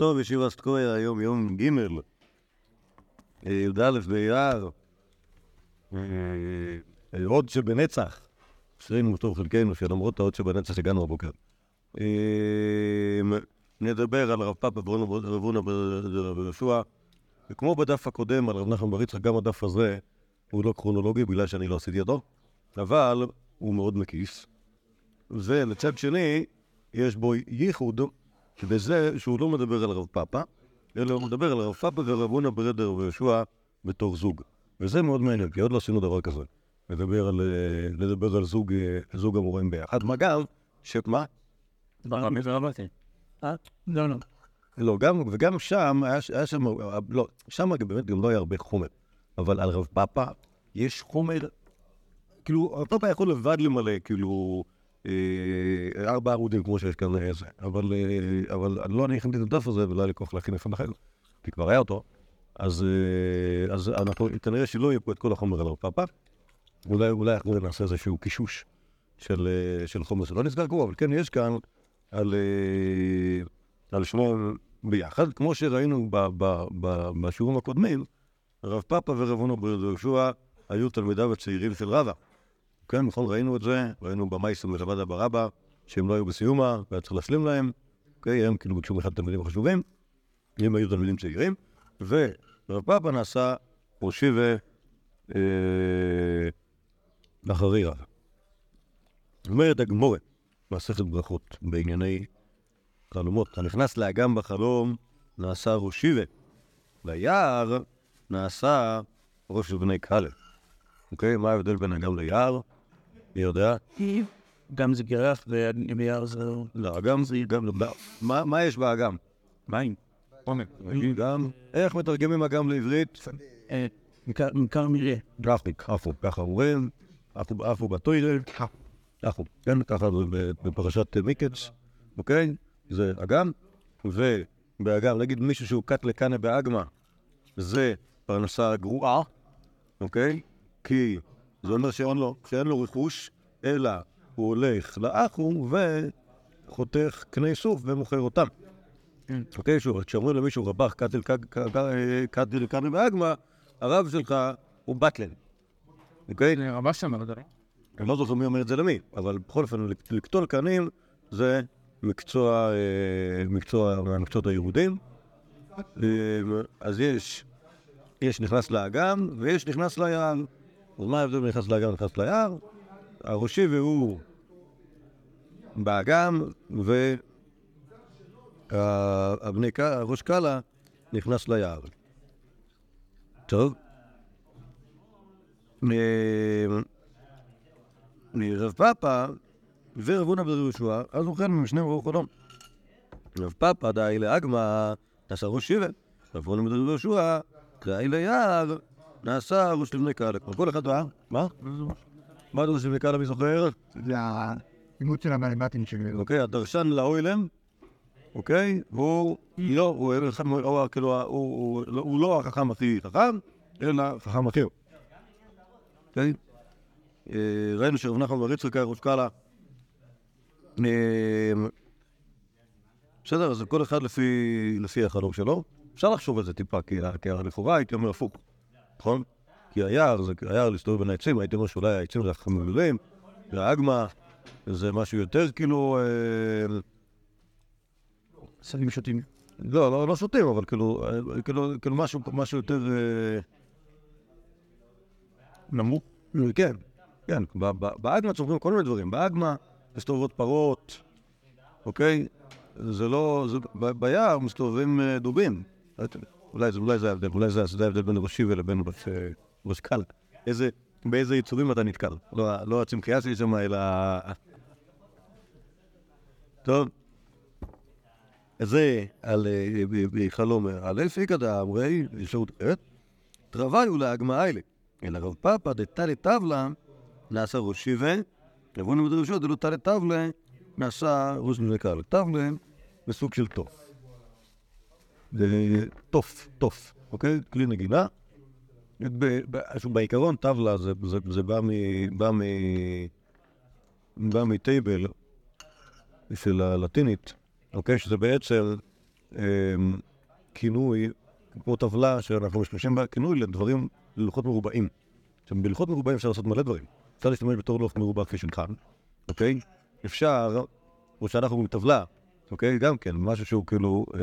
טוב, 0.00 0.18
ישיבה 0.18 0.50
סטקויה, 0.50 0.94
היום 0.94 1.20
יום 1.20 1.56
ג', 1.56 1.68
אה, 3.46 3.52
י"א 3.52 3.90
באייר, 4.08 4.70
אה, 5.94 5.98
אה, 7.14 7.26
עוד 7.26 7.48
שבנצח, 7.48 8.20
אשרינו 8.80 9.14
וטוב 9.14 9.36
חלקנו, 9.36 9.74
שלמרות 9.74 10.20
העוד 10.20 10.34
שבנצח 10.34 10.78
הגענו 10.78 11.02
הבוקר. 11.02 11.30
נדבר 13.80 14.32
על 14.32 14.42
הרב 14.42 14.54
פאפה 14.54 14.80
ורבונה 14.86 15.60
ברב 15.60 16.38
יהושע, 16.38 16.80
וכמו 17.50 17.74
בדף 17.74 18.06
הקודם 18.06 18.48
על 18.48 18.56
רב 18.56 18.68
נחמן 18.68 18.90
בר 18.90 19.02
יצחק, 19.02 19.20
גם 19.20 19.36
הדף 19.36 19.64
הזה 19.64 19.98
הוא 20.50 20.64
לא 20.64 20.74
כרונולוגי 20.76 21.24
בגלל 21.24 21.46
שאני 21.46 21.68
לא 21.68 21.76
עשיתי 21.76 22.00
אותו, 22.00 22.20
אבל 22.76 23.26
הוא 23.58 23.74
מאוד 23.74 23.96
מקיף. 23.96 24.46
ולצד 25.30 25.98
שני, 25.98 26.44
יש 26.94 27.16
בו 27.16 27.34
ייחוד 27.34 28.00
בזה 28.64 29.18
שהוא 29.18 29.40
לא 29.40 29.48
מדבר 29.48 29.84
על 29.84 29.90
רב 29.90 30.06
פאפה, 30.06 30.40
אלא 30.96 31.14
הוא 31.14 31.22
מדבר 31.22 31.52
על 31.52 31.58
רב 31.58 31.74
פאפה 31.74 32.02
ורב 32.06 32.30
הונא 32.30 32.50
ברדר 32.50 32.92
ויהושע 32.92 33.42
בתור 33.84 34.16
זוג. 34.16 34.42
וזה 34.80 35.02
מאוד 35.02 35.20
מעניין, 35.20 35.50
כי 35.50 35.60
עוד 35.60 35.72
לא 35.72 35.76
עשינו 35.76 36.00
דבר 36.00 36.20
כזה. 36.20 36.40
לדבר 36.90 37.28
על, 37.28 37.40
לדבר 37.98 38.36
על 38.36 38.44
זוג, 38.44 38.72
זוג 39.12 39.36
המורים 39.36 39.70
ביחד. 39.70 40.04
מה 40.04 40.16
גם, 40.16 40.42
שמה? 40.82 41.24
לא, 43.86 44.08
לא. 44.08 44.16
לא, 44.78 44.98
גם, 44.98 45.22
וגם 45.32 45.58
שם, 45.58 46.02
היה, 46.04 46.18
היה 46.32 46.46
שם, 46.46 46.64
לא, 47.08 47.26
שם 47.48 47.70
באמת 47.86 48.06
גם 48.06 48.22
לא 48.22 48.28
היה 48.28 48.38
הרבה 48.38 48.58
חומר. 48.58 48.86
אבל 49.38 49.60
על 49.60 49.70
רב 49.70 49.86
פאפה 49.94 50.24
יש 50.74 51.02
חומר, 51.02 51.38
כאילו, 52.44 52.72
רב 52.72 52.86
פאפה 52.86 53.08
יכול 53.08 53.30
לבד 53.30 53.60
למלא, 53.60 53.98
כאילו, 54.04 54.62
אה, 54.66 54.79
ארבע 56.06 56.32
עמודים 56.32 56.62
כמו 56.62 56.78
שיש 56.78 56.94
כאן, 56.94 57.16
איזה. 57.16 57.46
אבל, 57.62 57.92
אה, 57.92 58.54
אבל 58.54 58.78
לא 58.88 59.04
אני 59.04 59.16
הכנתי 59.16 59.36
את 59.36 59.42
הדף 59.42 59.68
הזה, 59.68 59.88
ולא 59.88 60.00
היה 60.00 60.06
לי 60.06 60.14
כוח 60.14 60.34
להכין 60.34 60.54
אחד 60.54 60.72
אחר, 60.72 60.86
כי 61.44 61.50
כבר 61.50 61.70
היה 61.70 61.78
אותו. 61.78 62.02
אז, 62.58 62.84
אה, 62.84 64.02
אנחנו, 64.02 64.28
כנראה 64.42 64.66
שלא 64.66 64.90
יהיה 64.90 65.00
פה 65.00 65.12
את 65.12 65.18
כל 65.18 65.32
החומר 65.32 65.60
על 65.60 65.66
הרב 65.66 65.76
פאפה. 65.76 66.04
אולי, 66.86 67.34
אנחנו 67.34 67.58
נעשה 67.58 67.84
איזשהו 67.84 68.18
קישוש 68.18 68.64
של, 69.18 69.48
חומר 70.02 70.24
שלא 70.24 70.42
נסגר 70.42 70.66
כבר, 70.66 70.84
אבל 70.84 70.94
כן, 70.96 71.12
יש 71.12 71.30
כאן 71.30 71.56
על, 72.10 74.04
שניהם 74.04 74.56
ביחד. 74.84 75.32
כמו 75.32 75.54
שראינו 75.54 76.10
בשיעורים 77.20 77.58
הקודמים, 77.58 78.04
רב 78.64 78.82
פאפה 78.82 79.12
ורב 79.12 79.40
הונו 79.40 79.56
ברדו 79.56 79.86
יהושע 79.86 80.30
היו 80.68 80.90
תלמידיו 80.90 81.32
הצעירים 81.32 81.74
של 81.74 81.88
רבא. 81.88 82.12
כן, 82.90 83.06
נכון, 83.06 83.26
ראינו 83.26 83.56
את 83.56 83.62
זה, 83.62 83.92
ראינו 84.02 84.30
במייסום 84.30 84.72
ולבדה 84.72 85.04
ברבא, 85.04 85.48
שהם 85.86 86.08
לא 86.08 86.14
היו 86.14 86.24
בסיומה, 86.24 86.82
והיה 86.90 87.00
צריך 87.00 87.12
להשלים 87.12 87.46
להם. 87.46 87.70
אוקיי, 88.16 88.46
הם 88.46 88.56
כאילו 88.56 88.76
ביקשו 88.76 88.94
מאחד 88.94 89.12
התלמידים 89.12 89.40
החשובים, 89.40 89.82
הם 90.58 90.74
היו 90.74 90.88
תלמידים 90.88 91.16
צעירים, 91.16 91.54
ורב 92.00 92.82
פאפה 92.84 93.10
נעשה 93.10 93.54
ראשי 94.02 94.30
ו... 94.30 94.56
אחרי 97.50 97.84
רב. 97.84 98.04
אומרת 99.48 99.80
הגמורה, 99.80 100.18
מסכת 100.70 101.00
ברכות, 101.00 101.56
בענייני 101.62 102.24
חלומות. 103.14 103.58
הנכנס 103.58 103.96
לאגם 103.96 104.34
בחלום 104.34 104.96
נעשה 105.38 105.74
ראשי 105.74 106.12
ו... 106.16 106.22
ליער 107.04 107.78
נעשה 108.30 109.00
ראש 109.50 109.72
בני 109.72 110.00
כלב. 110.00 110.32
אוקיי, 111.12 111.36
מה 111.36 111.50
ההבדל 111.50 111.76
בין 111.76 111.92
אגם 111.92 112.18
ליער? 112.18 112.60
מי 113.36 113.42
יודע? 113.42 113.76
גם 114.74 114.94
זה 114.94 115.02
גרח 115.02 115.44
וביער 115.48 116.24
זה... 116.24 116.38
לא, 116.74 116.98
אגם 116.98 117.24
זה... 117.24 117.36
גם... 117.46 117.68
מה 118.20 118.64
יש 118.64 118.76
באגם? 118.76 119.16
מים. 119.68 119.94
עומק. 120.44 120.68
גם... 121.16 121.48
איך 121.74 121.94
מתרגמים 121.94 122.42
אגם 122.42 122.70
לעברית? 122.70 123.18
מקר 124.54 124.88
מרעה. 124.88 125.14
גרפיק, 125.40 125.82
ככה, 125.82 126.12
ככה 126.22 126.42
אומרים, 126.42 126.90
עפו 127.34 127.88
בתוילל, 127.88 128.38
עפו, 129.22 129.44
כן, 129.62 129.82
ככה 129.82 130.08
בפרשת 130.62 131.16
מיקץ, 131.16 131.70
אוקיי? 132.18 132.54
זה 132.90 133.12
אגם, 133.22 133.52
ובאגם, 134.04 135.18
נגיד 135.18 135.40
מישהו 135.40 135.66
שהוא 135.66 135.82
קט 135.86 136.04
לקנה 136.04 136.38
באגמה, 136.38 136.84
זה 137.56 137.94
פרנסה 138.26 138.76
גרועה, 138.76 139.22
אוקיי? 140.00 140.40
כי 140.84 141.18
זה 141.62 141.72
אומר 141.72 141.90
שאין 141.90 142.16
לו, 142.16 142.36
שאין 142.46 142.66
לו 142.66 142.80
רכוש, 142.80 143.30
אלא 143.64 143.90
הוא 144.34 144.48
הולך 144.48 144.98
לאחו 144.98 145.68
וחותך 146.68 147.24
קני 147.30 147.54
סוף 147.54 147.82
ומוכר 147.84 148.20
אותם. 148.20 148.46
אוקיי, 149.58 149.80
שוב, 149.80 150.02
כשאומרים 150.02 150.36
למישהו 150.36 150.66
רבח 150.66 150.92
קאטל 150.92 151.20
קאטל 152.30 152.66
באגמה, 152.90 153.34
הרב 153.80 154.08
שלך 154.08 154.34
הוא 154.84 154.96
בטלן. 154.96 155.28
אוקיי? 156.28 156.56
זה 156.56 156.70
רבש 156.72 157.00
שם, 157.00 157.14
לא 157.14 157.20
יודע. 157.20 157.34
אני 157.98 158.08
לא 158.08 158.16
זוכר 158.16 158.34
מי 158.34 158.44
אומר 158.44 158.60
את 158.60 158.68
זה 158.68 158.76
למי, 158.76 158.98
אבל 159.16 159.38
בכל 159.38 159.62
אופן, 159.62 159.88
לקטול 160.10 160.46
קנים 160.46 160.88
זה 161.30 161.60
מקצוע, 162.02 162.70
מקצוע 163.48 164.02
מהמקצועות 164.02 164.46
היהודים. 164.46 164.96
אז 166.80 167.00
יש, 167.00 167.44
יש 168.22 168.40
נכנס 168.40 168.70
לאגם 168.70 169.28
ויש 169.38 169.66
נכנס 169.66 169.98
ליער. 169.98 170.34
אז 171.00 171.06
מה 171.06 171.20
ההבדל 171.20 171.40
בין 171.40 171.48
נכנס 171.48 171.68
לאגם 171.68 171.88
ונכנס 171.88 172.16
ליער? 172.16 172.56
הראשי 173.24 173.66
והוא 173.66 174.18
באגם, 175.76 176.42
והראש 178.70 180.22
קאלה 180.22 180.60
נכנס 181.12 181.48
ליער. 181.48 181.80
טוב. 183.46 183.74
רב 188.34 188.72
פאפה 188.76 189.24
ורב 189.96 190.28
הונא 190.28 190.42
בר 190.42 190.50
יהושע, 190.50 191.02
אז 191.12 191.26
ובכן 191.26 191.50
משנה 191.50 191.82
ברוך 191.82 192.04
חודום. 192.04 192.26
רב 193.38 193.54
פאפה 193.58 193.92
דאי 193.92 194.18
לאגמה 194.18 194.94
נעשה 195.30 195.46
ראש 195.46 195.66
שיבה, 195.66 195.86
רב 196.34 196.46
הונא 196.46 196.62
בר 196.62 196.76
יהושע 196.76 197.38
דאי 197.86 198.08
ליער 198.08 198.76
נעשה 199.24 199.72
ראש 199.72 199.94
לבני 199.94 200.14
קהל. 200.14 200.38
כל 200.38 200.68
אחד 200.68 200.84
בא, 200.84 201.04
מה? 201.30 201.46
מה 202.52 202.66
זה 202.66 202.72
ראש 202.72 202.84
לבני 202.84 202.98
קהל, 202.98 203.16
מי 203.16 203.26
זוכר? 203.26 203.68
זה 204.06 204.14
האימות 204.18 205.22
של 205.22 205.32
המלמטים 205.32 205.86
שלי. 205.86 206.12
אוקיי, 206.12 206.40
הדרשן 206.40 206.86
לאוילם, 206.86 207.46
אוקיי? 208.34 208.80
הוא 208.90 209.38
לא, 209.58 209.86
הוא 209.86 210.88
כאילו, 210.88 211.22
הוא 211.86 212.20
לא 212.20 212.40
החכם 212.40 212.70
הכי 212.70 213.00
חכם, 213.02 213.38
אלא 213.82 214.02
החכם 214.02 214.46
הכי. 214.48 214.60
אוקיי? 216.08 216.32
ראינו 217.76 217.98
שרב 217.98 218.16
נחמן 218.16 218.38
בר 218.38 218.52
יצחק 218.52 218.76
היה 218.76 218.84
ראש 218.84 219.00
קהלה. 219.00 219.28
בסדר, 223.24 223.50
אז 223.50 223.64
כל 223.68 223.82
אחד 223.82 224.02
לפי 224.80 225.04
החלום 225.06 225.32
שלו. 225.32 225.64
אפשר 225.94 226.10
לחשוב 226.10 226.38
על 226.38 226.44
זה 226.44 226.52
טיפה, 226.52 226.82
כי 226.82 227.00
לכאורה 227.44 227.76
הייתי 227.76 227.94
אומר 227.94 228.10
הפוך. 228.10 228.32
נכון? 229.00 229.22
כי 229.72 229.84
היער, 229.84 230.22
זה 230.22 230.32
היער 230.48 230.70
להסתובב 230.70 230.98
בין 230.98 231.10
העצים, 231.10 231.38
הייתי 231.38 231.56
אומר 231.56 231.66
שאולי 231.66 231.92
העצים 231.92 232.22
זה 232.22 232.30
גדולים, 232.46 232.96
והאגמה 233.52 234.06
זה 234.66 234.92
משהו 234.92 235.18
יותר 235.18 235.50
כאילו... 235.52 235.98
סמים 238.62 238.90
שותים. 238.90 239.22
לא, 239.58 239.90
לא, 239.90 240.08
לא 240.08 240.16
שותים, 240.16 240.46
אבל 240.46 240.64
כאילו, 240.64 241.04
כאילו, 241.44 241.72
כאילו 241.82 241.96
משהו, 241.96 242.20
משהו 242.32 242.58
יותר... 242.58 242.80
נמוך? 245.72 246.02
כן, 246.54 246.76
כן. 247.26 247.42
באגמה 247.98 248.32
צורכים 248.32 248.58
כל 248.58 248.72
מיני 248.72 248.84
דברים. 248.84 249.10
באגמה 249.10 249.54
מסתובבות 249.96 250.32
פרות, 250.32 251.02
אוקיי? 251.86 252.26
זה 252.76 253.08
לא... 253.08 253.46
ביער 253.74 254.38
מסתובבים 254.38 255.00
דובים. 255.20 255.62
אולי, 256.54 256.98
זה 256.98 257.08
ההבדל, 257.08 257.28
אולי 257.34 257.50
זה, 257.50 257.84
ההבדל 257.84 258.02
בין 258.02 258.16
ראשי 258.16 258.44
ולבין 258.44 258.82
ראש, 258.86 259.04
ראש 259.66 259.80
קל. 259.80 260.02
איזה, 260.46 260.68
באיזה 261.04 261.36
יצורים 261.36 261.72
אתה 261.72 261.82
נתקל. 261.82 262.12
לא, 262.32 262.64
לא 262.66 262.82
הצמחייה 262.82 263.20
שלי 263.20 263.36
שם, 263.36 263.54
אלא... 263.54 263.78
טוב. 266.62 266.88
זה 268.58 269.04
על 269.22 269.46
חלום 270.28 270.66
א', 270.82 271.02
איכא 271.16 271.36
דאמרי, 271.36 272.06
אפשרות 272.22 272.50
אחרת. 272.56 272.78
תרווי 273.50 273.88
ולאגמה 273.88 274.42
איילה. 274.42 274.60
אלא 275.04 275.18
רב 275.18 275.34
פאפא 275.40 275.72
דתלי 275.72 276.16
טבלה 276.16 276.68
נעשה 277.30 277.58
ראש 277.58 277.84
שיבה, 277.84 278.14
רבונו 278.78 279.04
בדרשות 279.04 279.42
דלו 279.42 279.56
תלי 279.56 279.78
טבלה 279.78 280.28
נעשה 280.78 281.36
ראש 281.38 281.60
מבקר. 281.60 282.02
טבלה 282.08 282.48
בסוג 283.06 283.34
של 283.34 283.46
תוף. 283.46 283.89
תוף, 286.10 286.48
תוף, 286.58 286.94
אוקיי? 287.12 287.40
כלי 287.52 287.66
נגינה. 287.66 288.06
בעיקרון 289.84 290.36
טבלה 290.36 290.76
זה, 290.76 290.92
זה, 291.02 291.18
זה 291.30 291.42
בא, 291.42 291.60
מ, 291.60 291.68
בא, 292.18 292.30
מ, 292.30 292.40
בא 294.16 294.44
מטייבל 294.44 295.06
של 296.34 296.60
הלטינית, 296.60 297.34
אוקיי? 297.74 297.98
שזה 297.98 298.16
בעצם 298.16 298.74
אמ, 299.38 300.00
כינוי, 300.54 301.08
כמו 301.64 301.76
טבלה 301.76 302.22
שאנחנו 302.22 302.60
משתמשים 302.60 302.94
בה, 302.94 303.06
כינוי 303.06 303.38
לדברים, 303.38 303.88
ללוחות 304.16 304.44
מרובעים. 304.44 304.88
עכשיו, 305.42 305.62
בלוחות 305.62 305.88
מרובעים 305.88 306.16
אפשר 306.16 306.28
לעשות 306.28 306.46
מלא 306.46 306.62
דברים. 306.62 306.84
אפשר 307.18 307.30
להשתמש 307.30 307.56
בתור 307.56 307.80
לוח 307.80 307.92
מרובע 307.96 308.24
כפי 308.24 308.38
של 308.38 308.50
כאן, 308.50 308.74
אוקיי? 309.28 309.60
אפשר, 310.04 310.64
או 311.20 311.28
שאנחנו 311.28 311.60
עם 311.60 311.66
טבלה, 311.66 312.04
אוקיי? 312.50 312.78
גם 312.78 312.98
כן, 312.98 313.16
משהו 313.16 313.46
שהוא 313.46 313.66
כאילו, 313.66 314.06
אה, 314.14 314.20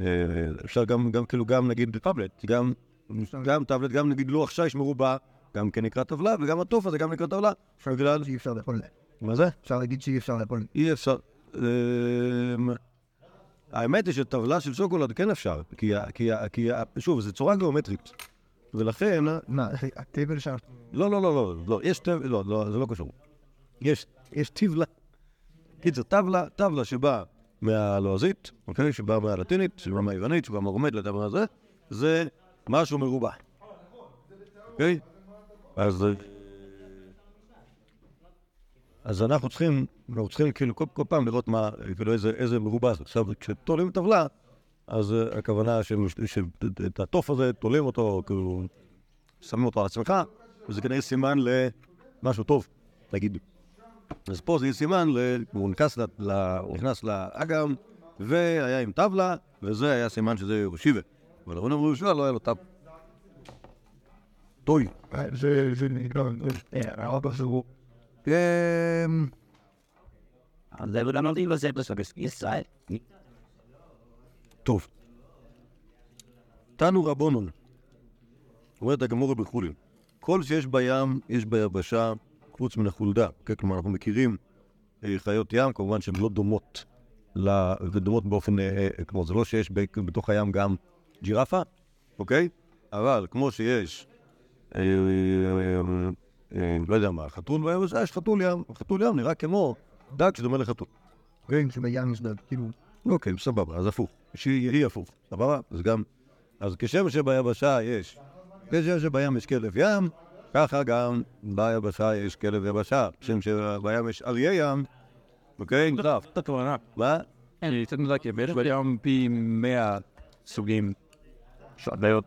אה, 0.00 0.64
אפשר 0.64 0.84
גם, 0.84 1.10
גם 1.10 1.26
כאילו, 1.26 1.46
גם 1.46 1.68
נגיד 1.68 1.96
טאבלט, 1.98 2.44
גם, 2.46 2.72
גם 3.44 3.64
טאבלט, 3.64 3.90
גם 3.90 4.08
נגיד 4.08 4.30
לוח 4.30 4.50
שיש 4.50 4.74
מרובע, 4.74 5.16
גם 5.56 5.70
כן 5.70 5.84
נקרא 5.84 6.04
טבלה, 6.04 6.34
וגם 6.40 6.60
התוף 6.60 6.86
הזה 6.86 6.98
גם 6.98 7.12
נקרא 7.12 7.26
טבלה. 7.26 7.52
אפשר 7.78 7.90
להגיד 7.90 8.24
שאי 8.24 8.36
אפשר 8.36 8.52
לאכול. 8.52 8.80
מה 9.20 9.34
זה? 9.34 9.48
אפשר 9.62 9.78
להגיד 9.78 10.02
שאי 10.02 10.18
אפשר 10.18 10.36
לאכול. 10.36 10.64
אי 10.74 10.92
אפשר. 10.92 11.16
אמ, 11.54 11.60
האמת 13.72 14.06
היא 14.06 14.14
שטבלה 14.14 14.60
של 14.60 14.74
שוקולד 14.74 15.12
כן 15.12 15.30
אפשר, 15.30 15.62
כי, 16.52 16.68
שוב, 16.98 17.20
זו 17.20 17.32
צורה 17.32 17.56
גיאומטרית. 17.56 18.12
ולכן, 18.74 19.24
מה, 19.48 19.68
הטבל 19.96 20.38
שם? 20.38 20.56
לא, 20.92 21.10
לא, 21.10 21.22
לא, 21.22 21.34
לא, 21.34 21.54
לא, 21.66 21.80
יש 21.82 21.98
טבלה, 21.98 22.28
לא, 22.28 22.42
לא, 22.46 22.70
זה 22.70 22.78
לא 22.78 22.86
קשור. 22.90 23.12
יש, 23.80 24.06
יש 24.32 24.50
טבלה. 24.50 24.84
קיצר, 25.84 26.02
טבלה, 26.02 26.48
טבלה 26.48 26.84
שבאה 26.84 27.22
מהלועזית, 27.60 28.50
אוקיי? 28.68 28.92
שבאה 28.92 29.20
מהלטינית, 29.20 29.78
שבאה 29.78 30.00
מהיוונית, 30.00 30.44
שבאה 30.44 30.60
מהרומית, 30.60 30.94
לטבלה 30.94 31.24
הזה, 31.24 31.44
זה 31.90 32.24
משהו 32.68 32.98
מרובע. 32.98 33.30
אוקיי? 34.72 34.98
אז... 35.76 36.04
אה, 36.04 36.12
אז 39.04 39.22
אנחנו 39.22 39.48
צריכים, 39.48 39.86
אנחנו 40.08 40.28
צריכים 40.28 40.52
כאילו 40.52 40.76
כל, 40.76 40.84
כל 40.92 41.04
פעם 41.08 41.26
לראות 41.26 41.48
מה, 41.48 41.70
כאילו 41.96 42.12
איזה, 42.12 42.30
איזה 42.30 42.60
מרובע 42.60 42.94
זה. 42.94 43.02
עכשיו, 43.02 43.26
כשתולים 43.40 43.90
טבלה, 43.90 44.26
אז 44.86 45.12
uh, 45.12 45.38
הכוונה 45.38 45.80
שאת 46.26 47.00
התוף 47.00 47.30
הזה, 47.30 47.52
תולים 47.52 47.84
אותו, 47.86 48.22
כאילו, 48.26 48.62
שמים 49.40 49.64
אותו 49.64 49.80
על 49.80 49.86
עצמך, 49.86 50.12
וזה 50.68 50.80
כנראה 50.80 51.00
סימן 51.00 51.38
למשהו 52.22 52.44
טוב, 52.44 52.68
נגיד. 53.12 53.38
אז 54.28 54.40
פה 54.40 54.58
זה 54.58 54.72
סימן, 54.72 55.08
הוא 55.52 55.70
נכנס, 56.76 57.04
לאגם, 57.04 57.74
והיה 58.20 58.80
עם 58.80 58.92
טבלה, 58.92 59.36
וזה 59.62 59.92
היה 59.92 60.08
סימן 60.08 60.36
שזה 60.36 60.60
ירושיבה. 60.60 61.00
אבל 61.46 61.58
רבנו 61.58 61.86
יהושע 61.86 62.12
לא 62.12 62.22
היה 62.22 62.32
לו 62.32 62.38
טבלה. 62.38 62.64
טוי. 64.64 64.86
זה, 65.32 65.74
זה, 65.74 65.88
לא, 66.14 66.24
זה, 66.72 66.80
הרב 66.96 67.28
בסירוב. 67.28 67.64
אמ, 68.26 68.32
לא. 72.90 72.98
טוב. 74.62 74.86
תנו 76.76 77.04
רבונון, 77.04 77.48
אומרת 78.80 79.02
הגמורה 79.02 79.34
בחולין, 79.34 79.72
כל 80.20 80.42
שיש 80.42 80.66
בים, 80.66 81.20
יש 81.28 81.44
ביבשה, 81.44 82.12
חוץ 82.58 82.76
מן 82.76 82.86
החולדה. 82.86 83.28
כן, 83.46 83.54
כלומר, 83.54 83.76
אנחנו 83.76 83.90
מכירים 83.90 84.36
אה, 85.04 85.14
חיות 85.18 85.52
ים, 85.52 85.72
כמובן 85.72 86.00
שהן 86.00 86.16
לא 86.16 86.28
דומות. 86.28 86.84
ודומות 87.92 88.26
באופן, 88.26 88.58
אה, 88.58 88.88
אה, 88.98 89.04
כמו 89.04 89.24
זה 89.24 89.34
לא 89.34 89.44
שיש 89.44 89.70
בתוך 89.96 90.30
הים 90.30 90.52
גם 90.52 90.74
ג'ירפה, 91.22 91.60
אוקיי? 92.18 92.48
אבל 92.92 93.26
כמו 93.30 93.50
שיש, 93.50 94.06
לא 96.88 96.94
יודע 96.94 97.10
מה, 97.10 97.28
חתול 97.28 97.64
ביבשה, 97.64 98.02
יש 98.02 98.12
חתול 98.12 98.42
ים, 98.42 98.62
חתול 98.74 99.02
ים 99.02 99.16
נראה 99.16 99.34
כמו 99.34 99.74
דג 100.16 100.36
שדומה 100.36 100.58
לחתול. 100.58 100.86
רואים 101.48 101.70
שבים 101.70 102.12
יש 102.12 102.20
דג, 102.20 102.34
כאילו, 102.48 102.64
אוקיי, 103.06 103.32
סבבה, 103.38 103.76
אז 103.76 103.86
הפוך. 103.86 104.10
שיהי 104.34 104.84
הפוך, 104.84 105.08
סבבה? 105.30 105.60
אז 105.70 105.82
גם... 105.82 106.02
אז 106.60 106.76
כשם 106.78 107.10
שביבשה 107.10 107.82
יש, 107.82 108.18
כשם 108.70 108.98
שבים 109.00 109.36
יש 109.36 109.46
כלב 109.46 109.76
ים, 109.76 110.08
ככה 110.54 110.82
גם 110.82 111.22
ביבשה 111.42 112.16
יש 112.16 112.36
כלב 112.36 112.64
יבשה. 112.64 113.08
כשם 113.20 113.40
שבים 113.40 114.08
יש 114.08 114.22
אריה 114.22 114.52
ים, 114.52 114.84
אוקיי? 115.58 115.90
לא, 115.90 116.20
זאת 116.24 116.38
הכוונה. 116.38 116.76
מה? 116.96 117.18
אני 117.62 117.86
קצת 117.86 117.98
מזכיר, 117.98 118.40
יש 118.40 118.50
היום 118.56 118.96
פי 119.02 119.28
מאה 119.30 119.98
סוגים 120.46 120.92
של 121.76 121.90
הדעות 121.94 122.24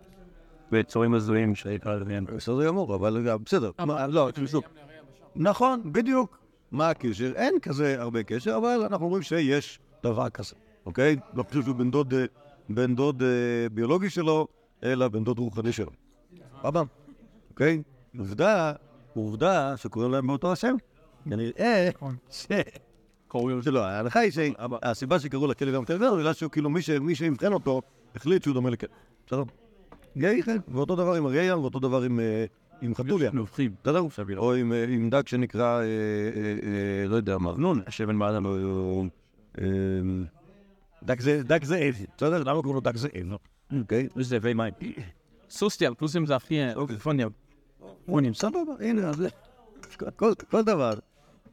וצורים 0.71 1.13
הזויים 1.13 1.55
שאפשר 1.55 1.95
לדמיין. 1.95 2.25
בסדר 2.25 2.67
גמור, 2.67 2.95
אבל 2.95 3.37
בסדר. 3.37 3.71
לא. 4.09 4.29
נכון, 5.35 5.93
בדיוק. 5.93 6.39
מה 6.71 6.89
הקשר? 6.89 7.31
אין 7.35 7.59
כזה 7.61 8.01
הרבה 8.01 8.23
קשר, 8.23 8.57
אבל 8.57 8.85
אנחנו 8.85 9.07
רואים 9.07 9.23
שיש 9.23 9.79
דבר 10.03 10.29
כזה, 10.29 10.55
אוקיי? 10.85 11.15
לא 11.33 11.43
חושב 11.43 11.63
שהוא 11.63 11.75
בן 11.75 11.91
דוד, 11.91 12.13
אה, 12.13 12.25
בן 12.69 12.95
דוד 12.95 13.23
אה, 13.23 13.69
ביולוגי 13.71 14.09
שלו, 14.09 14.47
אלא 14.83 15.07
בן 15.07 15.23
דוד 15.23 15.39
רוחני 15.39 15.71
שלו. 15.71 15.91
סבבה? 16.61 16.83
אוקיי? 17.49 17.81
עובדה, 18.17 18.73
עובדה 19.13 19.77
שקוראים 19.77 20.11
להם 20.11 20.27
באותו 20.27 20.51
השם. 20.51 20.75
כנראה 21.29 21.89
ש... 22.31 22.47
קוראים 23.27 23.61
שלא, 23.61 23.83
ההנחה 23.85 24.19
היא 24.19 24.31
שהסיבה 24.31 25.19
שקראו 25.19 25.47
לכלב 25.47 25.73
ים 25.73 25.85
כלב 25.85 26.01
ים, 26.01 26.09
זה 26.09 26.15
בגלל 26.17 26.33
שהוא 26.33 26.51
כאילו 26.51 26.69
מי 26.69 26.81
ש- 26.81 26.89
מי 26.89 27.15
שיבחן 27.15 27.53
אותו, 27.53 27.81
החליט 28.15 28.43
שהוא 28.43 28.53
דומה 28.53 28.69
לכלב. 28.69 28.89
בסדר? 29.27 29.43
יהיה 30.15 30.43
כן, 30.43 30.57
ואותו 30.67 30.95
דבר 30.95 31.13
עם 31.13 31.25
אריה 31.25 31.43
ים, 31.51 31.59
ואותו 31.59 31.79
דבר 31.79 32.01
עם, 32.01 32.19
אה, 32.19 32.45
עם 32.81 32.95
חתול 32.95 33.21
ים. 33.21 33.35
נובחים. 33.35 33.71
בסדר? 33.83 34.01
או 34.37 34.53
עם, 34.53 34.73
אה, 34.73 34.85
עם 34.89 35.09
דג 35.09 35.27
שנקרא, 35.27 35.81
אה, 35.81 35.85
לא 37.07 37.15
יודע 37.15 37.37
מה, 37.37 37.53
נון, 37.57 37.81
השבן 37.87 38.19
באדם. 38.19 38.45
או, 38.45 39.05
אה, 39.61 39.65
דג 41.03 41.19
זה, 41.19 41.43
דג 41.43 41.63
זאב, 41.63 41.95
בסדר? 42.17 42.43
למה 42.43 42.61
קוראים 42.61 42.75
לו 42.75 42.81
דג 42.81 42.95
זאב? 42.97 43.11
לא? 43.25 43.37
אוקיי. 43.79 44.07
זה 44.15 44.37
וי 44.41 44.53
מים. 44.53 44.73
סוסטיאל, 45.49 45.93
פלוסים 45.93 46.25
זה 46.25 46.35
הכי 46.35 46.55
פונים. 48.07 48.33
סבבה, 48.33 48.59
הנה, 48.79 49.09
אז 49.09 49.23
כל, 50.49 50.61
דבר. 50.63 50.93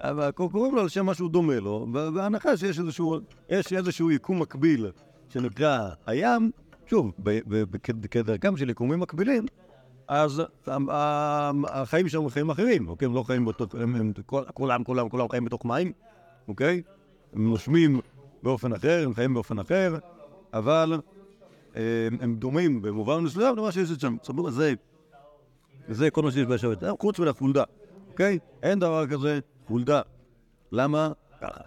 אבל 0.01 0.31
קוראים 0.31 0.75
לו 0.75 0.81
על 0.81 0.89
שם 0.89 1.07
משהו 1.07 1.29
דומה 1.29 1.61
לו, 1.61 1.87
בהנחה 1.93 2.57
שיש 2.57 2.79
איזשהו, 2.79 3.17
יש 3.49 3.73
איזשהו 3.73 4.11
יקום 4.11 4.43
מקביל 4.43 4.91
שנקרא 5.29 5.89
הים, 6.07 6.51
שוב, 6.87 7.13
כדרכם 8.11 8.57
של 8.57 8.71
יקומים 8.71 9.01
מקבילים, 9.01 9.47
אז 10.09 10.43
ה- 10.67 10.77
ה- 10.91 11.51
החיים 11.69 12.07
הם 12.19 12.29
חיים 12.29 12.51
אחרים, 12.51 12.89
אוקיי? 12.89 13.07
הם 13.07 13.15
לא 13.15 13.23
חיים 13.23 13.45
בתוך, 13.45 13.75
הם, 13.75 13.97
הם 13.97 14.13
כל- 14.27 14.45
כולם, 14.55 14.85
כולם, 14.85 15.09
כולם 15.09 15.29
חיים 15.29 15.45
בתוך 15.45 15.65
מים, 15.65 15.93
אוקיי? 16.49 16.83
הם 17.33 17.49
נושמים 17.51 18.01
באופן 18.43 18.73
אחר, 18.73 19.03
הם 19.05 19.15
חיים 19.15 19.35
באופן 19.35 19.59
אחר, 19.59 19.97
אבל 20.53 21.01
אה, 21.77 21.83
הם 22.21 22.35
דומים 22.37 22.83
במובן 22.83 23.21
מסוים 23.21 23.57
למה 23.57 23.73
שיש 23.73 23.89
שם. 23.91 24.17
סבבה, 24.23 24.51
זה 24.51 24.75
זה 25.89 26.11
כל 26.11 26.23
מה 26.23 26.31
שיש 26.31 26.47
בשבט, 26.47 26.85
אה, 26.85 26.93
חוץ 27.01 27.19
מן 27.19 27.29
החולדה, 27.29 27.65
אוקיי? 28.11 28.39
אין 28.63 28.79
דבר 28.79 29.07
כזה 29.07 29.39
חולדה. 29.67 30.01
למה? 30.73 31.13
ככה. 31.41 31.61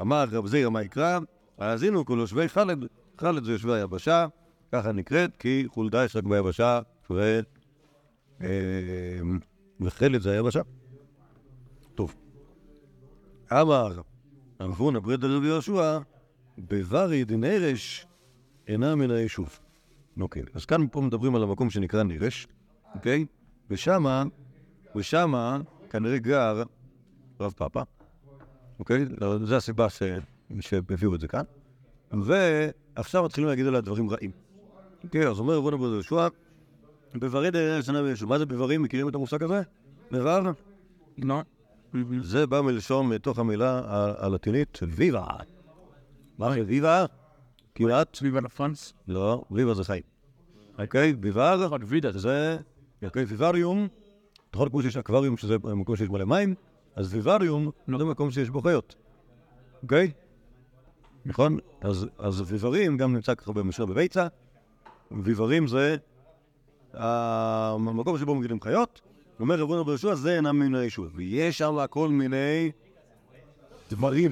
אמר 0.00 0.24
רב 0.32 0.46
זירא 0.46 0.70
מה 0.70 0.82
יקרא, 0.82 1.18
האזינו 1.58 2.04
כל 2.04 2.16
יושבי 2.20 2.48
חלד, 2.48 2.86
חלד 3.18 3.44
זה 3.44 3.52
יושבי 3.52 3.72
היבשה, 3.72 4.26
ככה 4.72 4.92
נקראת, 4.92 5.36
כי 5.36 5.64
חולדה 5.68 6.04
יש 6.04 6.16
רק 6.16 6.24
ביבשה, 6.24 6.80
ו... 7.10 7.40
אה, 8.40 8.48
וחלד 9.80 10.20
זה 10.20 10.32
היבשה. 10.32 10.60
טוב. 11.94 12.14
אמר 13.52 13.92
רב 14.60 14.74
הונא 14.76 14.98
ברד 14.98 15.24
רבי 15.24 15.46
יהושע, 15.46 15.98
בברי 16.58 17.24
דנרש 17.24 18.06
אינה 18.68 18.94
מן 18.94 19.10
היישוב. 19.10 19.58
אוקיי, 20.20 20.42
אז 20.54 20.64
כאן 20.64 20.86
פה 20.92 21.00
מדברים 21.00 21.34
על 21.34 21.42
המקום 21.42 21.70
שנקרא 21.70 22.02
נרש, 22.02 22.46
אוקיי? 22.94 23.26
ושמה, 23.70 24.24
ושמה 24.96 25.60
כנראה 25.90 26.18
גר 26.18 26.62
רב 27.40 27.52
פאפה, 27.52 27.82
אוקיי? 28.78 29.04
זו 29.44 29.56
הסיבה 29.56 29.90
ש... 29.90 30.02
שהביאו 30.60 31.14
את 31.14 31.20
זה 31.20 31.28
כאן. 31.28 31.44
ועכשיו 32.12 33.24
מתחילים 33.24 33.48
להגיד 33.50 33.66
עליה 33.66 33.80
דברים 33.80 34.10
רעים. 34.10 34.30
אוקיי, 35.04 35.28
אז 35.28 35.38
אומר 35.38 35.56
רבנו 35.56 35.78
בן 35.78 35.84
יהושע, 35.84 36.28
בברי 37.14 37.50
דרך 37.50 37.84
שנה 37.84 38.02
וישוב. 38.02 38.28
מה 38.28 38.38
זה 38.38 38.46
בברים? 38.46 38.82
מכירים 38.82 39.08
את 39.08 39.14
המושג 39.14 39.42
הזה? 39.42 39.62
בבר? 40.10 40.42
לא. 41.18 41.42
זה 42.22 42.46
בא 42.46 42.60
מלשון 42.60 43.08
מתוך 43.08 43.38
המילה 43.38 43.80
הלטינית 44.18 44.78
ויבה. 44.88 45.26
מה 46.38 46.54
זה 46.54 46.62
ויבה? 46.66 47.06
כמעט? 47.74 48.16
סביב 48.16 48.36
הפרנס. 48.36 48.92
לא, 49.08 49.44
ויבה 49.50 49.74
זה 49.74 49.84
חיים. 49.84 50.02
אוקיי? 50.78 51.14
וידה. 51.86 52.12
זה, 52.12 52.58
ויבריום, 53.28 53.88
נכון 54.54 54.68
כמו 54.68 54.82
שיש 54.82 54.96
אקווריום, 54.96 55.36
שזה 55.36 55.56
מקום 55.58 55.96
שיש 55.96 56.08
מלא 56.08 56.24
מים, 56.24 56.54
אז 56.96 57.14
ויבריום 57.14 57.70
זה 57.98 58.04
מקום 58.04 58.30
שיש 58.30 58.50
בו 58.50 58.60
חיות. 58.60 58.94
אוקיי? 59.82 60.12
נכון? 61.26 61.58
אז, 61.80 62.06
אז 62.18 62.42
ויברים 62.46 62.96
גם 62.96 63.14
נמצא 63.14 63.34
ככה 63.34 63.52
במשל 63.52 63.84
בביצה. 63.84 64.26
ויברים 65.22 65.66
זה 65.66 65.96
המקום 66.94 68.18
שבו 68.18 68.34
מגיעים 68.34 68.60
חיות. 68.60 69.00
אומר 69.40 69.60
רבנו 69.60 69.84
ביהושע, 69.84 70.14
זה 70.14 70.36
אינם 70.36 70.58
מן 70.58 70.74
היישוב. 70.74 71.12
ויש 71.14 71.58
שם 71.58 71.76
כל 71.90 72.08
מיני 72.08 72.70
דברים, 73.90 74.30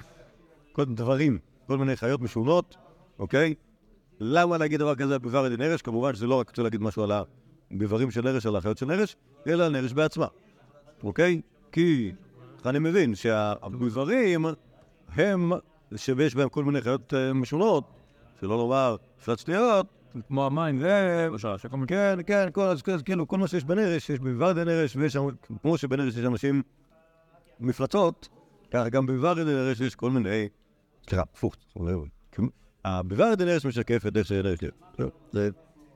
כל 0.72 0.84
דברים, 0.84 1.38
כל 1.66 1.78
מיני 1.78 1.96
חיות 1.96 2.20
משונות, 2.20 2.76
אוקיי? 3.18 3.54
למה 4.20 4.58
להגיד 4.58 4.80
דבר 4.80 4.94
כזה 4.94 5.14
על 5.14 5.20
ביבר 5.20 5.46
ידי 5.46 5.56
נרש? 5.56 5.82
כמובן 5.82 6.14
שזה 6.14 6.26
לא 6.26 6.34
רק 6.40 6.48
רוצה 6.48 6.62
להגיד 6.62 6.80
משהו 6.80 7.02
על 7.02 7.12
הביברים 7.72 8.10
של 8.10 8.20
נרש, 8.20 8.46
על 8.46 8.56
האחיות 8.56 8.78
של 8.78 8.86
נרש, 8.86 9.16
אלא 9.46 9.64
על 9.64 9.72
נרש 9.72 9.92
בעצמה, 9.92 10.26
אוקיי? 11.02 11.40
כי 11.72 12.12
אני 12.66 12.78
מבין 12.78 13.14
שהביברים 13.14 14.46
הם, 15.08 15.52
שיש 15.96 16.34
בהם 16.34 16.48
כל 16.48 16.64
מיני 16.64 16.80
חיות 16.80 17.14
אה, 17.14 17.32
משונות, 17.32 17.84
שלא 18.40 18.58
לומר 18.58 18.96
מפלצתיות, 19.18 19.86
כמו 20.28 20.46
המים, 20.46 20.80
זה... 20.80 21.28
כן, 21.88 22.18
כן, 22.26 22.48
כאילו, 23.04 23.28
כל 23.28 23.38
מה 23.38 23.48
שיש 23.48 23.64
בנרש, 23.64 24.10
יש 24.10 24.18
בוורדה 24.18 24.64
נרש, 24.64 24.96
ויש 24.96 25.16
כמו 25.62 25.78
שבנרש 25.78 26.16
יש 26.16 26.24
אנשים 26.24 26.62
מפלצות, 27.60 28.28
ככה 28.70 28.88
גם 28.88 29.06
בוורדה 29.06 29.44
נרש 29.44 29.80
יש 29.80 29.94
כל 29.94 30.10
מיני... 30.10 30.48
סליחה, 31.08 31.22
הפוך. 31.22 31.54
בוורדה 32.84 33.44
נרש 33.44 33.66
משקף 33.66 34.06
את 34.06 34.16
איך 34.16 34.26
שנרש 34.26 34.58
נראה. 34.62 35.08
זה 35.32 35.50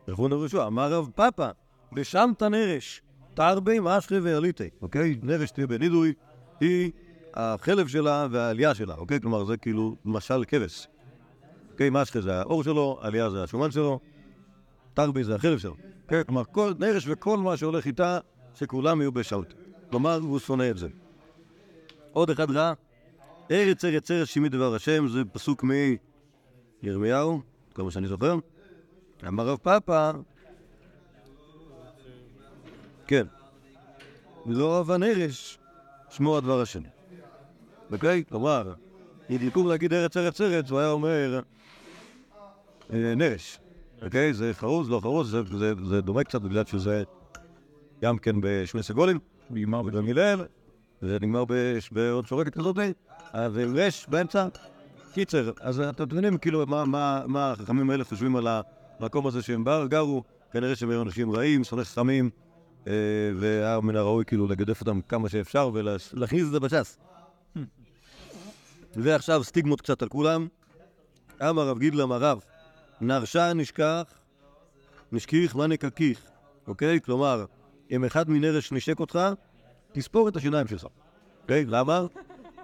רבון 0.08 0.32
הרשוע, 0.32 0.66
אמר 0.66 0.92
רב 0.92 1.10
פאפא, 1.14 1.50
בשמת 1.92 2.42
נרש, 2.42 3.02
תרבי 3.34 3.78
משכי 3.82 4.18
ועליתי, 4.18 4.68
אוקיי? 4.82 5.16
נרש 5.22 5.50
תהיה 5.50 5.66
בנידוי, 5.66 6.12
היא 6.60 6.92
החלב 7.34 7.86
שלה 7.88 8.26
והעלייה 8.30 8.74
שלה, 8.74 8.94
אוקיי? 8.94 9.20
כלומר, 9.20 9.44
זה 9.44 9.56
כאילו 9.56 9.96
משל 10.04 10.44
כבש. 10.48 10.88
אוקיי, 11.72 11.90
משכה 11.92 12.20
זה 12.20 12.40
האור 12.40 12.64
שלו, 12.64 12.98
עלייה 13.00 13.30
זה 13.30 13.42
השומן 13.42 13.70
שלו, 13.70 14.00
תרבי 14.94 15.24
זה 15.24 15.34
החלב 15.34 15.58
שלו. 15.58 15.76
כן, 16.08 16.22
כלומר, 16.22 16.44
כל 16.44 16.72
נרש 16.78 17.08
וכל 17.08 17.38
מה 17.38 17.56
שהולך 17.56 17.86
איתה, 17.86 18.18
שכולם 18.54 19.00
יהיו 19.00 19.12
בשעות. 19.12 19.54
כלומר, 19.90 20.18
הוא 20.20 20.38
שונא 20.38 20.70
את 20.70 20.78
זה. 20.78 20.88
עוד 22.12 22.30
אחד 22.30 22.50
רע, 22.50 22.72
ארץ 23.50 23.84
ארץ 23.84 24.10
ארץ 24.10 24.28
שמי 24.28 24.48
דבר 24.48 24.74
השם, 24.74 25.08
זה 25.08 25.24
פסוק 25.24 25.64
מירמיהו, 26.82 27.40
כל 27.72 27.82
מה 27.82 27.90
שאני 27.90 28.08
זוכר. 28.08 28.38
אמר 29.28 29.46
רב 29.46 29.58
פאפא, 29.58 30.12
כן, 33.06 33.26
לא 34.46 34.78
אהבה 34.78 34.96
נרש, 34.96 35.58
שמו 36.10 36.36
הדבר 36.36 36.60
השם. 36.60 36.80
אוקיי? 37.92 38.24
כלומר, 38.28 38.74
אם 39.30 39.36
במקום 39.36 39.68
להגיד 39.68 39.92
ארץ 39.92 40.16
ארץ 40.16 40.40
ארץ, 40.40 40.70
הוא 40.70 40.78
היה 40.78 40.90
אומר 40.90 41.40
אה, 42.92 43.14
נרש. 43.14 43.58
אוקיי? 44.02 44.34
זה 44.34 44.54
חרוז, 44.54 44.90
לא 44.90 45.00
חרוז, 45.00 45.36
זה, 45.88 46.00
דומה 46.00 46.24
קצת 46.24 46.40
בגלל 46.40 46.64
שזה 46.64 47.02
גם 48.02 48.18
כן 48.18 48.36
בשני 48.40 48.82
סגולים, 48.82 49.18
נגמר 49.50 49.82
במילל, 49.82 50.44
זה 51.02 51.18
נגמר 51.20 51.44
בעוד 51.92 52.26
שורקת 52.26 52.54
כזאת, 52.54 52.76
אז 53.32 53.56
רש 53.56 54.06
באמצע. 54.08 54.48
קיצר, 55.16 55.50
אז 55.60 55.80
אתם 55.80 56.04
מבינים 56.04 56.38
כאילו 56.38 56.66
מה, 56.66 57.52
החכמים 57.52 57.90
האלה 57.90 58.04
חושבים 58.04 58.36
על 58.36 58.46
המקום 59.00 59.26
הזה 59.26 59.42
שהם 59.42 59.64
גרו, 59.88 60.22
כנראה 60.52 60.76
שהם 60.76 60.90
היו 60.90 61.02
אנשים 61.02 61.32
רעים, 61.32 61.64
שונאי 61.64 61.84
חכמים, 61.84 62.30
והיה 63.36 63.80
מן 63.80 63.96
הראוי 63.96 64.24
כאילו 64.24 64.46
לגדף 64.46 64.80
אותם 64.80 65.00
כמה 65.00 65.28
שאפשר 65.28 65.70
ולהכניס 65.72 66.42
את 66.46 66.50
זה 66.50 66.60
בש"ס. 66.60 66.98
ועכשיו 68.96 69.44
סטיגמות 69.44 69.80
קצת 69.80 70.02
על 70.02 70.08
כולם. 70.08 70.48
אמר 71.42 71.68
רב 71.68 71.78
גידלם 71.78 72.12
הרב, 72.12 72.40
נרשה 73.00 73.52
נשכח, 73.52 74.02
נשכיך 75.12 75.56
מה 75.56 75.66
נקקיך, 75.66 76.20
אוקיי? 76.66 77.00
כלומר, 77.00 77.44
אם 77.90 78.04
אחד 78.04 78.30
מנרש 78.30 78.72
נשק 78.72 79.00
אותך, 79.00 79.18
תספור 79.92 80.28
את 80.28 80.36
השיניים 80.36 80.66
שלך. 80.66 80.86
אוקיי? 81.42 81.64
למה? 81.64 82.06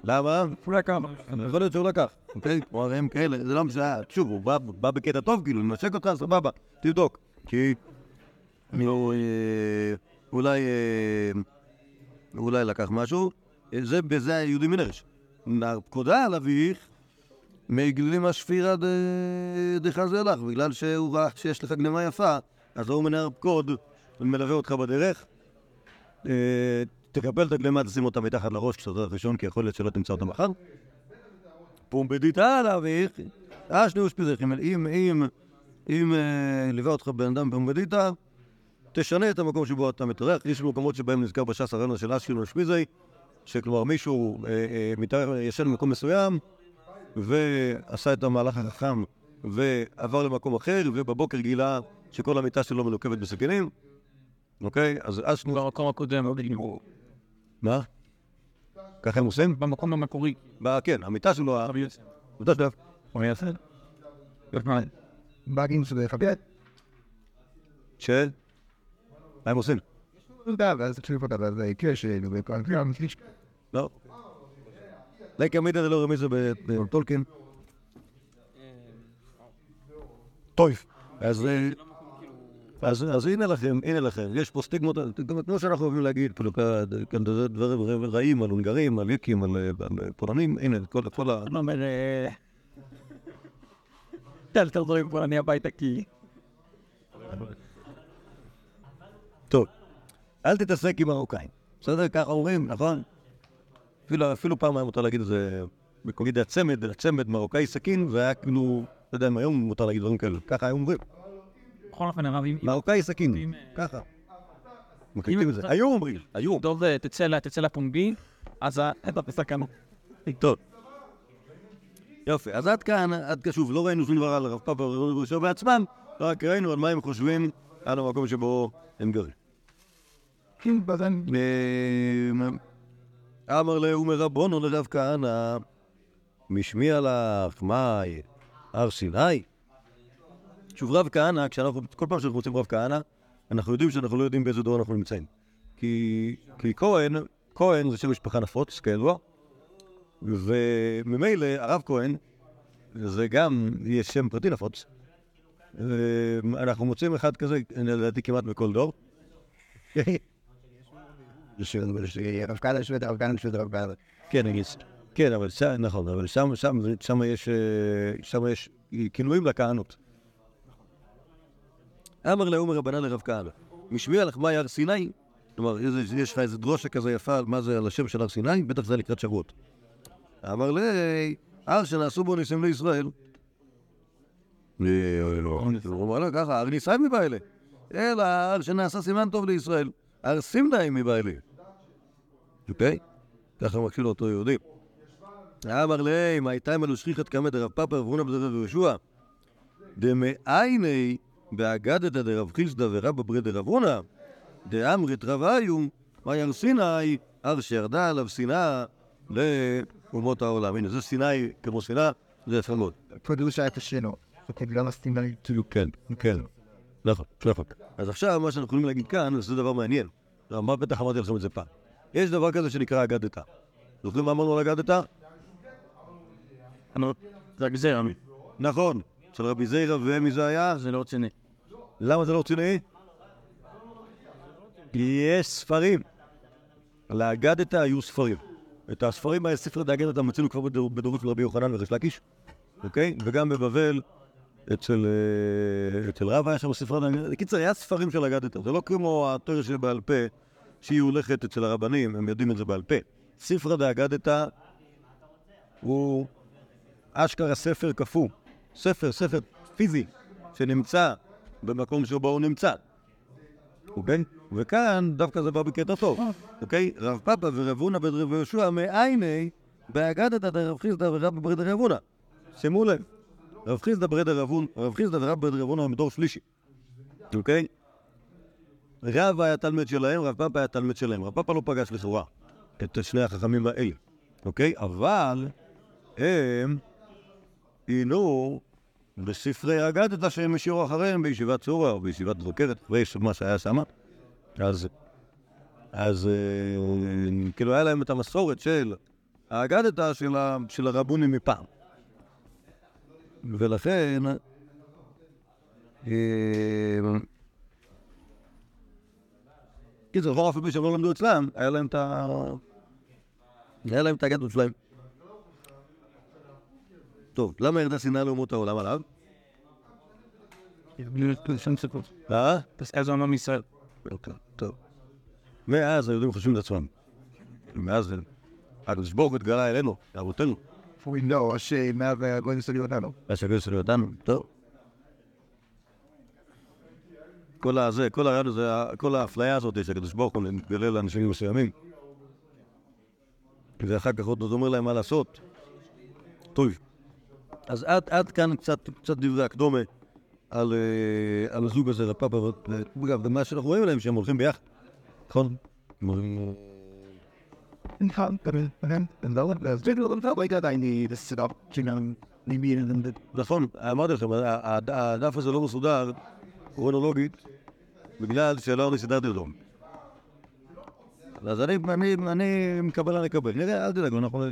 למה? 0.04 0.44
אולי 0.66 0.82
כמה. 0.82 1.08
יכול 1.48 1.60
להיות 1.60 1.72
שהוא 1.72 1.88
לקח, 1.88 2.12
אוקיי? 2.34 2.60
כלומר, 2.70 2.92
הם 2.92 3.08
כאלה, 3.08 3.38
זה 3.38 3.54
לא 3.54 3.64
משנה, 3.64 3.96
שוב, 4.08 4.28
הוא 4.28 4.40
בא, 4.80 4.90
בקטע 4.90 5.20
טוב, 5.20 5.44
כאילו, 5.44 5.62
נשק 5.62 5.94
אותך, 5.94 6.10
סבבה, 6.14 6.50
תבדוק. 6.80 7.18
כי... 7.46 7.74
הוא, 8.80 9.14
אה, 9.14 9.18
אולי... 10.32 10.60
אה, 10.60 11.40
אולי 12.36 12.64
לקח 12.64 12.88
משהו, 12.90 13.30
אה, 13.74 13.78
זה 13.82 14.02
בזה 14.02 14.36
היהודי 14.36 14.66
מנרש. 14.66 15.04
נרקודה 15.46 16.24
על 16.24 16.34
אביך, 16.34 16.78
מגלימה 17.68 18.28
השפירה 18.28 18.74
דחזה 19.80 20.22
לך, 20.22 20.38
בגלל 20.38 20.72
שהוא 20.72 21.16
ראה 21.16 21.28
שיש 21.34 21.64
לך 21.64 21.72
גנימה 21.72 22.04
יפה, 22.04 22.36
אז 22.74 22.88
הוא 22.88 23.04
מנהר 23.04 23.30
פקוד 23.30 23.70
ומלווה 24.20 24.54
אותך 24.54 24.72
בדרך. 24.72 25.24
אה, 26.26 26.82
תקבל 27.12 27.46
את 27.46 27.52
הגלימה, 27.52 27.84
תשים 27.84 28.04
אותה 28.04 28.20
מתחת 28.20 28.52
לראש 28.52 28.76
כשאתה 28.76 28.90
הולך 28.90 29.12
ראשון, 29.12 29.36
כי 29.36 29.46
יכול 29.46 29.64
להיות 29.64 29.76
שלא 29.76 29.90
תמצא 29.90 30.12
אותה 30.12 30.24
מחר. 30.24 30.46
פומבדיתא 31.88 32.40
על 32.40 32.66
אביך, 32.66 33.10
אשני 33.68 34.02
ושפיזיכם, 34.02 34.52
אם, 35.88 36.14
ליווה 36.72 36.92
אותך 36.92 37.08
בן 37.08 37.26
אדם 37.26 37.50
פומבדיתא, 37.50 38.10
תשנה 38.92 39.30
את 39.30 39.38
המקום 39.38 39.66
שבו 39.66 39.90
אתה 39.90 40.06
מתארח. 40.06 40.46
יש 40.46 40.62
מקומות 40.62 40.94
שבהם 40.94 41.22
נזכר 41.22 41.44
בש"ס 41.44 41.74
הרעיון 41.74 41.96
של 41.96 42.12
אשקלון 42.12 42.42
ושפיזי, 42.42 42.84
שכלומר 43.44 43.84
מישהו 43.84 44.44
אה, 44.46 44.94
אה, 45.14 45.42
ישן 45.42 45.64
במקום 45.64 45.90
מסוים, 45.90 46.38
ועשה 47.16 48.12
את 48.12 48.22
המהלך 48.22 48.56
החכם, 48.56 49.04
ועבר 49.44 50.22
למקום 50.22 50.54
אחר, 50.54 50.82
ובבוקר 50.94 51.38
גילה 51.38 51.80
שכל 52.12 52.38
המיטה 52.38 52.62
שלו 52.62 52.84
מנוקבת 52.84 53.18
בסכינים. 53.18 53.70
אוקיי? 54.60 54.96
אז 55.02 55.22
אשנו... 55.24 55.54
במקום 55.54 55.88
הקודם, 55.88 56.26
מה? 57.62 57.80
ככה 59.02 59.20
הם 59.20 59.26
עושים? 59.26 59.58
במקום 59.58 59.92
המקורי. 59.92 60.34
כן, 60.84 61.02
המיטה 61.02 61.34
שלו. 61.34 61.60
המיטה 61.60 61.90
שלו, 61.90 62.70
הוא 63.12 63.34
סד? 63.34 63.52
באגים 65.46 65.84
שזה 65.84 66.08
חביית. 66.08 66.38
של... 67.98 68.30
מה 69.46 69.50
הם 69.50 69.56
עושים? 69.56 69.78
לא. 73.74 73.88
לקה 75.38 75.60
מידע 75.60 75.82
זה 75.82 75.88
לא 75.88 76.02
רמיזה 76.02 76.26
בטולקין. 76.66 77.24
טויף. 80.54 80.86
אז... 81.20 81.46
אה, 81.46 81.68
אז, 82.82 83.26
הנה 83.26 83.46
לכם, 83.46 83.78
הנה 83.84 84.00
לכם, 84.00 84.28
יש 84.34 84.50
פה 84.50 84.62
סטיגמות, 84.62 84.96
כמו 85.46 85.58
שאנחנו 85.58 85.84
אוהבים 85.84 86.02
להגיד, 86.02 86.32
כאילו, 86.32 86.52
כאן 87.10 87.26
זה 87.26 87.48
דברים 87.48 88.04
רעים 88.04 88.42
על 88.42 88.50
הונגרים, 88.50 88.98
על 88.98 89.10
יקים, 89.10 89.42
על, 89.42 89.56
על 89.56 90.10
פולנים, 90.16 90.58
הנה, 90.58 90.78
כל, 90.86 91.30
ה... 91.30 91.42
אני 91.46 91.58
אומר... 91.58 91.76
אל 94.56 94.70
תחזור 94.70 94.96
פה 95.10 95.24
אני 95.24 95.38
הביתה 95.38 95.70
כי... 95.70 96.04
טוב, 99.52 99.66
אל 100.46 100.56
תתעסק 100.56 101.00
עם 101.00 101.08
מרוקאים. 101.08 101.48
בסדר? 101.80 102.08
ככה 102.08 102.30
אומרים, 102.30 102.66
נכון? 102.66 103.02
אפילו, 104.06 104.32
אפילו 104.32 104.58
פעם 104.58 104.76
היה 104.76 104.84
מותר 104.84 105.00
להגיד 105.00 105.20
את 105.20 105.26
זה, 105.26 105.62
נגיד 106.20 106.38
הצמד, 106.38 106.84
הצמד 106.84 107.28
מרוקאי 107.28 107.66
סכין, 107.66 108.08
והיה 108.10 108.34
כאילו, 108.34 108.62
לא 108.62 108.86
יודע 109.16 109.26
אם 109.26 109.36
היום 109.36 109.54
מותר 109.54 109.86
להגיד 109.86 110.02
דברים 110.02 110.18
כאלה, 110.18 110.38
ככה 110.46 110.66
היו 110.66 110.74
אומרים. 110.74 110.98
בכל 111.90 112.06
אופן 112.06 112.26
הרב, 112.26 112.44
אם... 112.44 112.58
מרוקאי 112.62 113.02
סכין, 113.02 113.34
אם- 113.36 113.52
ככה. 113.74 114.00
מקליטים 115.14 115.48
את 115.48 115.54
זה. 115.54 115.62
היו 115.64 115.86
אומרים, 115.86 116.16
היו. 116.34 116.58
טוב, 116.60 116.84
אה, 116.84 116.98
תצא 116.98 117.26
לפומבי, 117.60 118.14
אז 118.60 118.78
ה- 118.78 118.92
אתה 119.08 119.20
בסכנה. 119.22 119.66
טוב. 120.38 120.56
יופי, 122.26 122.52
אז 122.52 122.66
עד 122.66 122.82
כאן, 122.82 123.12
עד 123.12 123.40
כאן, 123.40 123.52
שוב, 123.52 123.72
לא 123.72 123.86
ראינו 123.86 124.04
שום 124.06 124.16
דבר 124.16 124.28
על 124.28 124.46
הרב 124.46 124.58
פאפה 124.58 124.82
ורבי 124.82 125.20
ראשון 125.20 125.42
בעצמם, 125.42 125.84
רק 126.20 126.44
ראינו 126.44 126.72
על 126.72 126.78
מה 126.78 126.88
הם 126.88 127.02
חושבים 127.02 127.50
על 127.84 127.98
המקום 127.98 128.26
שבו 128.26 128.70
הם 129.00 129.12
גרים. 129.12 129.41
בזן 130.66 131.24
אה, 133.48 133.60
אמר 133.60 133.78
לאום 133.78 134.10
רבונו 134.10 134.60
לרב 134.60 134.86
כהנא, 134.90 135.56
משמיע 136.50 137.00
לך, 137.00 137.62
מאי, 137.62 138.22
הר 138.72 138.90
סיני? 138.90 139.42
שוב, 140.74 140.90
רב 140.90 141.08
כהנא, 141.08 141.48
כשאנחנו, 141.48 141.80
כל 141.96 142.06
פעם 142.08 142.20
שאנחנו 142.20 142.36
רוצים 142.36 142.56
רב 142.56 142.66
כהנא, 142.68 142.98
אנחנו 143.50 143.72
יודעים 143.72 143.90
שאנחנו 143.90 144.16
לא 144.16 144.24
יודעים 144.24 144.44
באיזה 144.44 144.62
דור 144.62 144.78
אנחנו 144.78 144.94
נמצאים. 144.94 145.24
כי, 145.76 146.36
כי 146.58 146.74
כהן, 146.74 147.12
כהן 147.54 147.90
זה 147.90 147.96
שם 147.96 148.10
משפחה 148.10 148.40
נפוץ, 148.40 148.80
כידוע, 148.80 149.16
וממילא 150.22 151.46
הרב 151.58 151.82
כהן, 151.86 152.16
זה 152.94 153.28
גם 153.28 153.70
יש 153.84 154.06
שם 154.06 154.28
פרטי 154.28 154.50
נפוץ. 154.50 154.84
אנחנו 156.56 156.84
מוצאים 156.84 157.14
אחד 157.14 157.36
כזה, 157.36 157.58
לדעתי 157.76 158.22
כמעט 158.22 158.44
בכל 158.44 158.72
דור. 158.72 158.92
רב 162.48 162.56
קאדה 162.56 162.84
שווה, 162.84 163.08
רב 163.08 163.16
קאדה 163.16 163.38
שווה, 163.38 163.62
רב 163.62 163.72
קאדה. 163.72 163.92
כן, 164.30 164.46
נגיד, 164.46 164.64
כן, 165.14 165.32
אבל 165.32 165.48
שם, 165.48 165.74
נכון, 165.78 166.08
אבל 166.08 166.26
שם, 166.26 166.56
שם, 166.56 166.78
שם 167.00 167.22
יש, 167.22 167.48
אה, 167.48 167.54
שם 168.22 168.46
יש 168.46 168.68
כינויים 169.12 169.46
לכהנות. 169.46 169.96
אמר 172.32 172.48
לאומר 172.48 172.74
רבנן 172.74 173.02
לרב 173.02 173.20
כהנא, 173.24 173.50
משמיע 173.90 174.24
לך 174.24 174.38
מהי 174.38 174.56
הר 174.56 174.68
סיני? 174.68 175.10
כלומר, 175.56 175.76
יש 176.16 176.32
לך 176.32 176.38
איזה 176.38 176.58
דרושה 176.58 176.88
כזה 176.88 177.12
יפה 177.12 177.40
מה 177.46 177.60
זה 177.60 177.78
על 177.78 177.86
השם 177.86 178.08
של 178.08 178.22
הר 178.22 178.28
סיני? 178.28 178.62
בטח 178.62 178.84
זה 178.84 178.96
לקראת 178.96 179.18
שבועות. 179.18 179.52
אמר 180.52 180.70
לי, 180.70 181.34
הר 181.66 181.84
שנעשו 181.84 182.24
בו 182.24 182.36
ניסים 182.36 182.64
לישראל. 182.64 183.06
הוא 184.78 184.86
אומר 185.84 186.18
לו 186.18 186.26
ככה, 186.32 186.60
הר 186.60 186.64
ניסאי 186.64 186.96
מבעלה. 186.98 187.36
אלא 187.94 188.22
הר 188.22 188.60
שנעשה 188.60 189.02
סימן 189.02 189.30
טוב 189.30 189.46
לישראל. 189.46 189.90
הר 190.22 190.40
סימנאי 190.40 190.90
מבעלה. 190.90 191.32
אוקיי? 192.72 192.98
ככה 193.60 193.80
מקשיב 193.80 194.04
לאותו 194.04 194.28
יהודי. 194.28 194.56
אמר 195.66 196.02
לי, 196.02 196.40
מה 196.40 196.50
הייתה 196.50 196.78
מלו 196.78 196.96
שכיחת 196.96 197.28
קמא 197.28 197.50
דרב 197.50 197.70
פאפא 197.70 197.94
רבונה 197.94 198.24
בדרב 198.24 198.52
יהושע? 198.52 198.96
דמעייני 199.98 201.16
באגדתא 201.52 202.22
דרב 202.22 202.52
חיסדא 202.56 202.88
ורבא 202.90 203.22
ברי 203.22 203.40
דרב 203.40 203.66
הונא, 203.66 204.00
דאמרית 204.66 205.24
רב 205.24 205.42
איום, 205.42 205.88
מה 206.24 206.36
יר 206.36 206.52
סיני, 206.52 207.16
הר 207.42 207.60
שירדה 207.60 208.10
עליו 208.10 208.28
שנאה 208.28 208.84
לאומות 209.30 210.42
העולם. 210.42 210.76
הנה, 210.76 210.88
זה 210.88 211.02
סיני 211.02 211.52
כמו 211.62 211.80
שנאה, 211.80 212.10
זה 212.46 212.58
יפה 212.58 212.74
מאוד. 212.74 212.92
פרודושה 213.22 213.66
את 213.66 213.76
השנו. 213.76 214.16
בגלל 214.60 214.88
הסטימלי. 214.88 215.34
כן, 215.70 215.88
כן. 216.18 216.36
נכון, 217.04 217.24
נכון. 217.46 217.64
אז 217.98 218.08
עכשיו, 218.08 218.40
מה 218.40 218.52
שאנחנו 218.52 218.66
יכולים 218.66 218.84
להגיד 218.84 219.06
כאן, 219.06 219.40
זה 219.40 219.56
דבר 219.56 219.72
מעניין. 219.72 220.06
מה 220.50 220.76
בטח 220.76 221.00
אמרתי 221.00 221.18
לכם 221.18 221.36
את 221.36 221.40
זה 221.40 221.48
פעם. 221.48 221.81
יש 222.14 222.30
דבר 222.30 222.52
כזה 222.52 222.70
שנקרא 222.70 223.04
אגדתא. 223.04 223.40
זוכרים 224.02 224.24
מה 224.24 224.30
אמרנו 224.30 224.58
על 224.58 224.68
אגדתא? 224.68 225.00
זה 227.74 227.98
עמי. 227.98 228.14
נכון. 228.58 229.00
של 229.32 229.44
רבי 229.44 229.66
זיירא 229.66 229.96
ומי 230.02 230.30
זה 230.30 230.46
היה? 230.46 230.78
זה 230.78 230.90
לא 230.90 231.00
רציני. 231.00 231.28
למה 232.00 232.24
זה 232.24 232.32
לא 232.32 232.38
רציני? 232.38 232.78
יש 234.94 235.46
ספרים. 235.46 236.00
לאגדתא 237.10 237.76
היו 237.76 238.02
ספרים. 238.02 238.36
את 238.92 239.02
הספרים 239.02 239.46
האלה, 239.46 239.56
ספר 239.56 239.82
דאגדתא 239.82 240.20
מצינו 240.20 240.50
כבר 240.50 240.60
בדור- 240.60 240.90
בדורות 240.90 241.20
של 241.20 241.28
רבי 241.28 241.42
יוחנן 241.42 241.74
וריש 241.74 241.92
לקיש, 241.92 242.20
אוקיי? 242.84 243.16
וגם 243.24 243.48
בבבל, 243.48 244.00
אצל, 244.72 245.06
אה, 245.06 246.08
אצל 246.08 246.28
רב 246.28 246.48
היה 246.48 246.58
שם 246.58 246.72
ספר 246.72 246.98
דאגדתא. 247.00 247.30
בקיצר, 247.30 247.56
היה 247.56 247.74
ספרים 247.74 248.10
של 248.10 248.24
אגדתא. 248.24 248.60
זה 248.64 248.72
לא 248.72 248.82
כמו 248.86 249.32
התיאוריה 249.34 249.64
שבעל 249.64 250.00
פה, 250.00 250.12
שהיא 250.82 251.00
הולכת 251.00 251.44
אצל 251.44 251.64
הרבנים, 251.64 252.16
הם 252.16 252.28
יודעים 252.28 252.50
את 252.50 252.56
זה 252.56 252.64
בעל 252.64 252.82
פה. 252.82 252.94
ספרא 253.38 253.76
דאגדתא 253.76 254.46
הוא 255.80 256.26
אשכרה 257.12 257.54
ספר 257.54 257.92
קפוא. 257.92 258.28
ספר, 258.74 259.12
ספר 259.12 259.38
פיזי, 259.76 260.04
שנמצא 260.54 261.14
במקום 261.62 262.04
שבו 262.04 262.28
הוא 262.28 262.40
נמצא. 262.40 262.72
אוקיי? 263.88 264.24
וכאן 264.52 265.12
דווקא 265.16 265.42
זה 265.42 265.50
בא 265.50 265.62
בקטע 265.62 265.94
טוב, 265.94 266.20
אוקיי? 266.62 266.92
רב 266.98 267.20
פאפא 267.24 267.50
ורב 267.54 267.80
הונא 267.80 267.98
בן 267.98 268.14
רב 268.14 268.32
יהושע 268.32 268.70
מעייני 268.70 269.50
באגדתא 269.88 270.50
דרב 270.50 270.78
חיסדא 270.78 271.04
ורב 271.04 271.38
ברד 271.38 271.60
רב 271.60 271.80
הונא. 271.80 271.96
שימו 272.56 272.84
לב, 272.84 273.02
רב 273.66 273.82
חיסדא 273.82 274.06
רב 274.76 274.94
חיסדא 274.94 275.16
ורב 275.16 275.40
ברד 275.40 275.54
רב 275.54 275.68
הונא 275.68 275.82
הם 275.82 275.94
דור 275.94 276.10
שלישי, 276.10 276.40
אוקיי? 277.34 277.66
רב 279.04 279.40
היה 279.40 279.56
תלמיד 279.56 279.88
שלהם, 279.88 280.22
רב 280.22 280.36
פאפא 280.36 280.58
היה 280.58 280.68
תלמיד 280.68 280.96
שלהם. 280.96 281.24
רב 281.24 281.34
פאפא 281.34 281.52
לא 281.52 281.62
פגש 281.64 281.92
לכאורה 281.92 282.24
את 282.82 282.98
שני 283.02 283.22
החכמים 283.22 283.66
האלה, 283.66 283.94
אוקיי? 284.44 284.72
אבל 284.76 285.48
הם 286.18 286.78
עיינו 287.86 288.60
בספרי 289.18 289.88
אגדתא 289.88 290.30
שהם 290.30 290.54
השאירו 290.54 290.84
אחריהם 290.84 291.22
בישיבת 291.22 291.60
צורה 291.60 291.90
או 291.90 292.00
בישיבת 292.00 292.36
דרוקרת, 292.36 292.90
מה 293.20 293.34
שהיה 293.34 293.58
שם. 293.58 293.76
אז, 294.58 294.88
אז 295.92 296.28
אה, 296.28 297.52
כאילו 297.56 297.74
היה 297.74 297.82
להם 297.82 298.02
את 298.02 298.10
המסורת 298.10 298.60
של 298.60 298.94
האגדתא 299.50 300.14
של, 300.14 300.32
של 300.68 300.86
הרבונים 300.86 301.30
מפעם. 301.30 301.64
ולכן, 303.44 304.22
אה, 310.12 310.20
קיצר, 310.20 310.32
לא 310.32 310.50
אף 310.50 310.56
על 310.56 310.62
פי 310.62 310.72
שהם 310.72 310.82
לא 310.82 310.92
למדו 310.92 311.12
אצלם, 311.12 311.48
היה 311.54 311.70
להם 311.70 311.86
את 311.86 311.94
ה... 311.94 312.26
היה 313.84 314.02
להם 314.02 314.16
את 314.16 314.22
האגדות 314.22 314.50
שלהם. 314.50 314.72
טוב, 317.34 317.54
למה 317.60 317.80
ירדה 317.80 317.98
שנאה 317.98 318.24
לאומות 318.24 318.52
העולם 318.52 318.76
עליו? 318.76 319.00
אה? 322.30 322.58
אז 322.94 323.08
הוא 323.08 323.14
אמר 323.14 323.26
מישראל. 323.26 323.62
אוקיי, 324.10 324.32
טוב. 324.56 324.74
מאז 325.68 326.08
היהודים 326.08 326.32
חושבים 326.32 326.54
את 326.54 326.58
עצמם. 326.58 326.86
מאז 327.74 328.14
הקדוש 328.86 329.12
ברוך 329.12 329.30
הוא 329.30 329.36
התגלה 329.36 329.70
אלינו, 329.70 329.96
לאבותינו. 330.14 330.56
We 331.06 331.20
know 331.30 331.58
שמהווה 331.58 332.40
גויים 332.40 332.60
סוליוננו. 332.60 333.12
והשגריר 333.28 333.60
שלו 333.60 333.78
אותנו, 333.78 334.06
טוב. 334.24 334.51
כל 337.62 337.78
הזה, 337.78 338.10
כל 338.10 338.26
הרעיון 338.26 338.46
הזה, 338.46 338.70
כל 338.96 339.14
האפליה 339.14 339.56
הזאת 339.56 339.84
שהקדוש 339.84 340.12
ברוך 340.12 340.34
הוא 340.34 340.42
מתגלה 340.42 340.90
לאנשים 340.90 341.30
מסוימים. 341.30 341.70
ואחר 343.80 344.12
כך 344.12 344.24
עוד 344.24 344.42
אומר 344.42 344.68
להם 344.68 344.84
מה 344.84 344.92
לעשות. 344.92 345.40
טוב. 346.52 346.68
אז 347.68 347.84
עד, 347.84 348.02
עד 348.10 348.30
כאן 348.30 348.56
קצת, 348.56 348.90
קצת 348.90 349.16
דברי 349.16 349.44
הקדומה 349.44 349.78
על, 350.50 350.72
אה, 350.72 351.56
על 351.56 351.64
הזוג 351.64 351.88
הזה, 351.88 352.04
רפאפה, 352.04 352.50
אגב, 353.04 353.20
ומה 353.24 353.44
שאנחנו 353.44 353.68
רואים 353.68 353.82
עליהם 353.82 354.00
שהם 354.00 354.14
הולכים 354.14 354.38
ביחד, 354.38 354.58
נכון? 355.30 355.56
נכון, 363.34 363.66
אמרתי 363.76 364.12
לכם, 364.12 364.26
הדף 364.88 365.36
הזה 365.36 365.52
לא 365.52 365.60
מסודר 365.60 366.10
כרונולוגית 366.74 367.36
בגלל 368.20 368.58
שלא 368.58 368.92
סידרתי 368.96 369.26
אותו. 369.26 369.46
אז 371.46 371.60
אני, 371.60 371.76
אני, 371.88 372.14
אני 372.14 372.80
מקבל, 372.80 373.16
אני 373.16 373.26
אקבל. 373.26 373.52
נראה, 373.52 373.86
אל 373.86 373.92
תדאגו, 373.92 374.18
אנחנו... 374.18 374.44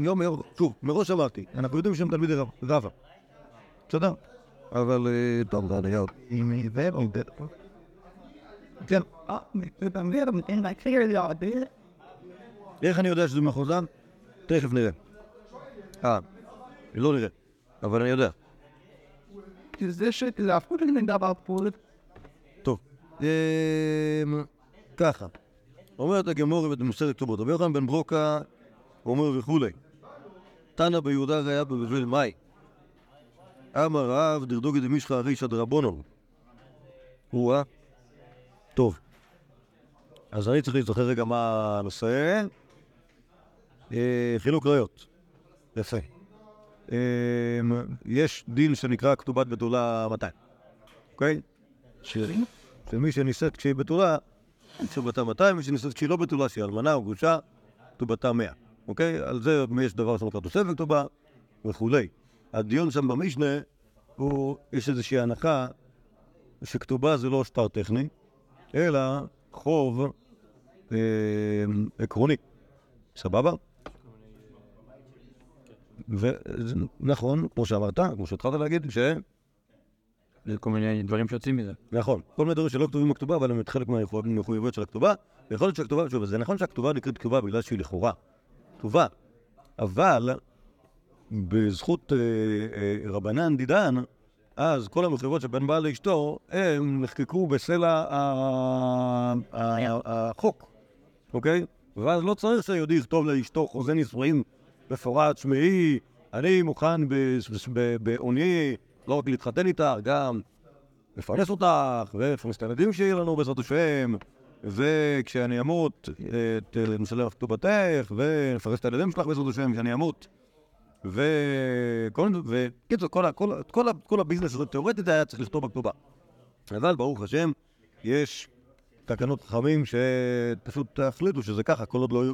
יום, 0.00 0.22
יום, 0.22 0.42
שוב, 0.58 0.72
מראש 0.82 1.10
אמרתי, 1.10 1.44
אנחנו 1.54 1.76
יודעים 1.76 1.94
שהם 1.94 2.10
תלמידי 2.10 2.34
רב- 2.34 2.48
רבא. 2.62 2.88
בסדר? 3.88 4.12
אבל... 4.72 5.06
אה, 5.06 5.44
טוב, 5.50 5.68
זה 5.68 5.88
היה 5.88 5.98
עוד. 5.98 6.10
אם 6.30 6.68
זה 6.74 6.90
זה. 7.38 7.44
כן, 8.86 9.00
אה, 9.30 9.38
אומר. 9.54 9.66
איך 12.82 12.98
אני 12.98 13.08
יודע 13.08 13.28
שזה 13.28 13.40
מחוזן? 13.40 13.84
תכף 14.46 14.72
נראה. 14.72 14.90
אה, 16.04 16.18
לא 16.94 17.12
נראה, 17.14 17.28
אבל 17.82 18.00
אני 18.00 18.10
יודע. 18.10 18.30
זה 19.88 20.12
שלהפוך 20.12 20.76
פה, 21.44 21.56
טוב, 22.62 22.78
אמ, 23.20 23.26
ככה, 24.96 25.26
אומרת 25.98 26.28
הגמור 26.28 26.74
במסכת 26.74 27.16
כתובות, 27.16 27.40
רבי 27.40 27.50
יוחנן 27.50 27.72
בן 27.72 27.86
ברוקה 27.86 28.40
אומר 29.06 29.38
וכולי, 29.38 29.70
תנא 30.74 31.00
ביהודה 31.00 31.40
ראיה 31.40 31.64
בבבל 31.64 32.04
מאי, 32.04 32.32
אמר 33.76 34.10
רב 34.10 34.44
דרדוגי 34.44 34.80
דמישחא 34.80 35.14
רישא 35.14 35.46
דרבונון. 35.46 36.02
או-אה, 37.32 37.62
טוב. 38.74 38.98
אז 40.30 40.48
אני 40.48 40.62
צריך 40.62 40.76
להזכר 40.76 41.02
רגע 41.02 41.24
מה 41.24 41.78
הנושא. 41.78 42.42
אה, 43.92 44.36
חילוק 44.38 44.66
ראיות. 44.66 45.06
יפה. 45.76 46.17
אה, 46.92 47.60
יש 48.06 48.44
דין 48.48 48.74
שנקרא 48.74 49.14
כתובת 49.14 49.46
בתולה 49.46 50.06
200, 50.10 50.32
אוקיי? 51.12 51.40
שמי 52.90 53.12
שנישאת 53.12 53.56
כשהיא 53.56 53.74
בתולה, 53.74 54.16
כתובתה 54.90 55.24
200, 55.24 55.56
מי 55.56 55.62
שנישאת 55.62 55.94
כשהיא 55.94 56.08
לא 56.08 56.16
בתולה, 56.16 56.48
שהיא 56.48 56.64
אלמנה 56.64 56.94
או 56.94 57.02
גרושה, 57.02 57.38
כתובתה 57.96 58.32
100, 58.32 58.52
אוקיי? 58.88 59.18
על 59.18 59.42
זה 59.42 59.64
יש 59.82 59.94
דבר 59.94 60.18
שנקרא 60.18 60.40
תוספת 60.40 60.66
כתובה 60.70 61.04
וכולי. 61.64 62.08
הדיון 62.52 62.90
שם 62.90 63.08
במשנה, 63.08 63.58
הוא, 64.16 64.56
יש 64.72 64.88
איזושהי 64.88 65.18
הנחה 65.18 65.66
שכתובה 66.64 67.16
זה 67.16 67.30
לא 67.30 67.44
שטר 67.44 67.68
טכני, 67.68 68.08
אלא 68.74 69.00
חוב 69.52 70.12
אה, 70.92 70.98
עקרוני. 71.98 72.36
סבבה? 73.16 73.52
ונכון, 76.08 77.48
כמו 77.54 77.66
שאמרת, 77.66 78.00
כמו 78.14 78.26
שהתחלת 78.26 78.60
להגיד, 78.60 78.90
ש... 78.90 78.98
זה 80.44 80.58
כל 80.58 80.70
מיני 80.70 81.02
דברים 81.02 81.28
שיוצאים 81.28 81.56
מזה. 81.56 81.72
נכון, 81.92 82.20
כל 82.36 82.44
מיני 82.44 82.54
דברים 82.54 82.68
שלא 82.68 82.86
כתובים 82.86 83.08
בכתובה, 83.08 83.36
אבל 83.36 83.50
הם 83.50 83.62
חלק 83.66 83.88
מהמחויבויות 83.88 84.74
של 84.74 84.82
הכתובה. 84.82 85.14
ויכול 85.50 85.66
להיות 85.66 85.76
שהכתובה, 85.76 86.10
שוב, 86.10 86.24
זה 86.24 86.38
נכון 86.38 86.58
שהכתובה 86.58 86.92
נקראת 86.92 87.18
כתובה 87.18 87.40
בגלל 87.40 87.62
שהיא 87.62 87.78
לכאורה 87.78 88.12
כתובה, 88.78 89.06
אבל 89.78 90.30
בזכות 91.32 92.12
אה, 92.12 92.16
אה, 92.16 93.10
רבנן 93.10 93.56
דידן, 93.56 93.94
אז 94.56 94.88
כל 94.88 95.04
המחויבויות 95.04 95.42
שבין 95.42 95.66
בעל 95.66 95.82
לאשתו, 95.82 96.38
הם 96.48 97.02
נחקקו 97.02 97.46
בסלע 97.46 98.04
החוק, 100.04 100.72
אוקיי? 101.34 101.66
ואז 101.96 102.22
לא 102.24 102.34
צריך 102.34 102.62
שהיהודי 102.62 102.94
יכתוב 102.94 103.26
לאשתו 103.26 103.66
חוזה 103.66 103.94
נישואים 103.94 104.42
מפורט, 104.90 105.38
שמעי, 105.38 105.98
אני 106.34 106.62
מוכן 106.62 107.08
ב- 107.08 107.38
ב- 107.72 107.96
בעוני 108.02 108.76
לא 109.08 109.14
רק 109.14 109.28
להתחתן 109.28 109.66
איתך, 109.66 109.84
גם 110.02 110.40
לפרנס 111.16 111.50
אותך, 111.50 111.66
ולפרנס 112.14 112.56
את 112.56 112.62
הילדים 112.62 112.92
שיהיה 112.92 113.14
לנו 113.14 113.36
בעזרת 113.36 113.58
השם, 113.58 114.14
וכשאני 114.64 115.60
אמות, 115.60 116.08
אה, 116.32 116.58
ת- 116.70 116.76
נשלם 116.76 117.26
לך 117.26 117.32
כתובתך, 117.32 118.12
ונפרס 118.16 118.80
את 118.80 118.84
הילדים 118.84 119.10
שלך 119.10 119.26
בעזרת 119.26 119.46
השם, 119.48 119.72
כשאני 119.72 119.92
אמות. 119.94 120.26
וקיצור, 122.46 123.08
כל, 124.06 124.20
הביזנס 124.20 124.54
הזה 124.54 124.66
תאורטית 124.66 125.08
היה 125.08 125.24
צריך 125.24 125.42
לכתוב 125.42 125.66
בכתובה. 125.66 125.90
אבל 126.70 126.96
ברוך 126.96 127.22
השם, 127.22 127.52
יש 128.04 128.48
תקנות 129.04 129.42
חכמים 129.42 129.82
שפשוט 129.84 131.00
החליטו 131.00 131.42
שזה 131.42 131.62
ככה, 131.62 131.86
כל 131.86 131.98
עוד 131.98 132.12
לא, 132.12 132.24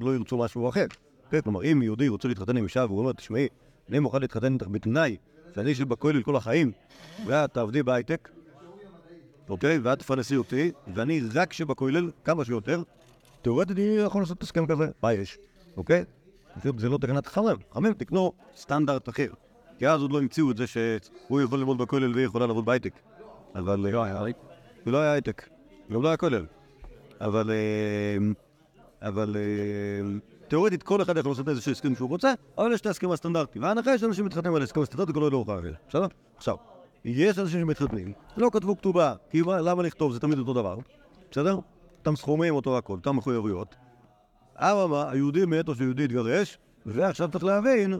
לא 0.00 0.14
ירצו 0.14 0.38
משהו 0.38 0.68
אחר. 0.68 0.86
כן, 1.30 1.40
כלומר, 1.40 1.64
אם 1.64 1.82
יהודי 1.82 2.08
רוצה 2.08 2.28
להתחתן 2.28 2.56
עם 2.56 2.64
אישה 2.64 2.84
והוא 2.88 2.98
אומר, 2.98 3.12
תשמעי, 3.12 3.48
אני 3.88 3.98
מוכן 3.98 4.20
להתחתן 4.20 4.52
איתך 4.52 4.66
בתנאי 4.70 5.16
שאני 5.54 5.72
אשב 5.72 5.88
בכולל 5.88 6.22
כל 6.22 6.36
החיים, 6.36 6.72
ואת 7.26 7.54
תעבדי 7.54 7.82
בהייטק, 7.82 8.28
אוקיי? 9.48 9.78
ואת 9.82 9.98
תפרנסי 9.98 10.36
אותי, 10.36 10.70
ואני 10.94 11.20
רק 11.34 11.52
שבכולל 11.52 12.10
כמה 12.24 12.44
שיותר, 12.44 12.82
תאורטית 13.42 13.76
אני 13.76 13.82
יכול 13.82 14.22
לעשות 14.22 14.42
הסכם 14.42 14.66
כזה, 14.66 14.84
מה 15.02 15.12
יש, 15.12 15.38
אוקיי? 15.76 16.04
זה, 16.62 16.88
לא 16.88 16.98
תקנת 16.98 17.26
חכמים, 17.26 17.56
חכמים 17.70 17.92
תקנו 17.94 18.32
סטנדרט 18.56 19.08
אחר. 19.08 19.28
כי 19.78 19.88
אז 19.88 20.00
עוד 20.00 20.12
לא 20.12 20.18
המציאו 20.18 20.50
את 20.50 20.56
זה 20.56 20.66
שהוא 20.66 21.40
יכול 21.40 21.58
ללמוד 21.58 21.78
בכולל 21.78 22.14
והיא 22.14 22.26
יכולה 22.26 22.46
לעבוד 22.46 22.64
בהייטק. 22.64 22.92
אבל... 23.54 23.76
לא 23.76 24.02
היה 24.02 24.22
ולא 24.86 24.98
היה 24.98 25.12
הייטק, 25.12 25.48
גם 25.92 26.02
לא 26.02 26.08
היה 26.08 26.16
כולל. 26.16 26.46
אבל... 27.20 27.50
אה, 27.50 28.16
אבל... 29.08 29.36
תיאורטית 30.54 30.82
כל 30.82 31.02
אחד 31.02 31.16
יכול 31.16 31.30
לעשות 31.32 31.48
איזשהו 31.48 31.72
הסכם 31.72 31.94
שהוא 31.94 32.08
רוצה, 32.08 32.32
אבל 32.58 32.72
יש 32.72 32.80
את 32.80 32.86
ההסכם 32.86 33.10
הסטנדרטי. 33.10 33.58
וההנחה 33.58 33.94
יש 33.94 34.02
אנשים 34.04 34.24
שמתחתנים 34.24 34.54
על 34.54 34.62
הסכם 34.62 34.84
סטנדרטי 34.84 35.12
כל 35.12 35.28
לא 35.32 35.36
הוכרח. 35.36 35.64
בסדר? 35.88 36.06
עכשיו, 36.36 36.56
יש 37.04 37.38
אנשים 37.38 37.60
שמתחתנים, 37.60 38.12
לא 38.36 38.50
כתבו 38.52 38.76
כתובה, 38.78 39.14
כי 39.30 39.42
מה- 39.42 39.60
למה 39.60 39.82
לכתוב? 39.82 40.12
זה 40.12 40.20
תמיד 40.20 40.38
אותו 40.38 40.52
דבר. 40.54 40.76
בסדר? 41.30 41.58
אותם 41.98 42.16
סכומים, 42.16 42.54
אותו 42.54 42.78
הכל, 42.78 42.92
אותם 42.92 43.16
מחויבויות. 43.16 43.74
אממה, 44.60 45.10
היהודי 45.10 45.44
מת 45.44 45.68
או 45.68 45.74
שיהודי 45.74 46.04
התגרש, 46.04 46.58
ועכשיו 46.86 47.28
צריך 47.32 47.44
להבין 47.44 47.98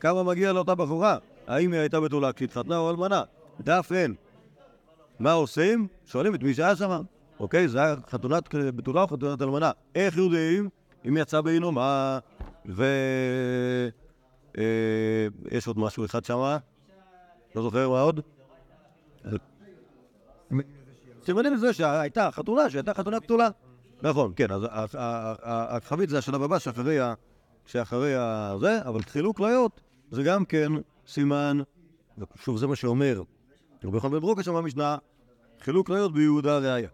כמה 0.00 0.22
מגיע 0.22 0.52
לאותה 0.52 0.74
בחורה. 0.74 1.16
האם 1.46 1.72
היא 1.72 1.80
הייתה 1.80 2.00
בתולה 2.00 2.32
כשהתחתנה 2.32 2.78
או 2.78 2.90
אלמנה? 2.90 3.22
דף 3.60 3.92
אין. 3.94 4.14
מה 5.18 5.32
עושים? 5.32 5.86
שואלים 6.06 6.34
את 6.34 6.42
מי 6.42 6.54
שהיה 6.54 6.76
שם. 6.76 7.02
אוקיי? 7.40 7.68
זה 7.68 7.82
היה 7.82 7.94
חתונת 8.10 8.54
בתולה 8.54 9.02
או 9.02 9.08
חתונת 9.08 9.42
אלמנה. 9.42 9.70
איך 9.94 10.16
יודעים? 10.16 10.68
אם 11.08 11.16
יצא 11.16 11.40
בעינומה, 11.40 12.18
ו... 12.66 12.84
אה, 14.58 15.26
יש 15.50 15.66
עוד 15.66 15.78
משהו 15.78 16.04
אחד 16.04 16.24
שם, 16.24 16.56
לא 17.54 17.62
זוכר 17.62 17.88
מה 17.88 18.00
עוד? 18.00 18.20
סימנים 21.24 21.54
לזה 21.54 21.72
שהייתה 21.72 22.30
חתונה, 22.30 22.70
שהייתה 22.70 22.94
חתונה 22.94 23.20
בתולה. 23.20 23.48
נכון, 24.02 24.32
כן, 24.36 24.50
אז 24.50 24.64
ה- 24.64 24.68
ה- 24.68 25.34
ה- 25.42 25.76
הכוכבית 25.76 26.08
זה 26.08 26.18
השלב 26.18 26.42
הבא 26.42 26.58
שאחרי 26.58 27.00
ה... 27.00 27.14
שאחרי 27.66 28.14
ה... 28.16 28.54
זה, 28.60 28.78
אבל 28.84 29.02
חילוק 29.02 29.36
כליות 29.36 29.80
זה 30.10 30.22
גם 30.22 30.44
כן 30.44 30.72
סימן, 31.06 31.58
שוב, 32.34 32.56
זה 32.56 32.66
מה 32.66 32.76
שאומר 32.76 33.22
רבי 33.84 33.98
בן 33.98 34.20
ברוקה 34.20 34.42
שם 34.42 34.54
במשנה, 34.54 34.96
חילוק 35.60 35.86
כליות 35.86 36.12
ביהודה 36.12 36.58
ראיה. 36.58 36.88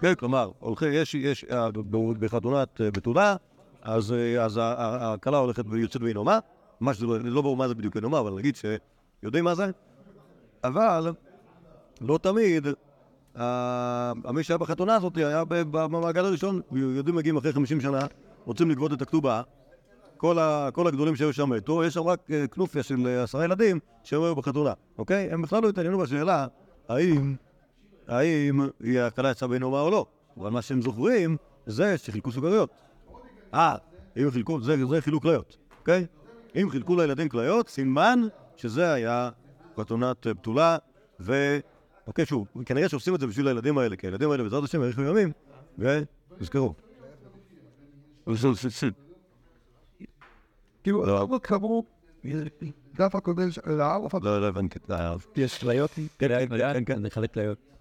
כן, 0.00 0.14
כלומר, 0.14 0.50
הולכים, 0.58 0.92
יש, 0.92 1.14
יש, 1.14 1.44
אה, 1.44 1.68
בחתונת 2.18 2.80
אה, 2.80 2.90
בתולה, 2.90 3.36
אז, 3.82 4.12
אה, 4.12 4.44
אז 4.44 4.60
הכלה 4.62 5.38
הולכת 5.38 5.64
ויוצאת 5.68 6.02
בעינומה, 6.02 6.38
מה 6.80 6.94
שזה 6.94 7.06
לא, 7.06 7.18
לא 7.18 7.42
ברור 7.42 7.56
מה 7.56 7.68
זה 7.68 7.74
בדיוק 7.74 7.94
עינומה, 7.94 8.20
אבל 8.20 8.32
נגיד 8.32 8.56
שיודעים 8.56 9.44
מה 9.44 9.54
זה, 9.54 9.70
אבל 10.64 11.12
לא 12.00 12.18
תמיד 12.18 12.66
מי 14.34 14.42
שהיה 14.42 14.58
בחתונה 14.58 14.94
הזאת 14.94 15.16
היה 15.16 15.44
במעגל 15.70 16.24
הראשון, 16.24 16.60
יהודים 16.72 17.14
מגיעים 17.14 17.36
אחרי 17.36 17.52
50 17.52 17.80
שנה, 17.80 18.06
רוצים 18.44 18.70
לגבות 18.70 18.92
את 18.92 19.02
הכתובה, 19.02 19.42
כל, 20.16 20.38
ה, 20.38 20.68
כל 20.72 20.86
הגדולים 20.86 21.16
שהיו 21.16 21.32
שם 21.32 21.50
מתו, 21.50 21.84
יש 21.84 21.94
שם 21.94 22.02
רק 22.02 22.20
כנופיה 22.50 22.82
של 22.82 23.06
עשרה 23.22 23.44
ילדים 23.44 23.78
שהם 24.02 24.22
היו 24.22 24.34
בחתונה, 24.34 24.72
אוקיי? 24.98 25.28
הם 25.32 25.42
בכלל 25.42 25.62
לא 25.62 25.68
התעניינו 25.68 25.98
בשאלה 25.98 26.46
האם, 26.88 27.34
האם 28.08 28.60
היא 28.80 29.00
הכלה 29.00 29.30
יצאה 29.30 29.48
בעינומה 29.48 29.80
או 29.80 29.90
לא, 29.90 30.06
אבל 30.36 30.50
מה 30.50 30.62
שהם 30.62 30.82
זוכרים 30.82 31.36
זה 31.66 31.98
שחילקו 31.98 32.32
סוכריות. 32.32 32.70
אה, 33.54 33.76
אם 34.16 34.30
חילקו, 34.30 34.60
זה, 34.60 34.86
זה 34.86 35.00
חילוק 35.00 35.22
כליות, 35.22 35.56
אוקיי? 35.80 36.06
אם 36.56 36.70
חילקו 36.70 36.96
לילדים 36.96 37.28
כליות, 37.28 37.68
סימן 37.68 38.20
שזה 38.56 38.92
היה 38.92 39.30
חתונת 39.80 40.26
אה, 40.26 40.34
בתולה, 40.34 40.76
ו... 41.20 41.58
אוקיי, 42.06 42.26
שוב, 42.26 42.46
כנראה 42.66 42.88
שעושים 42.88 43.14
את 43.14 43.20
זה 43.20 43.26
בשביל 43.26 43.48
הילדים 43.48 43.78
האלה, 43.78 43.96
כי 43.96 44.06
הילדים 44.06 44.30
האלה 44.30 44.42
בעזרת 44.42 44.64
השם 44.64 44.80
יאריכו 44.82 45.02
ימים, 45.02 45.32
ותזכרו. 45.78 46.74
כאילו, 50.82 51.06
לא. 51.06 51.28
כמו, 51.42 51.84
דף 52.94 53.14
הקודם 53.14 53.50
של 53.50 53.80
האלף, 53.80 54.14
לא, 54.14 54.40
לא 54.40 54.46
הבנתי. 54.46 54.78
אה, 54.90 55.14
יש 55.36 55.58
כליות? 55.58 55.90
כן, 56.18 56.28
כן, 56.28 56.58
כן, 56.58 56.84
כן. 56.84 57.02
לחלק 57.02 57.34
כליות. 57.34 57.73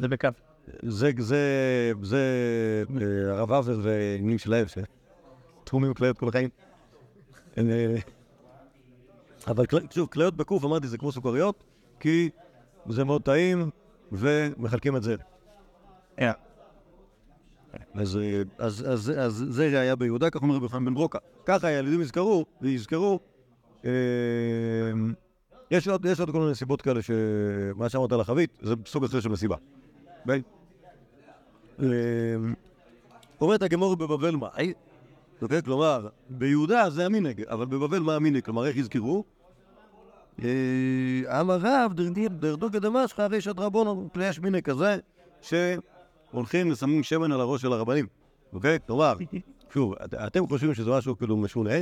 זה 0.00 0.08
בקו. 0.08 0.28
זה, 0.82 1.10
זה, 1.18 1.92
זה 2.02 2.18
אה, 3.00 3.32
הרב 3.32 3.52
אבר 3.52 3.78
ועניינים 3.82 4.38
שלהם, 4.38 4.66
שתחומים 5.64 5.94
כליות 5.94 6.18
כל 6.18 6.28
החיים. 6.28 6.48
אה, 7.58 7.96
אבל 9.46 9.64
שוב, 9.90 10.08
כליות 10.08 10.36
בקוף, 10.36 10.64
אמרתי, 10.64 10.86
זה 10.86 10.98
כמו 10.98 11.12
סוכריות, 11.12 11.64
כי 12.00 12.30
זה 12.88 13.04
מאוד 13.04 13.22
טעים, 13.22 13.70
ומחלקים 14.12 14.96
את 14.96 15.02
זה. 15.02 15.16
אז, 17.94 18.16
אה, 18.16 18.42
אז, 18.58 18.84
אז, 18.88 19.12
אז 19.18 19.44
זה 19.48 19.80
היה 19.80 19.96
ביהודה, 19.96 20.30
כך 20.30 20.42
אומר 20.42 20.54
רבי 20.54 20.64
יוחנן 20.64 20.84
בן 20.84 20.94
ברוקה. 20.94 21.18
ככה 21.46 21.66
הילדים 21.66 22.00
יזכרו, 22.00 22.46
ויזכרו. 22.60 23.20
יש 25.70 25.88
עוד, 25.88 26.04
יש 26.04 26.20
עוד 26.20 26.30
כל 26.30 26.40
מיני 26.40 26.54
סיבות 26.54 26.82
כאלה, 26.82 27.00
שמה 27.02 27.88
שאמרת 27.88 28.12
על 28.12 28.20
החבית, 28.20 28.58
זה 28.62 28.74
סוג 28.86 29.04
אחר 29.04 29.20
של 29.20 29.28
מסיבה. 29.28 29.56
ביי. 30.26 30.42
אה, 31.82 31.86
אומרת 33.40 33.62
הגמור 33.62 33.96
בבבל 33.96 34.36
מאי, 34.36 34.72
אוקיי? 35.42 35.62
כלומר, 35.62 36.08
ביהודה 36.30 36.90
זה 36.90 37.06
המנהג, 37.06 37.42
אבל 37.42 37.66
בבבל 37.66 37.98
מה 37.98 38.14
המנהג? 38.16 38.44
כלומר, 38.44 38.66
איך 38.66 38.76
יזכרו? 38.76 39.24
אה, 40.44 41.40
אמר 41.40 41.58
רב, 41.60 41.92
דרדו 42.40 42.70
כדמשך, 42.72 43.20
הרי 43.20 43.40
שת 43.40 43.58
רבונו, 43.58 44.08
יש 44.20 44.40
מנהג 44.40 44.62
כזה, 44.62 44.96
שהולכים 45.42 46.70
ושמים 46.72 47.02
שמן 47.02 47.32
על 47.32 47.40
הראש 47.40 47.62
של 47.62 47.72
הרבנים, 47.72 48.06
אוקיי? 48.52 48.78
כלומר, 48.86 49.14
שוב, 49.74 49.94
את- 50.04 50.14
אתם 50.14 50.46
חושבים 50.46 50.74
שזה 50.74 50.90
משהו 50.90 51.18
כאילו 51.18 51.36
משונה, 51.36 51.74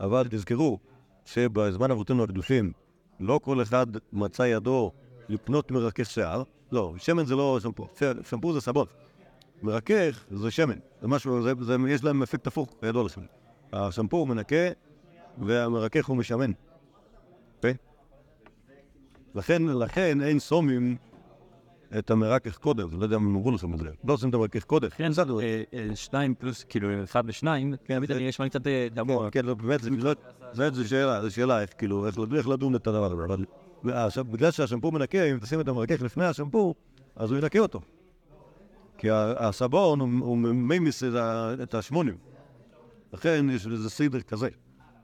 אבל 0.00 0.26
תזכרו 0.30 0.78
שבזמן 1.24 1.90
אבותינו 1.90 2.24
הקדושים, 2.24 2.72
לא 3.20 3.40
כל 3.42 3.62
אחד 3.62 3.86
מצא 4.12 4.42
ידו 4.42 4.92
לקנות 5.28 5.70
מרכך 5.70 6.10
שיער, 6.10 6.42
לא, 6.72 6.94
שמן 6.98 7.24
זה 7.24 7.36
לא 7.36 7.58
שמפו, 7.62 7.86
שמפו 8.28 8.52
זה 8.52 8.60
סבון. 8.60 8.86
מרכך 9.62 10.24
זה 10.30 10.50
שמן, 10.50 10.78
זה 11.02 11.08
משהו, 11.08 11.42
זה, 11.42 11.52
זה, 11.60 11.76
יש 11.88 12.04
להם 12.04 12.22
אפקט 12.22 12.46
הפוך, 12.46 12.74
כידוע 12.80 13.04
לכם. 13.04 13.20
השמפו 13.72 14.16
הוא 14.16 14.28
מנקה 14.28 14.56
והמרכך 15.38 16.06
הוא 16.06 16.16
משמן. 16.16 16.50
אוקיי? 17.56 17.74
לכן, 19.34 19.62
לכן 19.62 20.20
אין 20.20 20.38
סומים 20.38 20.96
את 21.98 22.10
המרכך 22.10 22.56
קודם, 22.58 22.88
לא 22.98 23.04
יודע 23.04 23.16
אם 23.16 23.26
הם 23.26 23.36
אמרו 23.36 23.50
לכם 23.50 23.74
את 23.74 23.78
זה. 23.78 23.88
לא 24.04 24.12
עושים 24.12 24.28
את 24.28 24.34
המרכך 24.34 24.64
קודם. 24.64 24.88
כן, 24.88 25.10
בסדר. 25.10 25.40
אה, 25.40 25.62
אה, 25.74 25.96
שניים 25.96 26.34
פלוס, 26.34 26.64
כאילו, 26.64 27.04
אחד 27.04 27.22
ושניים. 27.26 27.74
כן, 27.84 28.06
זה- 28.06 28.22
יש 28.22 28.40
לי 28.40 28.50
קצת 28.50 28.66
אה, 28.66 28.88
דמוע. 28.94 29.30
כן, 29.30 29.44
לא, 29.44 29.54
באמת, 29.54 29.82
זה 29.82 29.90
לא- 29.90 30.12
באמת 30.56 30.74
זו 30.74 30.88
שאלה, 30.88 31.22
זו 31.22 31.30
שאלה, 31.34 31.60
איך 31.62 31.70
כאילו, 31.78 32.06
איך 32.06 32.18
לדון- 32.18 32.36
איך 32.36 32.48
לדון 32.48 32.74
את 32.74 32.86
הדבר 32.86 33.32
הזה, 33.32 33.42
בגלל 34.30 34.50
שהשמפו 34.50 34.90
מנקה, 34.90 35.24
אם 35.24 35.38
תשים 35.38 35.60
את 35.60 35.68
המרכך 35.68 36.02
לפני 36.02 36.24
השמפו, 36.24 36.74
אז 37.16 37.30
הוא 37.30 37.38
ינקה 37.38 37.58
אותו. 37.58 37.80
כי 38.98 39.08
הסבון, 39.10 40.00
הוא- 40.00 40.38
ממיס 40.38 41.02
את 41.62 41.74
השמונים. 41.74 42.16
לכן 43.12 43.46
יש 43.50 43.66
לזה 43.66 43.90
סדר 43.90 44.20
כזה. 44.20 44.48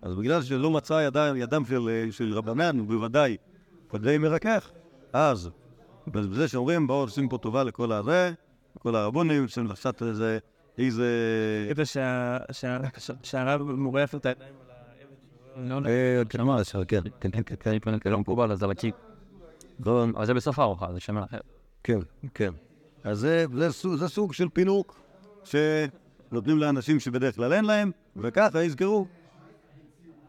אז 0.03 0.15
בגלל 0.15 0.43
שלא 0.43 0.71
מצא 0.71 0.95
ידם, 1.07 1.35
ידם 1.37 1.65
של, 1.65 2.09
של 2.11 2.35
רבנן, 2.35 2.87
בוודאי, 2.87 3.37
כדי 3.91 4.19
מרכך, 4.19 4.71
אז 5.13 5.51
בזה 6.07 6.49
שאומרים, 6.49 6.87
בואו 6.87 7.07
נשים 7.07 7.29
פה 7.29 7.39
טובה 7.39 7.65
לכל 7.65 7.93
הזה, 7.93 8.33
לכל 8.77 8.97
הרבונים, 8.97 9.49
שהם 9.49 9.69
קצת 9.69 10.03
איזה, 10.03 10.39
איזה... 10.79 11.09
שהרב 13.23 13.63
מורח 13.63 14.15
את 14.15 14.27
הידיים 14.27 14.55
על 15.57 15.73
האבן. 15.73 15.87
אה, 15.87 16.23
כן, 16.29 16.41
אמר, 16.41 16.63
כן, 16.89 17.01
כן, 17.21 17.99
כן, 18.01 18.11
לא 18.11 18.19
מקובל, 18.19 18.53
אז 18.53 18.63
על 18.63 18.71
הקיק. 18.71 18.95
לא, 19.87 20.05
אבל 20.17 20.27
זה 20.27 20.35
בסוף 20.35 20.59
הארוחה, 20.59 20.93
זה 20.93 21.01
שמן 21.01 21.23
אחר. 21.23 21.39
כן, 21.85 21.99
כן. 22.35 22.53
אז 23.05 23.19
זה, 23.19 23.47
זה, 23.55 23.73
סוג, 23.73 23.97
זה 23.97 24.07
של 24.33 24.49
פינוק 24.53 25.01
שנותנים 25.45 26.59
לאנשים 26.59 27.01
שבדרך 27.01 27.37
כלל 27.37 27.53
אין 27.53 27.65
להם, 27.65 27.91
וככה 28.17 28.63
יזכרו. 28.63 29.07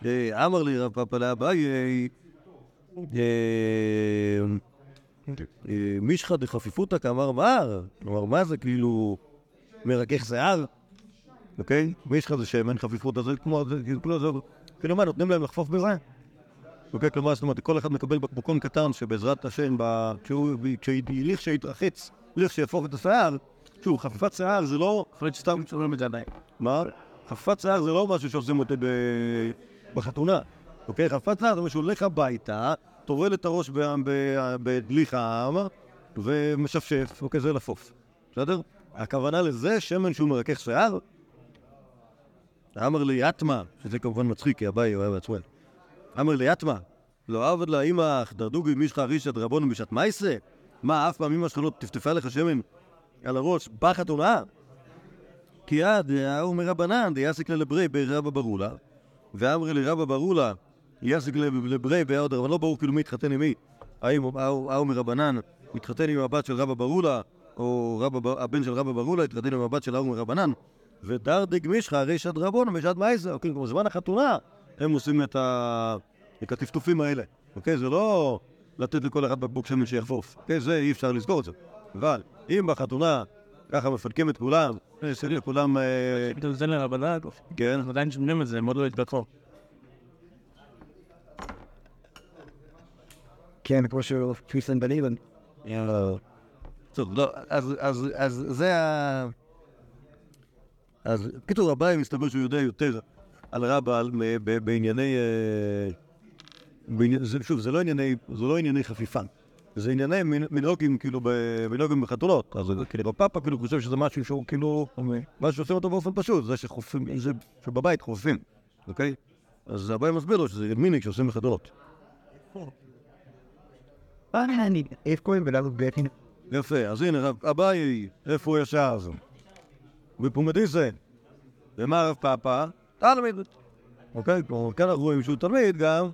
אה, 0.06 0.46
אמר 0.46 0.64
לי 0.64 0.78
רב 0.78 0.94
פאפה 0.94 1.18
לאביי, 1.18 1.66
אה, 1.66 2.06
אה, 5.70 5.98
מישחא 6.02 6.36
דחפיפותא 6.36 6.98
כאמר 6.98 7.32
מר, 7.32 7.84
כלומר, 8.02 8.26
מה 8.26 8.44
זה 8.44 8.58
כאילו 8.58 9.18
מרכך 9.86 10.26
שיער, 10.26 10.66
אוקיי? 11.60 11.94
מישחא 12.06 12.36
זה 12.36 12.46
שמן 12.46 12.78
חפיפותא, 12.78 13.22
זה 13.22 13.36
כמו, 13.38 13.66
כאילו, 13.86 14.42
כאילו 14.80 14.96
מה, 14.96 15.06
נותנים 15.06 15.30
להם 15.30 15.44
לחפוף 15.44 15.70
בזה? 15.70 15.88
אוקיי, 16.94 17.12
כלומר, 17.12 17.34
זאת 17.36 17.44
אומרת, 17.44 17.60
כל 17.60 17.78
אחד 17.78 17.92
מקבל 17.92 18.18
בקבוקון 18.18 18.60
קטן 18.60 18.94
שבעזרת 18.94 19.46
השם, 19.46 19.76
ב- 19.80 20.14
כשהוא, 20.24 20.56
כשהליך 20.82 21.42
שיתרחץ, 21.42 22.12
הליך 22.38 22.52
שיהפוך 22.52 22.86
את 22.86 22.94
השיער, 22.94 23.38
שוב, 23.84 24.00
חפיפת 24.00 24.34
שיער 24.34 24.66
זה 24.66 24.78
לא 24.78 25.06
סתם, 25.34 25.62
שומרים 25.68 25.94
את 25.94 26.00
זה 26.00 26.06
עדיין. 26.06 26.26
מה? 26.60 26.84
חפיפת 27.28 27.60
שיער 27.60 27.82
זה 27.82 27.92
לא 27.92 28.08
משהו 28.08 28.30
שעושים 28.30 28.60
אותו 28.60 28.76
ב- 28.80 29.52
בחתונה, 29.94 30.40
אוקיי? 30.88 31.10
חפיפת 31.10 31.40
שיער 31.40 31.56
זה 31.56 31.62
משהו 31.62 31.82
הולך 31.82 32.02
הביתה, 32.04 32.74
טובל 33.06 33.34
את 33.34 33.46
הראש 33.46 33.70
בדלי 34.64 35.06
חם 35.06 35.56
ומשפשף, 36.18 37.20
אוקיי? 37.22 37.40
זה 37.40 37.54
לפוף, 37.54 37.94
בסדר? 38.32 38.62
הכוונה 38.94 39.42
לזה 39.42 39.82
שמן 39.82 40.14
שהוא 40.14 40.30
מרכך 40.30 40.60
שיער? 40.60 40.98
אמר 42.78 43.04
לי 43.04 43.30
יתמה, 43.30 43.64
שזה 43.84 44.00
כמובן 44.00 44.32
מצחיק, 44.32 44.58
כי 44.58 44.68
אביי 44.68 44.94
הוא 44.94 45.04
היה 45.04 45.12
בעצמו. 45.12 45.36
אמר 46.20 46.36
לי 46.36 46.52
יתמה, 46.52 46.78
לא 47.30 47.52
עבד 47.52 47.70
לה 47.70 47.82
אמא, 47.82 48.24
דרדוגי 48.34 48.76
מישך 48.76 49.00
רישא 49.00 49.32
דרבנו 49.32 49.70
בשעת 49.70 49.92
מייסה? 49.92 50.36
מה, 50.84 51.10
אף 51.10 51.18
פעם 51.18 51.34
אמא 51.34 51.48
שלך 51.48 51.58
לא 51.58 51.72
טפטפה 51.80 52.14
לך 52.14 52.32
שמן 52.32 52.60
על 53.24 53.38
הראש 53.38 53.70
בחתונה? 53.82 54.42
כי 55.68 55.84
עד 55.84 56.12
ההוא 56.12 56.56
מרבנן, 56.56 57.14
דיאסיק 57.14 57.50
לברי 57.50 57.88
ברבא 57.88 58.30
ברולה, 58.30 58.70
ואמרי 59.34 59.74
לי 59.74 59.84
רבא 59.84 60.06
ברולה, 60.06 60.54
יאסיק 61.02 61.36
לברי 61.66 62.06
בעוד 62.06 62.34
אבל 62.34 62.50
לא 62.50 62.58
ברור 62.58 62.78
כאילו 62.78 62.94
מי 62.94 63.02
התחתן 63.02 63.32
עם 63.32 63.40
מי. 63.40 63.54
האם 64.02 64.38
ההוא 64.38 64.88
מרבנן 64.88 65.36
מתחתן 65.74 66.10
עם 66.10 66.20
הבת 66.20 66.46
של 66.46 66.54
רבא 66.54 66.74
ברולה, 66.74 67.22
או 67.58 67.98
רבא 68.02 68.44
הבן 68.44 68.64
של 68.64 68.74
רבא 68.74 68.92
ברולה 68.92 69.24
התחתן 69.24 69.54
עם 69.54 69.62
הבת 69.62 69.84
של 69.84 69.96
ההוא 69.96 70.08
מרבנן, 70.08 70.52
ודרדיג 71.04 71.68
מישך 71.68 71.94
רישא 71.94 72.32
דרבנו 72.32 72.74
בשעת 72.74 72.98
מייסה, 72.98 73.32
אוקיי, 73.32 73.52
כמו 73.52 73.68
זמן 73.68 73.88
החתונה, 73.88 74.38
הם 74.78 74.92
עושים 74.92 75.24
את 75.24 75.36
ה... 75.36 75.96
את 76.44 76.52
הטפטופים 76.52 77.02
האלה, 77.02 77.24
אוקיי? 77.56 77.78
זה 77.78 77.90
לא 77.90 78.40
לתת 78.78 79.04
לכל 79.04 79.26
אחד 79.26 79.40
בקבוק 79.40 79.66
שמן 79.66 79.86
שיחפוף, 79.86 80.36
אוקיי? 80.38 80.60
זה 80.60 80.78
אי 80.78 80.92
אפשר 80.92 81.12
לסגור 81.12 81.40
את 81.40 81.46
זה. 81.46 81.52
אבל 81.96 82.22
אם 82.50 82.68
בחתונה 82.68 83.24
ככה 83.72 83.90
מפנקים 83.90 84.30
את 84.30 84.38
כולם, 84.38 84.78
אה, 85.04 85.42
כולם, 85.42 85.78
אה, 85.78 86.32
פתאום 86.36 86.54
זה 86.54 86.68
לרבנן, 86.68 87.18
כן, 87.58 87.70
אנחנו 87.70 87.92
עדיין 87.92 88.12
שומעים 88.12 88.42
את 88.42 88.48
זה, 88.48 88.58
הם 88.58 88.66
עוד 88.66 88.78
לא 88.78 88.86
התפתחו. 88.86 89.26
כן, 93.64 93.88
כמו 93.88 94.04
שהוא 94.04 94.36
טוויסטן 94.48 94.80
בניבן. 94.80 95.14
טוב, 96.94 97.14
לא, 97.14 97.32
אז 97.50 98.46
זה 98.48 98.76
ה... 98.76 99.28
אז 101.06 101.28
בקיצור, 101.28 101.72
אביי 101.72 101.98
מסתבר 101.98 102.30
שהוא 102.30 102.42
יודע 102.42 102.62
יותר 102.62 103.00
על 103.52 104.12
ב- 104.44 104.58
בענייני... 104.58 105.16
אה, 105.16 105.90
שוב, 107.42 107.60
זה 107.60 107.72
לא 107.72 107.80
ענייני, 107.82 108.16
זה 108.34 108.44
לא 108.44 108.58
ענייני 108.58 108.84
חפיפה. 108.84 109.20
זה 109.76 109.92
ענייני 109.92 110.24
מנ- 110.24 110.48
מנהוגים, 110.52 110.98
כאילו, 110.98 111.22
מנהוגים 111.70 112.02
בחתונות. 112.02 112.56
אז 112.56 112.72
כאילו, 112.90 113.14
פאפה 113.18 113.42
כאילו 113.42 113.58
חושב 113.58 113.80
שזה 113.82 113.96
משהו 113.96 114.26
שהוא 114.26 114.46
כאילו... 114.48 114.88
משהו 115.42 115.54
שעושים 115.56 115.76
אותו 115.76 115.90
באופן 115.90 116.10
פשוט, 116.16 116.46
זה 116.46 116.58
שחופים, 116.58 117.18
זה 117.18 117.32
שבבית 117.66 118.02
חופים, 118.02 118.38
אוקיי? 118.88 119.16
אז 119.66 119.92
אביי 119.92 120.12
מסביר 120.12 120.38
לו 120.38 120.48
שזה 120.48 120.74
מיניק 120.76 121.04
שעושים 121.04 121.28
בחתונות. 121.28 121.72
בקין? 125.78 126.08
יפה, 126.52 126.78
אז 126.88 127.02
הנה, 127.02 127.32
אביי, 127.50 128.10
איפה 128.26 128.52
הוא 128.52 129.18
ישר? 130.20 130.24
בפומדיסה. 130.24 130.90
ומה 131.78 132.10
רב 132.10 132.16
פאפה? 132.20 132.64
תלמיד. 132.98 133.36
אוקיי? 134.16 134.42
כלומר, 134.48 134.74
כאן 134.74 134.90
אנחנו 134.90 135.04
רואים 135.04 135.24
שהוא 135.24 135.36
תלמיד 135.36 135.78
גם 135.78 136.10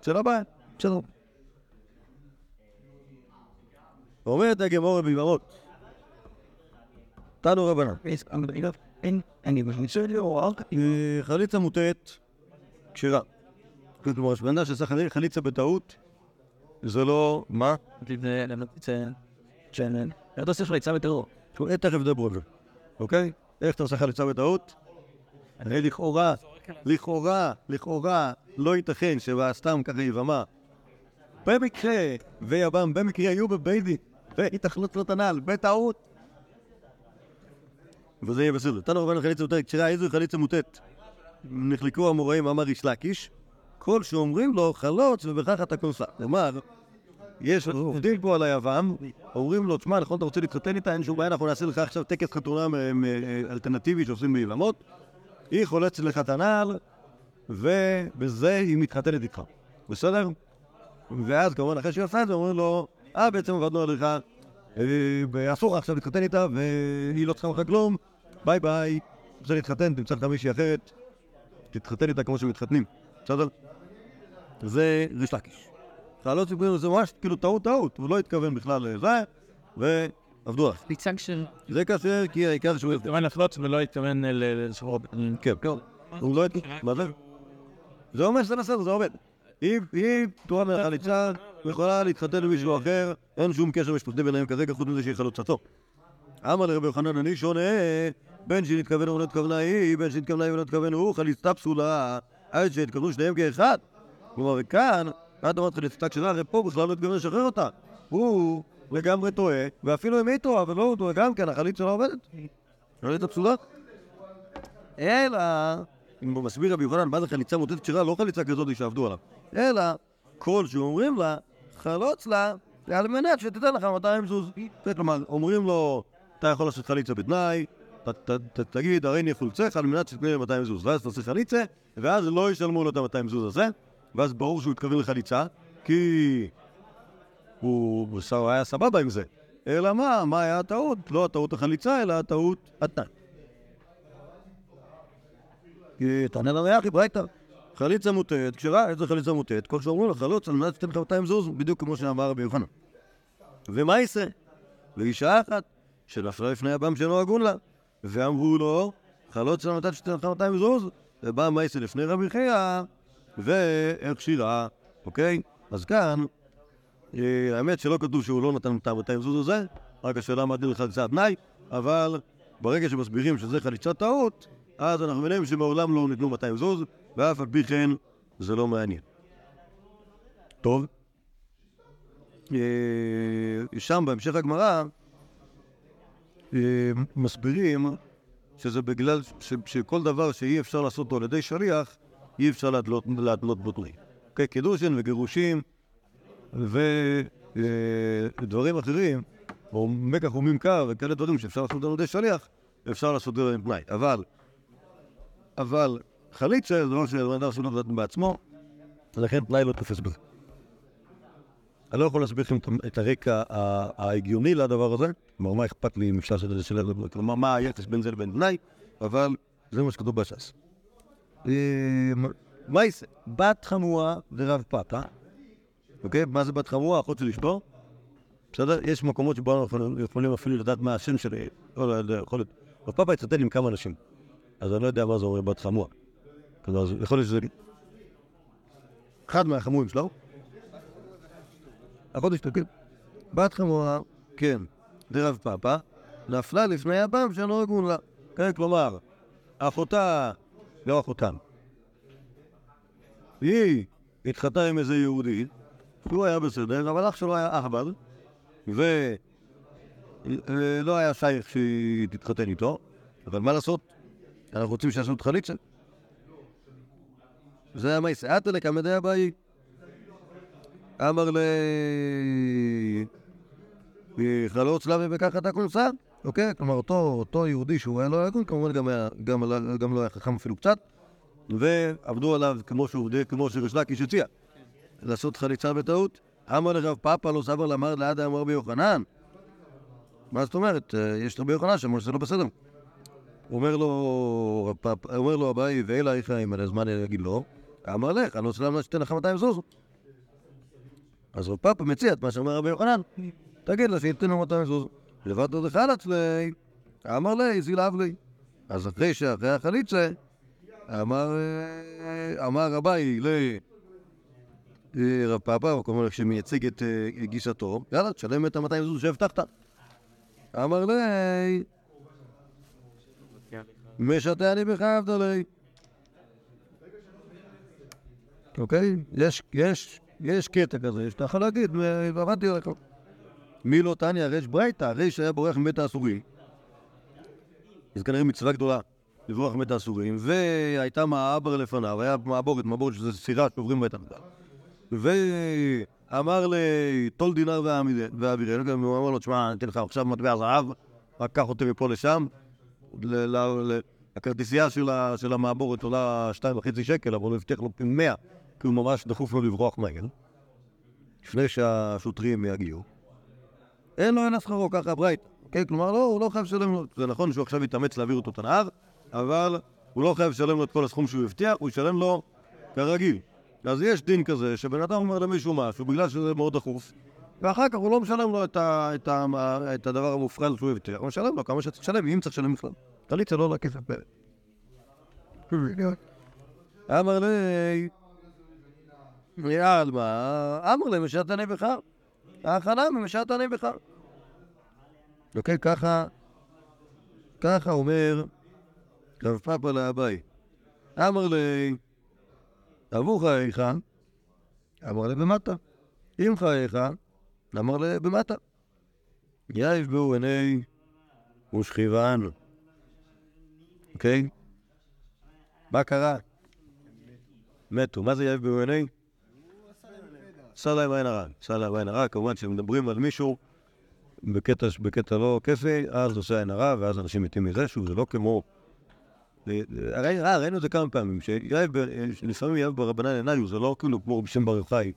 אצל 0.00 0.16
אביי. 0.16 0.42
בסדר. 0.78 1.00
אומרת 4.26 4.60
הגמורה 4.60 5.02
בימרות. 5.02 5.58
תנו 7.40 7.64
רבנן. 7.66 7.94
אה, 10.72 11.18
חליצה 11.22 11.58
מוטעת, 11.58 12.10
כשרה. 12.94 13.20
כלומר, 14.04 14.34
אדם 14.50 14.64
שעשה 14.64 14.86
חלי- 14.86 15.10
חליצה 15.10 15.40
בטעות, 15.40 15.96
זה 16.82 17.04
לא... 17.04 17.44
מה? 17.48 17.74
זה. 18.80 20.04
אתה 20.42 20.50
עושה 20.50 20.64
שלך 20.64 20.76
יצא 20.76 20.92
בטרור. 20.92 21.26
אה, 21.70 21.76
תכף 21.76 21.94
נדבר 21.94 22.24
על 22.24 22.34
זה, 22.34 22.40
אוקיי? 23.00 23.32
איך 23.62 23.74
אתה 23.74 23.82
עושה 23.82 23.96
חליצה 23.96 24.26
בטעות? 24.26 24.74
הרי 25.58 25.82
לכאורה, 25.82 26.34
לכאורה, 26.84 27.52
לכאורה, 27.68 28.32
לא 28.56 28.76
ייתכן 28.76 29.16
שסתם 29.18 29.82
ככה 29.82 30.02
יבמה. 30.02 30.44
במקרה, 31.46 32.16
ויבם 32.42 32.94
במקרה 32.94 33.30
היו 33.30 33.48
בבית 33.48 33.84
דין, 33.84 33.96
והתאכלות 34.38 34.96
לא 34.96 35.02
תנ"ל, 35.02 35.40
בטעות. 35.44 35.96
וזה 38.22 38.42
יהיה 38.42 38.52
בסדר. 38.52 38.80
תנו 38.80 39.04
רבנו 39.04 39.20
חליצה 39.20 39.42
מוטעת, 39.42 39.66
כשרה 39.66 39.88
איזו 39.88 40.08
חליצה 40.10 40.38
מוטעת. 40.38 40.80
נחלקו 41.44 42.08
המוראים, 42.08 42.46
אמר 42.46 42.62
ריש 42.62 42.84
לקיש, 42.84 43.30
כל 43.78 44.02
שאומרים 44.02 44.54
לו 44.54 44.72
חלוץ 44.72 45.24
ובכך 45.24 45.60
אתה 45.62 45.76
כוסה. 45.76 46.04
כלומר, 46.16 46.58
יש, 47.40 47.68
עובדים 47.68 48.20
פה 48.20 48.34
על 48.34 48.42
היבם, 48.42 48.96
אומרים 49.34 49.66
לו, 49.66 49.76
תשמע, 49.76 50.00
נכון, 50.00 50.16
אתה 50.16 50.24
רוצה 50.24 50.40
להתחתן 50.40 50.76
איתה, 50.76 50.92
אין 50.92 51.02
שום 51.02 51.16
בעיה, 51.16 51.28
אנחנו 51.28 51.46
נעשה 51.46 51.66
לך 51.66 51.78
עכשיו 51.78 52.04
טקס 52.04 52.32
חתונה 52.32 52.68
מ- 52.68 53.00
מ- 53.00 53.04
אלטרנטיבי 53.50 54.04
שעושים 54.04 54.32
ביבמות. 54.32 54.82
היא 55.50 55.66
חולצת 55.66 56.02
לך 56.02 56.18
את 56.18 56.28
הנעל, 56.28 56.78
ובזה 57.48 58.56
היא 58.56 58.76
מתחתנת 58.76 59.22
איתך. 59.22 59.42
בסדר? 59.88 60.28
ואז 61.26 61.54
כמובן, 61.54 61.78
אחרי 61.78 61.92
שהיא 61.92 62.04
עושה 62.04 62.22
את 62.22 62.28
זה, 62.28 62.34
אומרים 62.34 62.56
לו, 62.56 62.86
אה, 63.16 63.30
בעצם 63.30 63.54
עבדנו 63.54 63.80
עליך, 63.80 64.02
אה, 64.02 64.82
ואסור 65.32 65.72
לך 65.72 65.78
עכשיו 65.78 65.94
להתחתן 65.94 66.22
איתה, 66.22 66.46
והיא 66.54 67.26
לא 67.26 67.32
צריכה 67.32 67.48
ממך 67.48 67.66
כלום, 67.66 67.96
ביי 68.44 68.60
ביי, 68.60 69.00
רוצה 69.40 69.54
להתחתן, 69.54 69.94
תמצא 69.94 70.14
לך 70.14 70.24
מישהי 70.24 70.50
אחרת, 70.50 70.90
תתחתן 71.70 72.08
איתה 72.08 72.24
כמו 72.24 72.38
שמתחתנים, 72.38 72.84
בסדר? 73.24 73.48
זה 74.62 75.06
ריש 75.20 75.34
לקיש. 75.34 75.67
חיילות 76.28 76.48
סיפורים 76.48 76.76
זה 76.76 76.88
ממש 76.88 77.12
כאילו 77.20 77.36
טעות 77.36 77.64
טעות, 77.64 77.98
הוא 77.98 78.10
לא 78.10 78.18
התכוון 78.18 78.54
בכלל 78.54 78.82
לזה, 78.82 79.22
ועבדו 79.76 80.66
עליו. 80.66 80.74
ניצג 80.90 81.18
של... 81.18 81.44
זה 81.68 81.84
כאשר, 81.84 82.24
כי 82.32 82.46
העיקר 82.46 82.78
שהוא... 82.78 82.92
התכוון 82.92 83.22
לחלוץ 83.22 83.58
ולא 83.58 83.80
התכוון 83.80 84.24
לסחור. 84.24 84.98
כן, 85.42 85.52
הוא 86.20 86.36
לא... 86.36 86.44
מה 86.82 86.94
זה? 86.94 87.06
זה 88.14 88.24
אומר 88.24 88.42
שזה 88.42 88.56
בסדר, 88.56 88.82
זה 88.82 88.90
עובד. 88.90 89.10
אם 89.62 89.78
פטורה 90.42 90.64
מהחליצה, 90.64 91.32
יכולה 91.64 92.02
להתחתן 92.02 92.44
עם 92.44 92.50
מישהו 92.50 92.76
אחר, 92.76 93.12
אין 93.36 93.52
שום 93.52 93.72
קשר 93.72 93.94
משפטי 93.94 94.22
ביניהם 94.22 94.46
כרגע, 94.46 94.74
חוץ 94.74 94.88
מזה 94.88 95.02
שהיא 95.02 95.14
חלוצתו. 95.14 95.58
אמר 96.44 96.66
לרבי 96.66 96.86
יוחנן, 96.86 97.16
אני 97.16 97.36
שונה, 97.36 97.60
בין 98.46 98.64
שנתכוון 98.64 99.08
ולא 99.08 99.24
התכוונה 99.24 99.56
היא, 99.56 99.98
בין 99.98 100.10
שנתכוונה 100.10 100.44
היא 100.44 100.52
ולא 100.52 100.62
התכוון 100.62 100.92
הוא, 100.92 101.14
חליצתה 101.14 101.54
פסולה, 101.54 102.18
עד 102.50 102.72
שהתכוונו 102.72 103.12
שניהם 103.12 103.34
כאחד. 103.34 103.78
כלומר, 104.34 104.56
וכאן, 104.60 105.06
את 105.40 105.58
אמרת 105.58 105.74
חליצתה 105.74 106.08
כשרה, 106.08 106.30
הרי 106.30 106.44
פה 106.44 106.62
בכלל 106.62 106.88
לא 106.88 106.92
התכוון 106.92 107.16
לשחרר 107.16 107.42
אותה. 107.42 107.68
הוא 108.08 108.62
לגמרי 108.92 109.30
טועה, 109.30 109.66
ואפילו 109.84 110.20
אם 110.20 110.28
היא 110.28 110.38
טועה, 110.38 110.64
ולא 110.68 110.82
הוא 110.82 110.96
טועה 110.96 111.12
גם 111.12 111.34
כן, 111.34 111.48
החליצה 111.48 111.84
לא 111.84 111.92
עובדת. 111.92 112.18
חליצה 113.02 113.28
פסולה. 113.28 113.54
אלא, 114.98 115.38
אם 116.22 116.34
הוא 116.34 116.44
מסביר 116.44 116.72
רבי 116.72 116.82
יוחנן 116.82 117.08
מה 117.08 117.20
זה 117.20 117.28
חליצה 117.28 117.56
מוטטת 117.56 117.80
כשרה, 117.80 118.02
לא 118.02 118.14
חליצה 118.18 118.44
כזאת 118.44 118.76
שעבדו 118.76 119.06
עליו, 119.06 119.18
אלא 119.56 119.82
כל 120.38 120.66
שאומרים 120.66 121.16
לה, 121.16 121.36
חלוץ 121.76 122.26
לה, 122.26 122.54
על 122.90 123.08
מנת 123.08 123.40
שתיתן 123.40 123.74
לך 123.74 123.84
200 123.84 124.26
זוז. 124.26 124.46
זה 124.84 124.94
כלומר, 124.94 125.18
אומרים 125.28 125.64
לו, 125.64 126.02
אתה 126.38 126.48
יכול 126.48 126.66
לעשות 126.66 126.86
חליצה 126.86 127.14
בתנאי, 127.14 127.66
תגיד, 128.70 129.06
הריני 129.06 129.34
חולצך 129.34 129.76
על 129.76 129.86
מנת 129.86 130.08
שתקנה 130.08 130.28
לי 130.28 130.36
200 130.36 130.64
זוז. 130.64 130.86
ואז 130.86 131.02
תעשה 131.02 131.22
חליצה, 131.22 131.64
ואז 131.96 132.26
לא 132.26 132.50
ישלמו 132.50 132.84
לו 132.84 132.90
את 132.90 132.96
ה-200 132.96 133.28
זוז 133.28 133.44
הזה, 133.44 133.68
ואז 134.14 134.32
ברור 134.32 134.60
שהוא 134.60 134.72
התכוון 134.72 134.98
לחליצה, 134.98 135.46
כי 135.84 136.48
הוא 137.60 138.20
הוא 138.30 138.48
היה 138.48 138.64
סבבה 138.64 139.00
עם 139.00 139.10
זה. 139.10 139.22
אלא 139.66 139.92
מה, 139.92 140.24
מה 140.24 140.42
היה 140.42 140.58
הטעות? 140.58 140.98
לא 141.10 141.24
הטעות 141.24 141.52
החליצה, 141.52 142.02
אלא 142.02 142.12
הטעות 142.12 142.58
התנאי. 142.82 143.06
תענה 146.32 146.52
לנו 146.52 146.66
יחי, 146.66 146.90
ברייתא. 146.90 147.22
חליצה 147.74 148.12
מוטט, 148.12 148.56
כשרה, 148.56 148.88
איזה 148.88 149.06
חליצה 149.06 149.32
מוטט? 149.32 149.66
כל 149.66 149.80
שאומרים 149.80 150.08
לו 150.08 150.14
חלוץ 150.14 150.48
על 150.48 150.54
מנת 150.54 150.74
שתיתן 150.74 150.90
לך 150.90 150.96
200 150.96 151.26
זוז, 151.26 151.48
בדיוק 151.48 151.80
כמו 151.80 151.96
שאמר 151.96 152.30
רבי 152.30 152.42
יוחנן. 152.42 152.64
ומה 153.68 153.98
יישא? 153.98 154.24
ואישה 154.96 155.40
אחת, 155.40 155.64
שנפלה 156.06 156.52
לפני 156.52 156.72
הבם 156.72 156.96
שאינו 156.96 157.20
הגון 157.20 157.42
לה, 157.42 157.54
ואמרו 158.04 158.58
לו, 158.58 158.92
חלוץ 159.30 159.66
על 159.66 159.72
מנת 159.72 159.94
שתיתן 159.94 160.12
לך 160.12 160.24
200 160.24 160.58
זוז, 160.58 160.86
ובא 161.22 161.48
מה 161.52 161.62
יישא 161.62 161.78
לפני 161.78 162.04
רבי 162.04 162.30
חייא, 162.30 162.82
והכשירה, 163.38 164.68
אוקיי? 165.06 165.40
אז 165.70 165.84
כאן, 165.84 166.24
אה, 167.14 167.56
האמת 167.56 167.80
שלא 167.80 167.98
כתוב 168.00 168.24
שהוא 168.24 168.42
לא 168.42 168.52
נתן 168.52 168.76
את 168.76 168.86
ה-200 168.86 169.20
זוז 169.20 169.48
הזה, 169.48 169.66
רק 170.04 170.16
השאלה 170.16 170.44
מה 170.46 170.56
דין 170.56 170.70
לחליצת 170.70 171.10
תנאי, 171.10 171.34
אבל 171.70 172.20
ברגע 172.60 172.88
שמסבירים 172.88 173.38
שזה 173.38 173.60
חליצת 173.60 173.98
טעות, 173.98 174.46
אז 174.78 175.02
אנחנו 175.02 175.20
מבינים 175.20 175.44
שמעולם 175.44 175.94
לא 175.94 176.08
ניתנו 176.08 176.28
200 176.28 176.56
זוז, 176.56 176.84
ואף 177.16 177.40
על 177.40 177.46
פי 177.50 177.64
כן 177.64 177.90
זה 178.38 178.56
לא 178.56 178.66
מעניין. 178.66 179.00
טוב. 180.60 180.86
אה, 182.52 183.78
שם 183.78 184.04
בהמשך 184.06 184.34
הגמרא 184.34 184.84
אה, 186.54 186.60
מסבירים 187.16 187.86
שזה 188.58 188.82
בגלל 188.82 189.20
שכל 189.66 190.02
דבר 190.02 190.32
שאי 190.32 190.60
אפשר 190.60 190.80
לעשות 190.80 191.06
אותו 191.06 191.16
על 191.16 191.22
ידי 191.22 191.42
שליח, 191.42 191.96
אי 192.38 192.50
אפשר 192.50 192.70
להתלות, 192.70 193.04
להתנות 193.18 193.60
בו 193.62 193.72
תנאים. 193.72 193.94
אוקיי? 194.30 194.46
קידושין 194.46 194.94
וגירושין 194.98 195.60
ודברים 198.38 198.76
אחרים, 198.78 199.22
או 199.72 199.88
מקח 199.88 200.34
וממכר 200.34 200.86
וכאלה 200.88 201.14
דברים 201.14 201.38
שאפשר 201.38 201.62
לעשות 201.62 201.84
על 201.84 201.92
ידי 201.92 202.06
שליח, 202.06 202.48
אפשר 202.90 203.12
לעשות 203.12 203.38
עם 203.38 203.62
תנאי. 203.62 203.80
אבל, 203.90 204.24
אבל 205.58 205.98
חליצה 206.32 206.74
זה 206.84 206.90
דבר 206.90 207.06
שבן 207.06 207.20
אדם 207.30 207.42
עושה 207.44 207.60
בעצמו, 207.94 208.38
ולכן 209.16 209.44
תנאי 209.44 209.64
לא 209.64 209.72
תופס 209.72 210.00
בזה. 210.00 210.16
אני 211.92 212.00
לא 212.00 212.04
יכול 212.06 212.20
להסביר 212.20 212.44
לכם 212.44 212.56
את- 212.86 212.98
הרקע 212.98 213.42
ההגיוני 213.98 214.54
לדבר 214.54 214.92
הזה, 214.94 215.06
כלומר, 215.36 215.52
מה 215.52 215.64
אכפת 215.64 215.96
לי 215.96 216.10
אם 216.10 216.18
אפשר 216.18 216.34
לעשות 216.34 216.50
את 216.52 216.56
זה. 216.58 217.08
כלומר, 217.12 217.34
מה 217.34 217.54
היחס 217.54 217.86
בין 217.86 218.02
זה 218.02 218.10
לבין 218.10 218.30
תנאי, 218.30 218.56
אבל 219.00 219.28
זה 219.72 219.82
מה 219.82 219.90
שכתוב 219.92 220.16
בש"ס. 220.16 220.52
מה 222.68 222.84
יישא? 222.84 223.06
בת 223.26 223.64
חמורה 223.64 224.16
ורב 224.32 224.64
פאפה, 224.68 225.00
אוקיי? 226.04 226.24
מה 226.24 226.44
זה 226.44 226.52
בת 226.52 226.68
חמורה? 226.68 227.00
אחות 227.00 227.18
של 227.18 227.28
אשתו? 227.28 227.60
בסדר? 228.52 228.80
יש 228.84 229.04
מקומות 229.04 229.36
שבו 229.36 229.62
אנחנו 229.62 230.00
יכולים- 230.00 230.32
אפילו 230.32 230.56
לדעת 230.56 230.78
מה 230.80 230.94
השם 230.94 231.18
של... 231.18 231.34
יודע, 231.76 232.14
יכול 232.22 232.38
להיות. 232.38 232.48
רב 232.86 232.94
פאפה 232.94 233.12
התחתן 233.12 233.40
עם 233.40 233.48
כמה 233.48 233.68
אנשים, 233.68 233.94
אז 234.60 234.72
אני 234.72 234.82
לא 234.82 234.86
יודע 234.86 235.06
מה 235.06 235.18
זה 235.18 235.24
אומר 235.24 235.40
בת 235.40 235.60
חמורה. 235.60 235.88
כלומר, 236.64 237.02
יכול 237.02 237.18
להיות 237.18 237.28
שזה... 237.28 237.38
אחד 239.28 239.46
מהחמורים 239.46 239.88
שלו, 239.88 240.10
אחות 242.12 242.32
אשתו, 242.32 242.50
כן. 242.54 242.62
בת 243.34 243.54
חמורה, 243.54 243.98
כן, 244.36 244.62
דרב 245.12 245.38
פאפה, 245.42 245.76
נפלה 246.28 246.66
לפני 246.66 246.98
הבם 246.98 247.34
שאינו 247.34 247.62
הגון 247.62 247.86
לה. 247.86 247.96
כן, 248.36 248.52
כלומר, 248.52 248.98
אחותה, 249.58 250.32
לא 250.86 251.00
אחותם. 251.00 251.36
היא 253.40 253.84
התחתה 254.24 254.66
עם 254.68 254.78
איזה 254.78 254.96
יהודי, 254.96 255.46
שהוא 256.08 256.24
היה 256.24 256.40
בסדר, 256.40 256.90
אבל 256.90 257.08
אח 257.08 257.16
שלו 257.16 257.36
היה 257.36 257.46
אהבל, 257.46 257.94
ולא 260.46 260.96
היה 260.96 261.14
שייך 261.14 261.48
שהיא 261.48 262.08
תתחתן 262.08 262.48
איתו, 262.48 262.78
אבל 263.26 263.38
מה 263.38 263.52
לעשות? 263.52 263.80
אנחנו 264.52 264.68
רוצים 264.68 264.90
שיעשו 264.90 265.12
את 265.12 265.20
חליצה. 265.20 265.52
זה 267.74 267.88
היה 267.88 268.00
מייסה. 268.00 268.36
עתה 268.36 268.50
לקמדי 268.50 268.92
הבאי. 268.92 269.30
אמר 271.00 271.30
לי, 271.30 271.40
חלוץ 274.48 274.86
למה 274.86 275.08
בכך 275.08 275.36
אתה 275.36 275.52
כונסה? 275.52 275.88
אוקיי? 276.28 276.54
כלומר, 276.58 276.74
אותו, 276.74 276.94
אותו 276.94 277.46
יהודי 277.46 277.78
שהוא 277.78 278.00
היה 278.00 278.08
לא 278.08 278.26
הגון, 278.26 278.44
כמובן 278.44 278.72
גם, 278.72 278.88
היה, 278.88 279.08
גם, 279.24 279.42
גם 279.78 279.94
לא 279.94 280.00
היה 280.00 280.10
חכם 280.10 280.34
אפילו 280.34 280.56
קצת, 280.56 280.78
ועבדו 281.50 282.34
עליו 282.34 282.58
כמו 282.66 282.88
שעובדי, 282.88 283.24
כמו 283.24 283.50
שריש 283.50 283.74
לקיש 283.74 284.00
הציע, 284.00 284.24
לעשות 285.02 285.36
חליצה 285.36 285.72
בטעות. 285.72 286.20
אמר 286.56 286.72
לרב 286.72 286.98
פאפה 287.00 287.30
לא 287.30 287.42
סבר 287.42 287.66
למר 287.66 287.94
לעד 287.94 288.20
אמר 288.20 288.50
יוחנן. 288.50 289.02
מה 290.32 290.44
זאת 290.44 290.54
אומרת? 290.54 290.94
אה, 290.94 291.16
יש 291.16 291.40
רבי 291.40 291.52
יוחנן 291.52 291.78
שאמר 291.78 291.98
שזה 291.98 292.12
לא 292.12 292.18
בסדר. 292.18 292.44
אומר 293.50 293.76
לו, 293.76 294.74
אומר 295.16 295.36
לו 295.36 295.50
אביי, 295.50 295.82
ואלה 295.86 296.14
איך 296.14 296.30
אם 296.30 296.52
על 296.52 296.60
הזמן 296.60 296.88
יגיד 296.88 297.20
לו, 297.20 297.44
אמר 297.94 298.12
לך, 298.12 298.36
אני 298.36 298.46
רוצה 298.46 298.64
למה 298.64 298.82
שתיתן 298.82 299.02
לך 299.02 299.12
200 299.12 299.36
זוז. 299.36 299.60
אז 301.32 301.48
רב 301.48 301.56
פאפה 301.56 301.84
מציע 301.84 302.12
את 302.12 302.22
מה 302.22 302.30
שאומר 302.30 302.56
רבי 302.56 302.68
יוחנן, 302.68 303.00
תגיד 303.64 303.90
לה 303.90 304.00
שייתן 304.00 304.30
לו 304.30 304.38
200 304.38 304.64
זוז. 304.64 304.88
לבד 305.26 305.54
עוד 305.54 305.72
חלץ 305.72 306.06
לי, 306.06 306.50
אמר 307.06 307.34
לי, 307.34 307.62
זילב 307.62 308.00
לי. 308.00 308.14
אז 308.68 308.88
אחרי 308.88 309.14
שאחרי 309.14 309.50
החליצה, 309.50 310.10
אמר, 310.90 311.36
אה, 312.00 312.46
אמר 312.46 312.78
אביי 312.78 313.20
לרב 314.94 315.40
פאפה, 315.40 315.70
הוא 315.70 315.84
כמובן 315.84 316.10
שמייצג 316.10 316.66
את 316.66 316.82
אה, 316.82 317.26
גישתו, 317.26 317.84
יאללה, 317.92 318.12
תשלם 318.12 318.46
את 318.46 318.56
ה-200 318.56 318.82
זוז 318.82 319.00
שהבטחת. 319.02 319.38
אמר 320.56 320.84
לי, 320.84 320.94
משתני 323.98 324.64
בחייבת 324.64 325.08
לי. 325.08 325.44
אוקיי? 328.58 328.96
יש, 329.12 329.42
יש, 329.52 330.00
יש 330.20 330.48
קטע 330.48 330.78
כזה, 330.78 331.10
שאתה 331.10 331.24
יכול 331.24 331.40
להגיד, 331.40 331.76
"אה, 331.76 332.08
עבדתי 332.08 332.48
עליך. 332.48 332.68
מי 333.64 333.82
לא 333.82 333.94
תניא 333.94 334.24
ריש 334.24 334.46
ברייתא, 334.46 334.84
ריש 334.84 335.20
היה 335.20 335.32
בורח 335.32 335.56
מבית 335.56 335.78
האסורים. 335.78 336.20
אז 337.94 338.02
כנראה 338.02 338.24
מצווה 338.24 338.52
גדולה 338.52 338.80
לברוח 339.28 339.54
מבית 339.54 339.70
האסורים, 339.70 340.16
והייתה 340.18 341.06
מעבר 341.06 341.56
לפניו, 341.56 342.02
היה 342.02 342.16
מעבורת, 342.24 342.64
מעבורת 342.64 342.94
שזה 342.94 343.12
סירה 343.12 343.48
שעוברים 343.54 343.80
בית 343.80 343.94
המקדש. 343.94 344.18
ואמר 344.92 346.46
לי, 346.46 346.58
טול 347.16 347.34
דינר 347.34 347.62
ואבירל, 348.18 348.64
גם 348.64 348.82
הוא 348.84 348.98
אמר 348.98 349.10
לו, 349.10 349.18
תשמע, 349.18 349.48
אני 349.48 349.58
אתן 349.58 349.66
לך 349.68 349.76
עכשיו 349.76 350.04
מטבע 350.04 350.36
זהב, 350.36 350.66
רק 351.20 351.32
קח 351.32 351.48
אותי 351.48 351.64
מפה 351.64 351.88
לשם. 351.88 352.26
הכרטיסייה 354.16 354.70
של 355.16 355.32
המעבורת 355.32 355.82
עולה 355.82 356.30
שתיים 356.32 356.56
וחצי 356.56 356.84
שקל, 356.84 357.14
אבל 357.14 357.24
הוא 357.24 357.36
הבטיח 357.36 357.60
לו 357.60 357.70
מאה, 357.80 358.14
כי 358.60 358.66
הוא 358.66 358.74
ממש 358.74 359.06
דחוף 359.06 359.32
לו 359.32 359.42
לברוח 359.42 359.78
מהר, 359.78 360.04
לפני 361.24 361.48
שהשוטרים 361.48 362.44
יגיעו. 362.44 362.97
אין 363.98 364.14
לו 364.14 364.24
אין 364.24 364.40
שכרו, 364.40 364.70
ככה 364.70 364.90
הברייתא. 364.90 365.22
אוקיי? 365.44 365.66
כלומר, 365.66 365.92
לא, 365.92 366.04
הוא 366.04 366.20
לא 366.20 366.28
חייב 366.28 366.44
לשלם 366.44 366.72
לו. 366.72 366.84
זה 366.96 367.06
נכון 367.06 367.32
שהוא 367.32 367.42
עכשיו 367.42 367.64
יתאמץ 367.64 367.96
להעביר 367.96 368.16
אותו 368.16 368.30
את 368.30 368.38
הנהר, 368.38 368.68
אבל 369.12 369.60
הוא 369.94 370.04
לא 370.04 370.14
חייב 370.14 370.30
לשלם 370.30 370.56
לו 370.56 370.64
את 370.64 370.72
כל 370.72 370.84
הסכום 370.84 371.06
שהוא 371.06 371.24
הבטיח, 371.24 371.56
הוא 371.58 371.68
ישלם 371.68 371.96
לו 371.98 372.22
כרגיל. 372.74 373.18
אז 373.64 373.82
יש 373.82 374.02
דין 374.02 374.24
כזה, 374.24 374.56
שבן 374.56 374.82
אדם 374.82 374.96
אומר 374.96 375.18
למישהו 375.18 375.54
משהו, 375.54 375.84
בגלל 375.84 376.08
שזה 376.08 376.34
מאוד 376.34 376.52
דחוף, 376.52 376.92
ואחר 377.42 377.68
כך 377.68 377.78
הוא 377.78 377.90
לא 377.90 378.00
משלם 378.00 378.32
לו 378.32 378.44
את, 378.44 378.56
ה, 378.56 378.90
את, 378.94 379.08
ה, 379.08 379.24
את 379.74 379.86
הדבר 379.86 380.12
המופרע 380.12 380.48
שהוא 380.56 380.70
הבטיח, 380.70 380.98
הוא 380.98 381.06
משלם 381.06 381.36
לו 381.36 381.44
כמה 381.44 381.62
שצריך 381.62 381.80
לשלם, 381.80 382.08
אם 382.08 382.20
צריך 382.20 382.34
לשלם 382.34 382.54
בכלל. 382.54 382.70
טליצה 383.06 383.36
לא 383.36 383.44
עולה 383.44 383.58
כסף 383.58 383.80
באמת. 383.88 384.04
אמר 386.90 387.18
לי, 387.18 387.88
יאללה, 389.38 390.74
אמר 390.74 390.86
לי, 390.90 390.98
משעתני 390.98 391.46
בכר. 391.46 391.78
ההכנה 392.44 392.90
ממשעתני 392.90 393.48
בכר. 393.48 393.72
אוקיי, 395.38 395.58
ככה, 395.58 396.06
ככה 397.40 397.72
אומר 397.72 398.24
רב 399.24 399.38
פאפה 399.38 399.72
לאביי. 399.72 400.20
אמר 400.98 401.28
לי, 401.28 401.76
עבור 402.90 403.20
חייך, 403.20 403.62
אמר 404.90 405.06
לי 405.06 405.14
במטה. 405.14 405.52
אם 406.18 406.34
חייך, 406.36 406.76
אמר 407.58 407.76
לי 407.76 408.00
במטה. 408.00 408.34
יאיב 409.54 409.90
בו 409.90 410.14
עיני 410.14 410.62
ושכיבן. 411.54 412.20
אוקיי? 413.94 414.28
מה 415.70 415.84
קרה? 415.84 416.16
מתו. 417.70 418.02
מה 418.02 418.14
זה 418.14 418.24
יאיב 418.24 418.48
בו 418.48 418.60
עיני? 418.60 418.86
עשה 420.54 420.74
להם 420.74 420.92
עין 420.92 421.06
הרע. 421.06 421.26
עשה 421.42 421.58
להם 421.58 421.74
עין 421.74 421.88
הרע, 421.88 422.08
כמובן 422.08 422.34
כשמדברים 422.34 422.88
על 422.88 422.98
מישהו 422.98 423.36
בקטע, 424.24 424.66
בקטע 424.80 425.18
לא 425.18 425.40
כיפי, 425.44 425.84
אז 425.90 426.16
עושה 426.16 426.38
עין 426.38 426.50
הרע, 426.50 426.74
ואז 426.78 426.98
אנשים 426.98 427.22
מתים 427.22 427.44
מזה, 427.44 427.68
שוב, 427.68 427.86
זה 427.86 427.94
לא 427.94 428.06
כמו... 428.10 428.42
הרי 429.92 430.24
אה, 430.24 430.38
ראינו 430.38 430.56
את 430.56 430.62
זה 430.62 430.68
כמה 430.68 430.88
פעמים, 430.88 431.20
שיאיב, 431.20 431.78
ב- 431.78 431.86
לפעמים 432.22 432.56
יאיב 432.56 432.76
ברבנן 432.76 433.16
עיניו, 433.16 433.46
זה 433.46 433.58
לא 433.58 433.76
כאילו 433.78 434.04
כמו 434.04 434.18
רבי 434.18 434.28
שם 434.28 434.44
בר 434.44 434.56
יוחאי, 434.56 434.92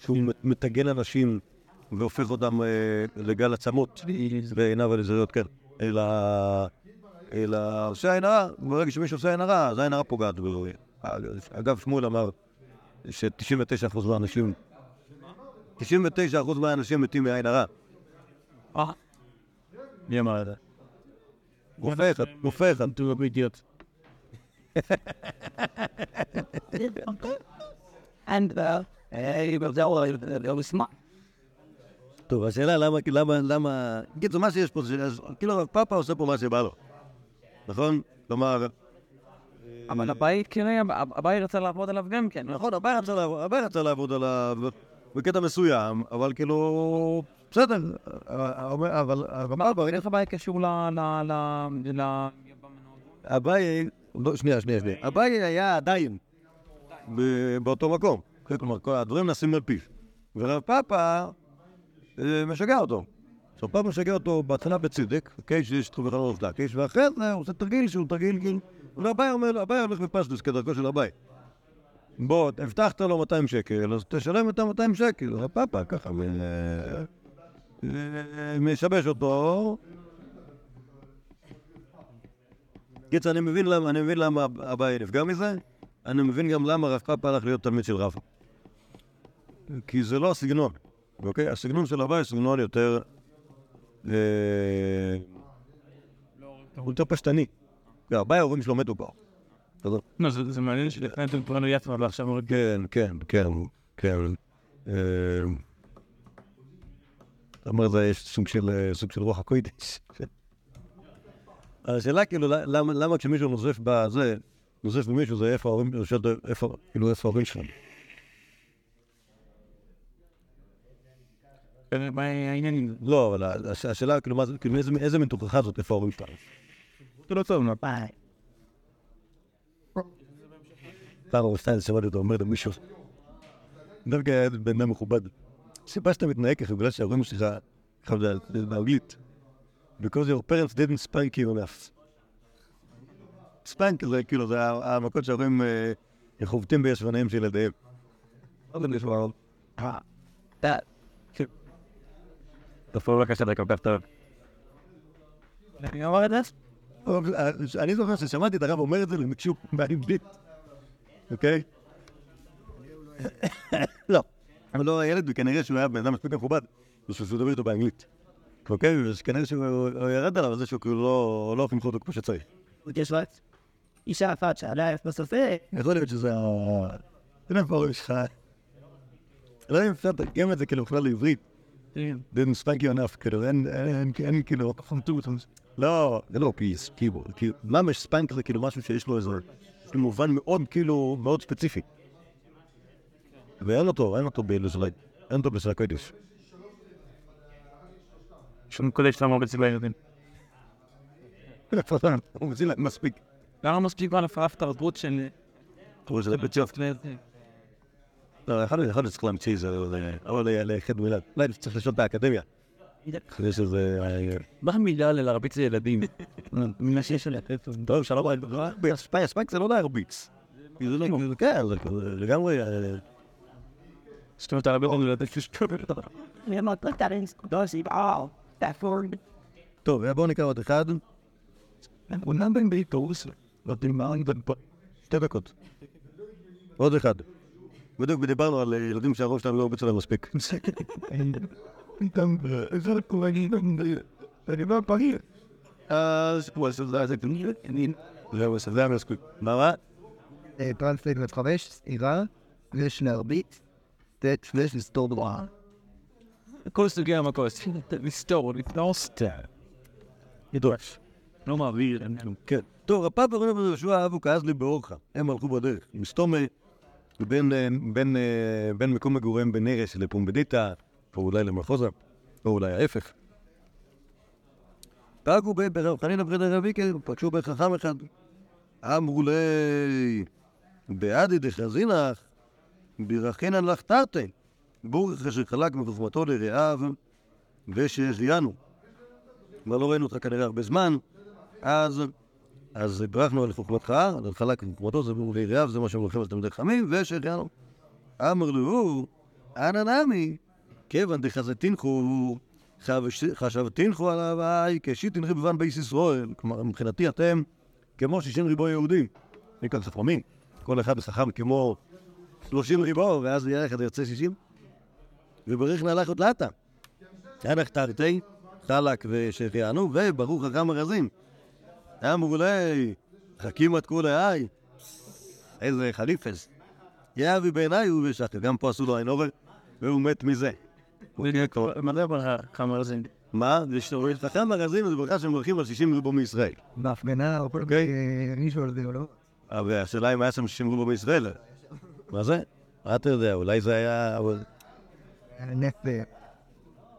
שהוא 0.00 0.18
מטגן 0.44 0.88
אנשים 0.88 1.40
והופך 1.92 2.30
אותם 2.30 2.62
אה, 2.62 2.66
לגל 3.16 3.54
עצמות 3.54 4.04
ועיניו 4.54 4.94
הלזריות, 4.94 5.32
כן. 5.32 5.42
אלא, 5.80 6.02
אלא 7.32 7.88
עושה 7.88 8.12
עין 8.12 8.24
הרע, 8.24 8.48
ברגע 8.58 8.90
שמישהו 8.90 9.16
עושה 9.16 9.30
עין 9.30 9.40
הרע, 9.40 9.68
אז 9.68 9.78
העין 9.78 9.92
הרע 9.92 10.02
פוגעת 10.04 10.40
בו. 10.40 10.66
אגב, 11.50 11.78
שמואל 11.78 12.06
אמר 12.06 12.30
ש-99% 13.10 14.06
מהאנשים, 14.06 14.52
99% 15.78 15.84
מהאנשים 16.60 17.00
מתים 17.00 17.24
מעין 17.24 17.46
הרע. 17.46 17.64
אה. 18.76 18.92
מי 20.08 20.20
אמר 20.20 20.42
את 20.42 20.46
זה? 20.46 20.54
רופא 21.78 22.10
אחד, 22.10 22.24
רופא 22.44 22.72
אחד. 22.72 22.88
אידיוט. 23.22 23.60
And 28.28 28.52
uh, 28.56 28.84
לא 30.40 30.56
מסמך. 30.56 30.86
טוב, 32.26 32.44
השאלה 32.44 32.76
למה, 32.76 32.98
למה, 33.06 33.38
למה... 33.42 34.00
בקיצור, 34.16 34.40
מה 34.40 34.50
שיש 34.50 34.70
פה 34.70 34.82
כאילו, 35.38 35.52
הרב 35.52 35.66
פאפה 35.66 35.96
עושה 35.96 36.14
פה 36.14 36.26
מה 36.26 36.38
שבא 36.38 36.62
לו, 36.62 36.72
נכון? 37.68 38.00
כלומר, 38.26 38.66
אבל 39.90 40.10
אביי 40.10 40.44
כנראה, 40.50 40.80
אביי 41.18 41.40
רצה 41.40 41.60
לעבוד 41.60 41.90
עליו 41.90 42.06
גם 42.08 42.28
כן. 42.28 42.46
נכון, 42.50 42.74
אביי 42.74 42.96
רצה 43.64 43.82
לעבוד 43.82 44.12
עליו 44.12 44.58
בקטע 45.14 45.40
מסוים, 45.40 46.02
אבל 46.12 46.32
כאילו, 46.32 47.22
בסדר, 47.50 47.96
אבל 48.26 48.90
אבל 48.92 49.24
הרב 49.28 49.58
פאפה, 49.58 49.88
איך 49.88 50.06
אביי 50.06 50.26
קשור 50.26 50.60
ל... 50.60 50.64
אביי, 53.24 53.88
לא, 54.14 54.36
שנייה, 54.36 54.60
שנייה, 54.60 54.80
שנייה, 54.80 54.96
אביי 55.06 55.42
היה 55.42 55.76
עדיין 55.76 56.18
באותו 57.62 57.88
מקום, 57.88 58.20
כלומר, 58.44 58.78
כל 58.78 58.94
הדברים 58.94 59.26
נעשים 59.26 59.54
על 59.54 59.60
פיו, 59.60 59.78
והרב 60.36 60.62
פאפה 60.62 61.24
אה, 62.18 62.44
משגע 62.46 62.78
אותו. 62.78 63.04
עכשיו 63.54 63.68
פאפה 63.68 63.88
משגע 63.88 64.12
אותו 64.12 64.42
בהתחלה 64.42 64.78
בצדק, 64.78 65.30
אוקיי, 65.38 65.64
שיש 65.64 65.88
תחום 65.88 66.06
אחד 66.06 66.16
לא 66.16 66.34
דקיש, 66.40 66.74
ואחרי 66.74 67.02
זה 67.16 67.32
הוא 67.32 67.40
עושה 67.40 67.52
תרגיל 67.52 67.88
שהוא 67.88 68.06
תרגיל, 68.08 68.40
כאילו, 68.40 68.60
ואביי 68.96 69.30
אומר, 69.30 69.52
לו, 69.52 69.62
אביי 69.62 69.80
הולך 69.80 70.00
בפשטוס 70.00 70.40
כדרכו 70.40 70.74
של 70.74 70.86
אביי. 70.86 71.10
בוא, 72.18 72.52
הבטחת 72.58 73.00
לו 73.00 73.18
200 73.18 73.46
שקל, 73.46 73.94
אז 73.94 74.04
תשלם 74.08 74.48
את 74.48 74.58
ה-200 74.58 74.94
שקל. 74.94 75.32
הרב 75.38 75.50
פאפה 75.50 75.84
ככה 75.84 76.10
אה, 76.10 77.04
משבש 78.60 79.06
אותו, 79.06 79.76
קיצר, 83.10 83.30
אני 83.30 83.40
מבין 83.40 83.66
למה, 83.66 83.90
אני 83.90 84.02
מבין 84.02 84.18
למה 84.18 84.46
אביי 84.58 84.98
נפגע 84.98 85.24
מזה, 85.24 85.54
אני 86.06 86.22
מבין 86.22 86.48
גם 86.48 86.66
למה 86.66 86.88
רב 86.88 87.00
פאפה 87.00 87.28
הלך 87.28 87.44
להיות 87.44 87.62
תלמיד 87.62 87.84
של 87.84 87.96
רב. 87.96 88.14
כי 89.86 90.02
זה 90.02 90.18
לא 90.18 90.30
הסגנון, 90.30 90.72
אוקיי? 91.22 91.48
הסגנון 91.48 91.86
של 91.86 92.02
אביי 92.02 92.16
הוא 92.16 92.24
סגנון 92.24 92.60
יותר... 92.60 92.98
אה, 94.08 94.12
הוא 96.76 96.92
יותר 96.92 97.04
פשטני. 97.04 97.46
אביי 98.12 98.38
ההורים 98.38 98.62
שלו 98.62 98.74
מתו 98.74 98.96
כבר. 98.96 99.08
לא, 99.84 100.30
זה 100.30 100.60
מעניין 100.60 100.90
שלפני 100.90 101.24
אתם 101.24 101.40
לו 101.48 101.66
יצמן 101.66 102.02
ועכשיו 102.02 102.26
אומרים... 102.26 102.46
כן, 102.46 102.80
כן, 102.90 103.16
כן, 103.28 103.48
כן. 103.96 104.18
אה, 107.68 107.72
אתה 107.72 107.76
אומר, 107.76 107.88
זה 107.88 108.06
יש 108.06 108.18
סוג 108.28 108.48
של, 108.48 108.70
אה, 108.70 108.94
סוג 108.94 109.12
של 109.12 109.22
רוח 109.22 109.38
הקוידש. 109.38 110.00
השאלה 111.84 112.24
כאילו, 112.24 112.48
למה, 112.48 112.92
למה 112.92 113.18
כשמישהו 113.18 113.48
נוזף 113.48 113.78
בזה, 113.82 114.36
נוזף 114.84 115.06
במישהו, 115.06 115.36
זה 115.36 115.52
איפה 115.52 115.68
ההורים, 115.68 115.90
איפה, 116.48 116.76
כאילו, 116.92 117.10
איפה 117.10 117.28
ההורים? 117.28 117.44
מה 122.12 122.22
העניינים? 122.22 122.96
לא, 123.02 123.26
אבל 123.34 123.42
הש- 123.70 123.84
השאלה, 123.84 124.20
כאילו, 124.20 124.36
מה 124.36 124.46
זה, 124.46 124.58
כאילו, 124.58 124.76
איזה, 125.00 125.18
מין 125.18 125.28
תוכחה 125.28 125.62
זאת, 125.62 125.78
איפה 125.78 125.94
ההורים 125.94 126.10
שלהם? 126.12 126.36
זה 127.28 127.34
לא 127.34 127.42
טוב, 127.42 127.64
ביי. 127.82 128.08
פעם 131.30 131.44
הוא 131.44 131.56
סטייל 131.56 131.80
שמעתי 131.80 132.06
אותו 132.06 132.18
אומר 132.18 132.36
למישהו, 132.40 132.72
דווקא 134.06 134.30
היה 134.30 134.50
בן 134.50 134.80
אדם 134.80 134.90
מכובד. 134.90 135.20
סיבה 135.88 136.14
שאתה 136.14 136.26
מתנהג 136.26 136.58
ככה 136.64 136.74
בגלל 136.74 136.90
שההורים 136.90 137.24
שלך, 137.24 137.44
ככה 138.02 138.18
זה 138.18 138.34
זה 138.48 138.66
באנגלית, 138.66 139.16
because 140.02 140.28
your 140.28 140.42
parents 140.52 140.74
didn't 140.74 141.08
spank 141.08 141.36
you 141.36 141.56
enough. 141.56 141.90
ספנק 143.66 144.04
זה 144.04 144.24
כאילו, 144.24 144.46
זה 144.46 144.62
המכות 144.70 145.24
שההורים 145.24 145.62
אה, 145.62 145.92
חובטים 146.44 146.82
בישבניהם 146.82 147.28
של 147.28 147.36
ילדיהם. 147.36 147.72
לא 148.74 148.78
יודע 148.78 148.88
נשמע, 148.88 149.26
That. 150.62 150.84
תפור 152.90 153.18
בבקשה 153.18 153.44
דקה 153.44 153.76
טוב. 153.76 154.02
אני 155.84 156.04
אומר 156.04 156.24
את 156.24 156.30
זה? 156.30 156.40
אה, 157.08 157.50
אני 157.82 157.94
זוכר 157.94 158.16
ששמעתי 158.16 158.56
את 158.56 158.62
הרב 158.62 158.78
אומר 158.78 159.02
את 159.02 159.08
זה 159.08 159.16
למישהו 159.16 159.54
באנגלית, 159.72 160.22
אוקיי? 161.30 161.62
לא, 164.08 164.22
אבל 164.78 164.86
לא 164.86 165.00
הילד, 165.00 165.24
וכנראה 165.30 165.62
שהוא 165.62 165.78
היה 165.78 165.88
בן 165.88 166.00
אדם 166.00 166.12
מספיק 166.12 166.32
מכובד, 166.32 166.60
בשביל 167.08 167.28
שהוא 167.28 167.38
ידבר 167.38 167.50
איתו 167.50 167.64
באנגלית. 167.64 168.06
אוקיי? 168.70 169.10
וכנראה 169.10 169.46
שהוא 169.46 169.66
הוא 169.66 170.10
ירד 170.10 170.38
עליו 170.38 170.52
על 170.52 170.58
זה 170.58 170.66
שהוא 170.66 170.80
כאילו 170.80 170.94
לא 171.02 171.54
לא 171.58 171.66
חינכו 171.70 171.86
אותו 171.88 172.00
כמו 172.00 172.12
שצריך. 172.12 172.42
יש 172.96 173.10
לו 173.10 173.18
אישה 174.06 174.32
אחת 174.32 174.56
שעליה 174.56 174.92
יש 174.92 175.00
בסופר. 175.04 175.56
יכול 175.72 175.94
להיות 175.94 176.08
שזה 176.08 176.34
ה... 176.34 176.38
אין 177.50 177.56
איפה 177.56 177.74
ההורים 177.74 177.92
שלך. 177.92 178.12
לא 179.68 179.76
יודע 179.76 179.86
אם 179.86 179.90
אפשר 179.90 180.08
לתרגם 180.08 180.52
את 180.52 180.58
זה 180.58 180.66
כאילו 180.66 180.84
בכלל 180.84 181.02
לעברית. 181.02 181.38
spank 182.52 182.80
you 182.80 182.94
enough, 182.96 183.16
כאילו, 183.20 183.44
אין, 183.44 183.66
אין, 183.66 184.12
אין, 184.24 184.42
כאילו, 184.42 184.74
לא, 185.78 186.22
זה 186.30 186.38
לא 186.38 186.52
פיס, 186.56 186.90
כאילו, 186.96 187.24
כאילו, 187.36 187.54
ממש 187.64 188.00
ספנק 188.00 188.32
זה 188.32 188.42
כאילו 188.42 188.62
משהו 188.62 188.82
שיש 188.82 189.06
לו 189.06 189.16
איזה, 189.16 189.30
מובן 189.94 190.30
מאוד, 190.30 190.62
כאילו, 190.70 191.16
מאוד 191.20 191.42
ספציפי. 191.42 191.80
ואין 193.60 193.88
אותו, 193.88 194.16
אין 194.16 194.24
אותו 194.24 194.42
בלזלד, 194.42 194.92
אין 195.30 195.38
אותו 195.38 195.50
בסל 195.50 195.70
הקודש. 195.70 196.12
שום 198.68 198.90
קודש 198.90 199.14
שלנו 199.14 199.38
בצבע 199.38 199.66
הילדים. 199.66 199.92
הוא 202.32 202.48
מציל 202.48 202.68
להם 202.68 202.84
מספיק. 202.84 203.14
למה 203.64 203.80
מספיק 203.80 204.10
כבר 204.10 204.20
לפרף 204.20 204.54
תרבות 204.54 204.96
של... 204.96 205.28
אבל 206.10 206.22
זה 206.22 206.36
בית 206.36 206.54
ספר. 206.54 206.92
לא, 208.48 208.62
יכול 208.62 208.78
להיות 208.78 209.06
שצריך 209.06 209.24
להמציא 209.24 209.52
איזה, 209.52 209.68
אבל 210.26 210.76
לחד 210.76 211.00
מילד. 211.00 211.22
אולי 211.36 211.48
צריך 211.48 211.76
לשאול 211.76 211.94
באקדמיה. 211.94 212.42
יש 213.06 213.60
איזה... 213.60 213.98
מה 214.62 214.72
המילה 214.72 215.12
ללהרביץ 215.12 215.56
לילדים? 215.56 216.00
מילה 216.80 217.02
שיש 217.02 217.26
עליה. 217.26 217.40
טוב, 217.84 218.02
שלום, 218.02 218.26
ספייק 219.26 219.50
זה 219.50 219.58
לא 219.58 219.68
להרביץ. 219.68 220.30
לא, 220.80 221.06
כן, 221.38 221.60
זה 221.68 221.74
לגמרי... 222.00 222.58
הרבה 224.70 224.88
פעמים 224.88 225.06
לדעת 225.06 225.28
אני 226.46 226.58
אמרתי, 226.58 226.88
אתה 226.88 227.06
דוסי, 227.50 227.82
וואו. 227.86 228.28
That 228.60 228.84
טוב, 229.82 230.12
בואו 230.12 230.26
נקרא 230.26 230.44
עוד 230.44 230.58
אחד. 230.58 230.84
אומנם 232.26 232.54
בן 232.54 232.70
ביתוס, 232.70 233.26
לא 233.66 233.74
תימר, 233.74 234.12
שתי 235.04 235.18
דקות. 235.18 235.52
עוד 236.76 236.94
אחד. 236.94 237.14
בדיוק 237.98 238.24
דיברנו 238.24 238.60
על 238.60 238.72
ילדים 238.72 239.14
שהראש 239.14 239.42
שלהם 239.42 239.56
לא 239.56 239.62
הרביץ 239.62 239.82
להם 239.82 239.96
מספיק. 239.96 240.30
אני 244.48 244.64
לא 244.64 244.80
פריר. 244.86 245.18
אז 245.88 246.50
הוא 246.54 246.68
עושה 246.68 246.84
זה, 246.84 247.06
זה 248.70 248.80
היה 248.80 248.88
מספיק. 248.88 249.20
מה? 249.40 249.72
טרנסלייט 250.78 251.32
חמש, 251.32 251.68
סעירה, 251.70 252.22
יש 252.74 253.02
להרביץ, 253.02 253.60
ויש 254.24 254.74
לסתור 254.74 255.08
דברה. 255.08 255.44
כל 256.72 256.88
סוגי 256.88 257.14
המכות. 257.14 257.52
לסתור, 257.92 258.52
סתר. 258.92 259.28
ידועש. 260.52 260.98
לא 261.46 261.56
מעביר, 261.56 262.02
אין 262.02 262.16
כלום. 262.16 262.34
כן. 262.46 262.60
טוב, 262.86 263.04
הפאפה 263.04 263.36
רבי 263.36 263.52
בן 263.54 263.60
יהושע 263.60 264.06
אבו 264.06 264.20
כעס 264.20 264.42
לי 264.42 264.54
באורחה. 264.54 264.94
הם 265.14 265.30
הלכו 265.30 265.48
בדרך. 265.48 265.86
מסתומה 265.94 266.38
בין, 267.20 267.52
אה, 267.52 267.68
אה, 268.16 268.74
בין 268.78 268.90
מקום 268.90 269.14
מגוריהם 269.14 269.52
בנרס 269.52 269.96
לפומבדיטה, 269.96 270.72
או 271.16 271.22
אולי 271.22 271.44
למחוזה, 271.44 271.88
או 272.44 272.50
אולי 272.50 272.72
ההפך. 272.72 273.12
פגעו 275.22 275.54
ב- 275.54 275.68
ברב 275.68 276.00
חנינא 276.00 276.22
בן 276.22 276.42
רבי 276.42 276.68
עיקר, 276.68 276.92
פגשו 277.04 277.30
בחכם 277.30 277.74
אחד. 277.74 277.94
אמרו 278.84 279.22
לי, 279.22 280.24
בעדי 280.88 281.38
דחזינך, 281.38 282.27
ברכינן 282.98 283.64
לך 283.64 283.80
תרתי. 283.80 284.26
בורך 284.84 285.26
אשר 285.26 285.44
חלק 285.44 285.74
מחוכמתו 285.74 286.24
לרעיו, 286.24 286.80
ושהחיינו. 287.68 288.52
כבר 289.64 289.76
לא 289.76 289.90
ראינו 289.90 290.06
אותך 290.06 290.16
כנראה 290.22 290.44
הרבה 290.44 290.62
זמן, 290.62 290.96
אז, 291.62 292.02
אז 292.74 293.04
ברכנו 293.10 293.42
על 293.42 293.52
חוכמתך, 293.52 293.90
על 293.90 294.32
חלק 294.34 294.62
מחוכמתו, 294.62 295.02
זה 295.02 295.14
ברור 295.14 295.34
ליריב, 295.34 295.70
זה 295.70 295.80
מה 295.80 295.88
שהם 295.88 296.00
הולכים 296.00 296.20
על 296.20 296.26
תלמידי 296.26 296.50
חכמים, 296.50 296.88
ושהחיינו. 296.90 297.48
אמר 298.22 298.50
לו, 298.50 299.06
אנא 299.56 299.82
נמי, 299.82 300.36
כיוון 300.88 301.20
דחזתינכו, 301.20 302.38
חשבתינכו 303.34 304.10
על 304.10 304.18
ההוואי, 304.18 304.78
כשיתין 304.82 305.24
ריבבן 305.24 305.58
בייס 305.58 305.76
ישראל. 305.76 306.28
כלומר, 306.36 306.62
מבחינתי 306.62 307.08
אתם 307.08 307.42
כמו 307.98 308.22
שישים 308.22 308.46
ריבו 308.46 308.68
יהודים. 308.68 309.06
אני 309.62 309.70
כאן 309.70 309.82
ספרמים, 309.82 310.20
כל 310.62 310.80
אחד 310.80 311.00
חכם 311.00 311.30
כמו 311.30 311.76
שלושים 312.50 312.80
ריבו, 312.80 313.20
ואז 313.22 313.46
לך 313.46 313.80
יוצא 313.80 314.04
שישים. 314.04 314.34
ובריך 315.48 315.82
נהלך 315.82 316.08
עוד 316.08 316.20
לאטה. 316.20 316.46
הלך 317.44 317.68
תרתי, 317.68 318.20
חלק 318.66 319.04
ושהחיינו, 319.08 319.90
וברוך 319.92 320.44
חכם 320.44 320.70
הרזים. 320.70 321.08
אמרו 322.04 322.36
לי, 322.36 322.94
חכים 323.38 323.74
עד 323.74 323.86
כולי 323.86 324.16
איי. 324.16 324.48
איזה 325.60 325.90
חליפס. 325.92 326.48
כי 327.14 327.36
אבי 327.36 327.50
בעיניי 327.50 327.88
הוא 327.88 328.08
ושחר, 328.08 328.38
גם 328.38 328.56
פה 328.56 328.70
עשו 328.70 328.86
לו 328.86 328.96
עין 328.96 329.08
עובר, 329.08 329.28
והוא 329.82 330.00
מת 330.00 330.24
מזה. 330.24 330.50
מה 331.18 331.32
זה 331.32 332.04
כמה 332.52 332.84
זה? 332.84 332.96
מה? 333.32 333.64
חכם 334.20 334.48
מרזים 334.48 334.88
זה 334.88 334.96
ברכה 334.96 335.18
שהם 335.18 335.30
מברכים 335.30 335.58
על 335.58 335.64
60 335.64 335.94
ריבו 335.94 336.12
מישראל. 336.12 336.52
בהפגנה, 336.76 337.40
או 337.40 337.52
כל 337.52 337.62
אוקיי. 337.62 337.88
מישהו 338.36 338.62
על 338.62 338.74
זה 338.74 338.84
או 338.84 338.92
לא. 338.92 339.06
אבל 339.50 339.72
השאלה 339.72 340.14
אם 340.14 340.22
היה 340.22 340.32
שם 340.32 340.46
60 340.46 340.70
ריבו 340.70 340.86
מישראל. 340.86 341.26
מה 342.10 342.22
זה? 342.22 342.42
מה 342.84 342.96
אתה 342.96 343.10
יודע, 343.10 343.34
אולי 343.34 343.60
זה 343.60 343.74
היה... 343.74 344.18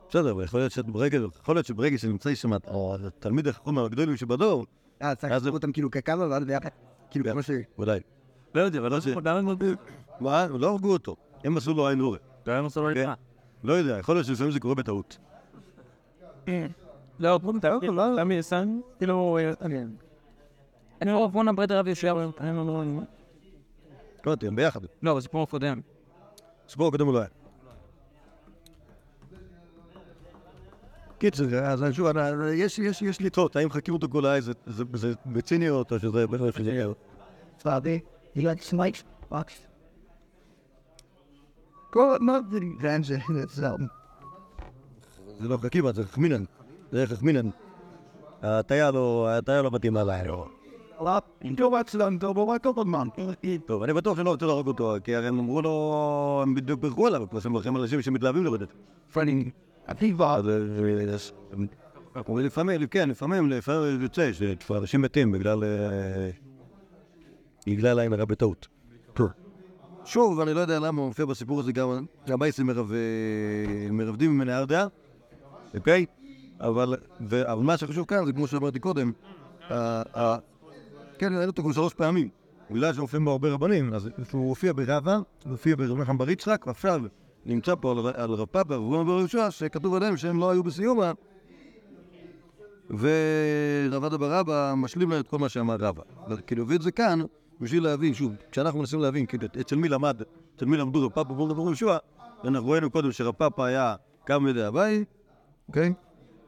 בסדר, 0.10 0.32
אבל 0.32 0.44
יכול 0.44 0.60
להיות 0.60 0.72
שברגע, 0.72 1.20
יכול 1.42 1.56
להיות 1.56 1.66
שברגע 1.66 1.98
שנמצא 1.98 2.36
שם 2.36 2.50
התלמיד 2.54 3.48
החכם 3.48 3.76
מהגדולים 3.76 4.18
שבדור, 4.18 4.66
אה, 5.02 5.16
צריך 5.16 5.34
לקרוא 5.34 5.54
אותם 5.54 5.72
כאילו 5.72 5.92
ככמה 5.92 6.28
ואז 6.30 6.44
ביחד. 6.44 6.70
כאילו 7.10 7.32
כמו 7.32 7.44
ש... 7.44 7.50
אולי. 7.78 8.00
לא 8.56 8.62
יודע, 8.62 8.80
אבל 8.80 8.92
לא 8.92 9.00
לא 9.26 9.54
מה? 10.20 10.48
לא 10.48 10.72
הרגו 10.72 10.92
אותו. 10.94 11.16
הם 11.44 11.58
עשו 11.58 11.74
לו 11.74 11.88
עין 11.88 12.00
כן. 12.94 13.10
לא 13.64 13.74
יודע, 13.74 13.98
יכול 13.98 14.16
להיות 14.16 14.28
שלפעמים 14.28 14.52
זה 14.52 14.60
קורה 14.60 14.76
בטעות. 14.76 15.18
לא, 17.20 17.40
אתה 17.58 17.70
לא? 17.70 17.80
כאילו, 18.98 19.38
אני... 19.62 19.84
אני 21.02 21.12
לא 21.12 21.28
בוא 21.28 21.44
נברד 21.44 21.72
רב 21.72 21.88
ישר, 21.88 22.30
אני 22.40 22.52
לא... 24.26 24.32
לא- 24.32 24.38
לא 24.42 24.48
הם 24.48 24.56
ביחד. 24.56 24.80
לא, 25.04 25.16
בסיפור 25.16 25.44
הקודם. 25.44 25.82
סיפור 26.70 26.88
הקודם 26.88 27.06
הוא 27.06 27.14
לא 27.14 27.20
היה. 27.20 27.28
קיצר, 31.18 31.66
אז 31.66 31.84
אני 31.84 31.94
שוב, 31.94 32.08
יש- 32.54 32.80
יש 32.80 33.02
יש 33.02 33.22
לטעות, 33.22 33.56
האם 33.56 33.70
חכים 33.70 33.94
אותו 33.94 34.08
כל 34.10 34.26
זה- 34.98 35.14
בציניות 35.26 35.92
או 35.92 36.00
שזה... 36.00 36.26
box? 39.32 39.46
כל 41.90 42.18
מה 42.22 42.40
זה 42.52 42.60
גרנד 42.80 43.04
זה 43.06 43.18
זה 43.50 43.68
זה 45.40 45.48
לא 45.48 45.58
חכים, 45.58 45.92
זה 45.92 46.04
חכמינן. 46.08 46.44
זה 46.92 47.08
חכמינן. 47.08 47.50
ההטיה 48.42 48.92
לא 48.92 49.28
ההטיה 49.30 49.62
לא 49.62 49.70
להם. 51.02 51.20
לא, 51.44 51.58
טוב 51.58 51.74
טוב, 52.20 52.40
אבל 52.50 52.58
כל 52.60 52.82
הזמן. 52.82 53.08
טוב, 53.66 53.84
אני 53.84 53.94
בטוח 53.94 54.18
שלא 54.18 54.34
רצו 54.34 54.48
להרוג 54.48 54.68
אותו, 54.68 54.96
כי 55.04 55.16
הרי 55.16 55.28
הם 55.28 55.40
אמרו 55.40 55.62
לו, 55.62 56.40
הם 56.44 56.56
בדיוק 56.56 56.82
בירכו 56.82 57.08
עליו, 57.08 57.30
כמו 57.30 57.42
שהם 57.42 57.52
מברכים 57.52 57.78
אנשים 57.78 58.02
שמתלהבים 58.02 58.46
לרדת. 58.46 58.68
פרנינג, 59.14 59.50
אומרים 62.28 62.46
לפעמים, 62.46 62.88
כן, 62.88 63.10
לפעמים, 63.10 63.50
לפעמים 63.50 64.02
יוצא 64.02 64.32
שאנשים 64.68 65.02
מתים 65.02 65.32
בגלל... 65.32 65.64
אה, 65.64 66.30
בגלל 67.68 68.00
עין 68.00 68.14
הרע 68.14 68.26
בטעות. 68.26 68.68
שוב, 70.06 70.40
אני 70.40 70.54
לא 70.54 70.60
יודע 70.60 70.80
למה 70.80 71.02
הוא 71.02 71.08
מופיע 71.08 71.26
בסיפור 71.26 71.60
הזה 71.60 71.72
גם, 71.72 72.06
גם 72.28 72.40
בייסים 72.40 72.66
מרב- 72.68 72.92
אה, 72.94 73.92
מרבדים 73.92 74.32
ממני 74.32 74.54
ארדעה, 74.58 74.88
אוקיי? 75.78 76.06
אבל 76.60 76.98
מה 77.58 77.78
שחשוב 77.78 78.06
כאן 78.06 78.26
זה 78.26 78.34
כמו 78.34 78.48
שאמרתי 78.48 78.80
קודם, 78.80 79.12
כן, 81.20 81.34
ראינו 81.34 81.48
אותו 81.48 81.62
כבר 81.64 81.72
שלוש 81.72 81.94
פעמים. 81.94 82.30
בגלל 82.72 82.94
שמופיעים 82.94 83.26
בו 83.26 83.32
הרבה 83.32 83.50
רבנים, 83.50 83.94
אז 83.94 84.10
הוא 84.32 84.50
הופיע 84.50 84.74
ברבא, 84.74 85.16
הוא 85.16 85.24
הופיע 85.52 85.76
ברבי 85.76 86.02
נחמן 86.02 86.18
בר 86.18 86.30
יצחק, 86.30 86.64
ועכשיו 86.68 87.02
נמצא 87.46 87.76
פה 87.76 88.12
על, 88.16 88.32
רב 88.32 88.46
פאפה 88.46 88.80
ואברהם 88.82 89.08
בר 89.08 89.20
יהושע, 89.20 89.52
שכתוב 89.52 89.96
עליהם 89.96 90.18
שהם 90.18 90.40
לא 90.40 90.52
היו 90.52 90.64
בסיומה, 90.64 91.12
ורב 92.90 94.04
עדה 94.04 94.18
בר 94.18 94.40
אבא 94.40 94.74
משלים 94.78 95.10
להם 95.10 95.20
את 95.20 95.28
כל 95.28 95.38
מה 95.38 95.50
שאמר 95.50 95.76
רבא. 95.80 96.04
אבל 96.26 96.38
כאילו 96.48 96.64
הביא 96.64 96.76
את 96.76 96.82
זה 96.82 96.92
כאן, 96.92 97.20
בשביל 97.62 97.84
להבין, 97.84 98.14
שוב, 98.14 98.34
כשאנחנו 98.52 98.80
מנסים 98.80 99.00
להבין 99.00 99.26
כאילו, 99.26 99.48
אצל 99.62 99.76
מי 99.76 99.90
למד, 99.90 100.22
אצל 100.56 100.66
מי 100.66 100.78
למדו 100.78 101.06
רב 101.06 101.12
פאפה 101.12 101.32
ואברהם 101.32 101.58
בר 101.58 101.64
יהושע, 101.64 101.98
אנחנו 102.44 102.70
ראינו 102.70 102.90
קודם 102.90 103.12
שרב 103.12 103.34
פאפה 103.34 103.66
היה 103.66 103.96
קם 104.26 104.44
מידי 104.44 104.64
הבית, 104.64 105.08
אוקיי? 105.68 105.94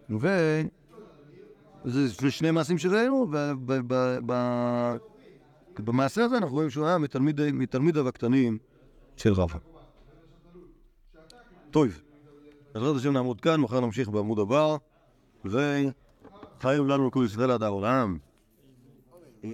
ו... 0.09 0.27
זה 1.85 2.31
שני 2.31 2.51
מעשים 2.51 2.77
שראינו, 2.77 3.27
ובמעשה 5.79 6.23
הזה 6.25 6.37
אנחנו 6.37 6.55
רואים 6.55 6.69
שהוא 6.69 6.85
היה 6.85 6.97
מתלמיד- 6.97 7.41
מתלמידיו 7.53 8.07
הקטנים 8.07 8.57
של 9.17 9.33
רבא. 9.33 9.57
טוב, 11.71 11.87
בעזרת 12.73 12.95
השם 12.95 13.13
נעמוד 13.13 13.41
כאן, 13.41 13.61
מחר 13.61 13.79
נמשיך 13.79 14.09
בעמוד 14.09 14.39
הבא, 14.39 14.75
וחיים 15.45 16.87
לנו 16.87 17.11
כל 17.11 17.23
ישראל 17.25 17.51
עד 17.51 17.63
העולם. 17.63 18.17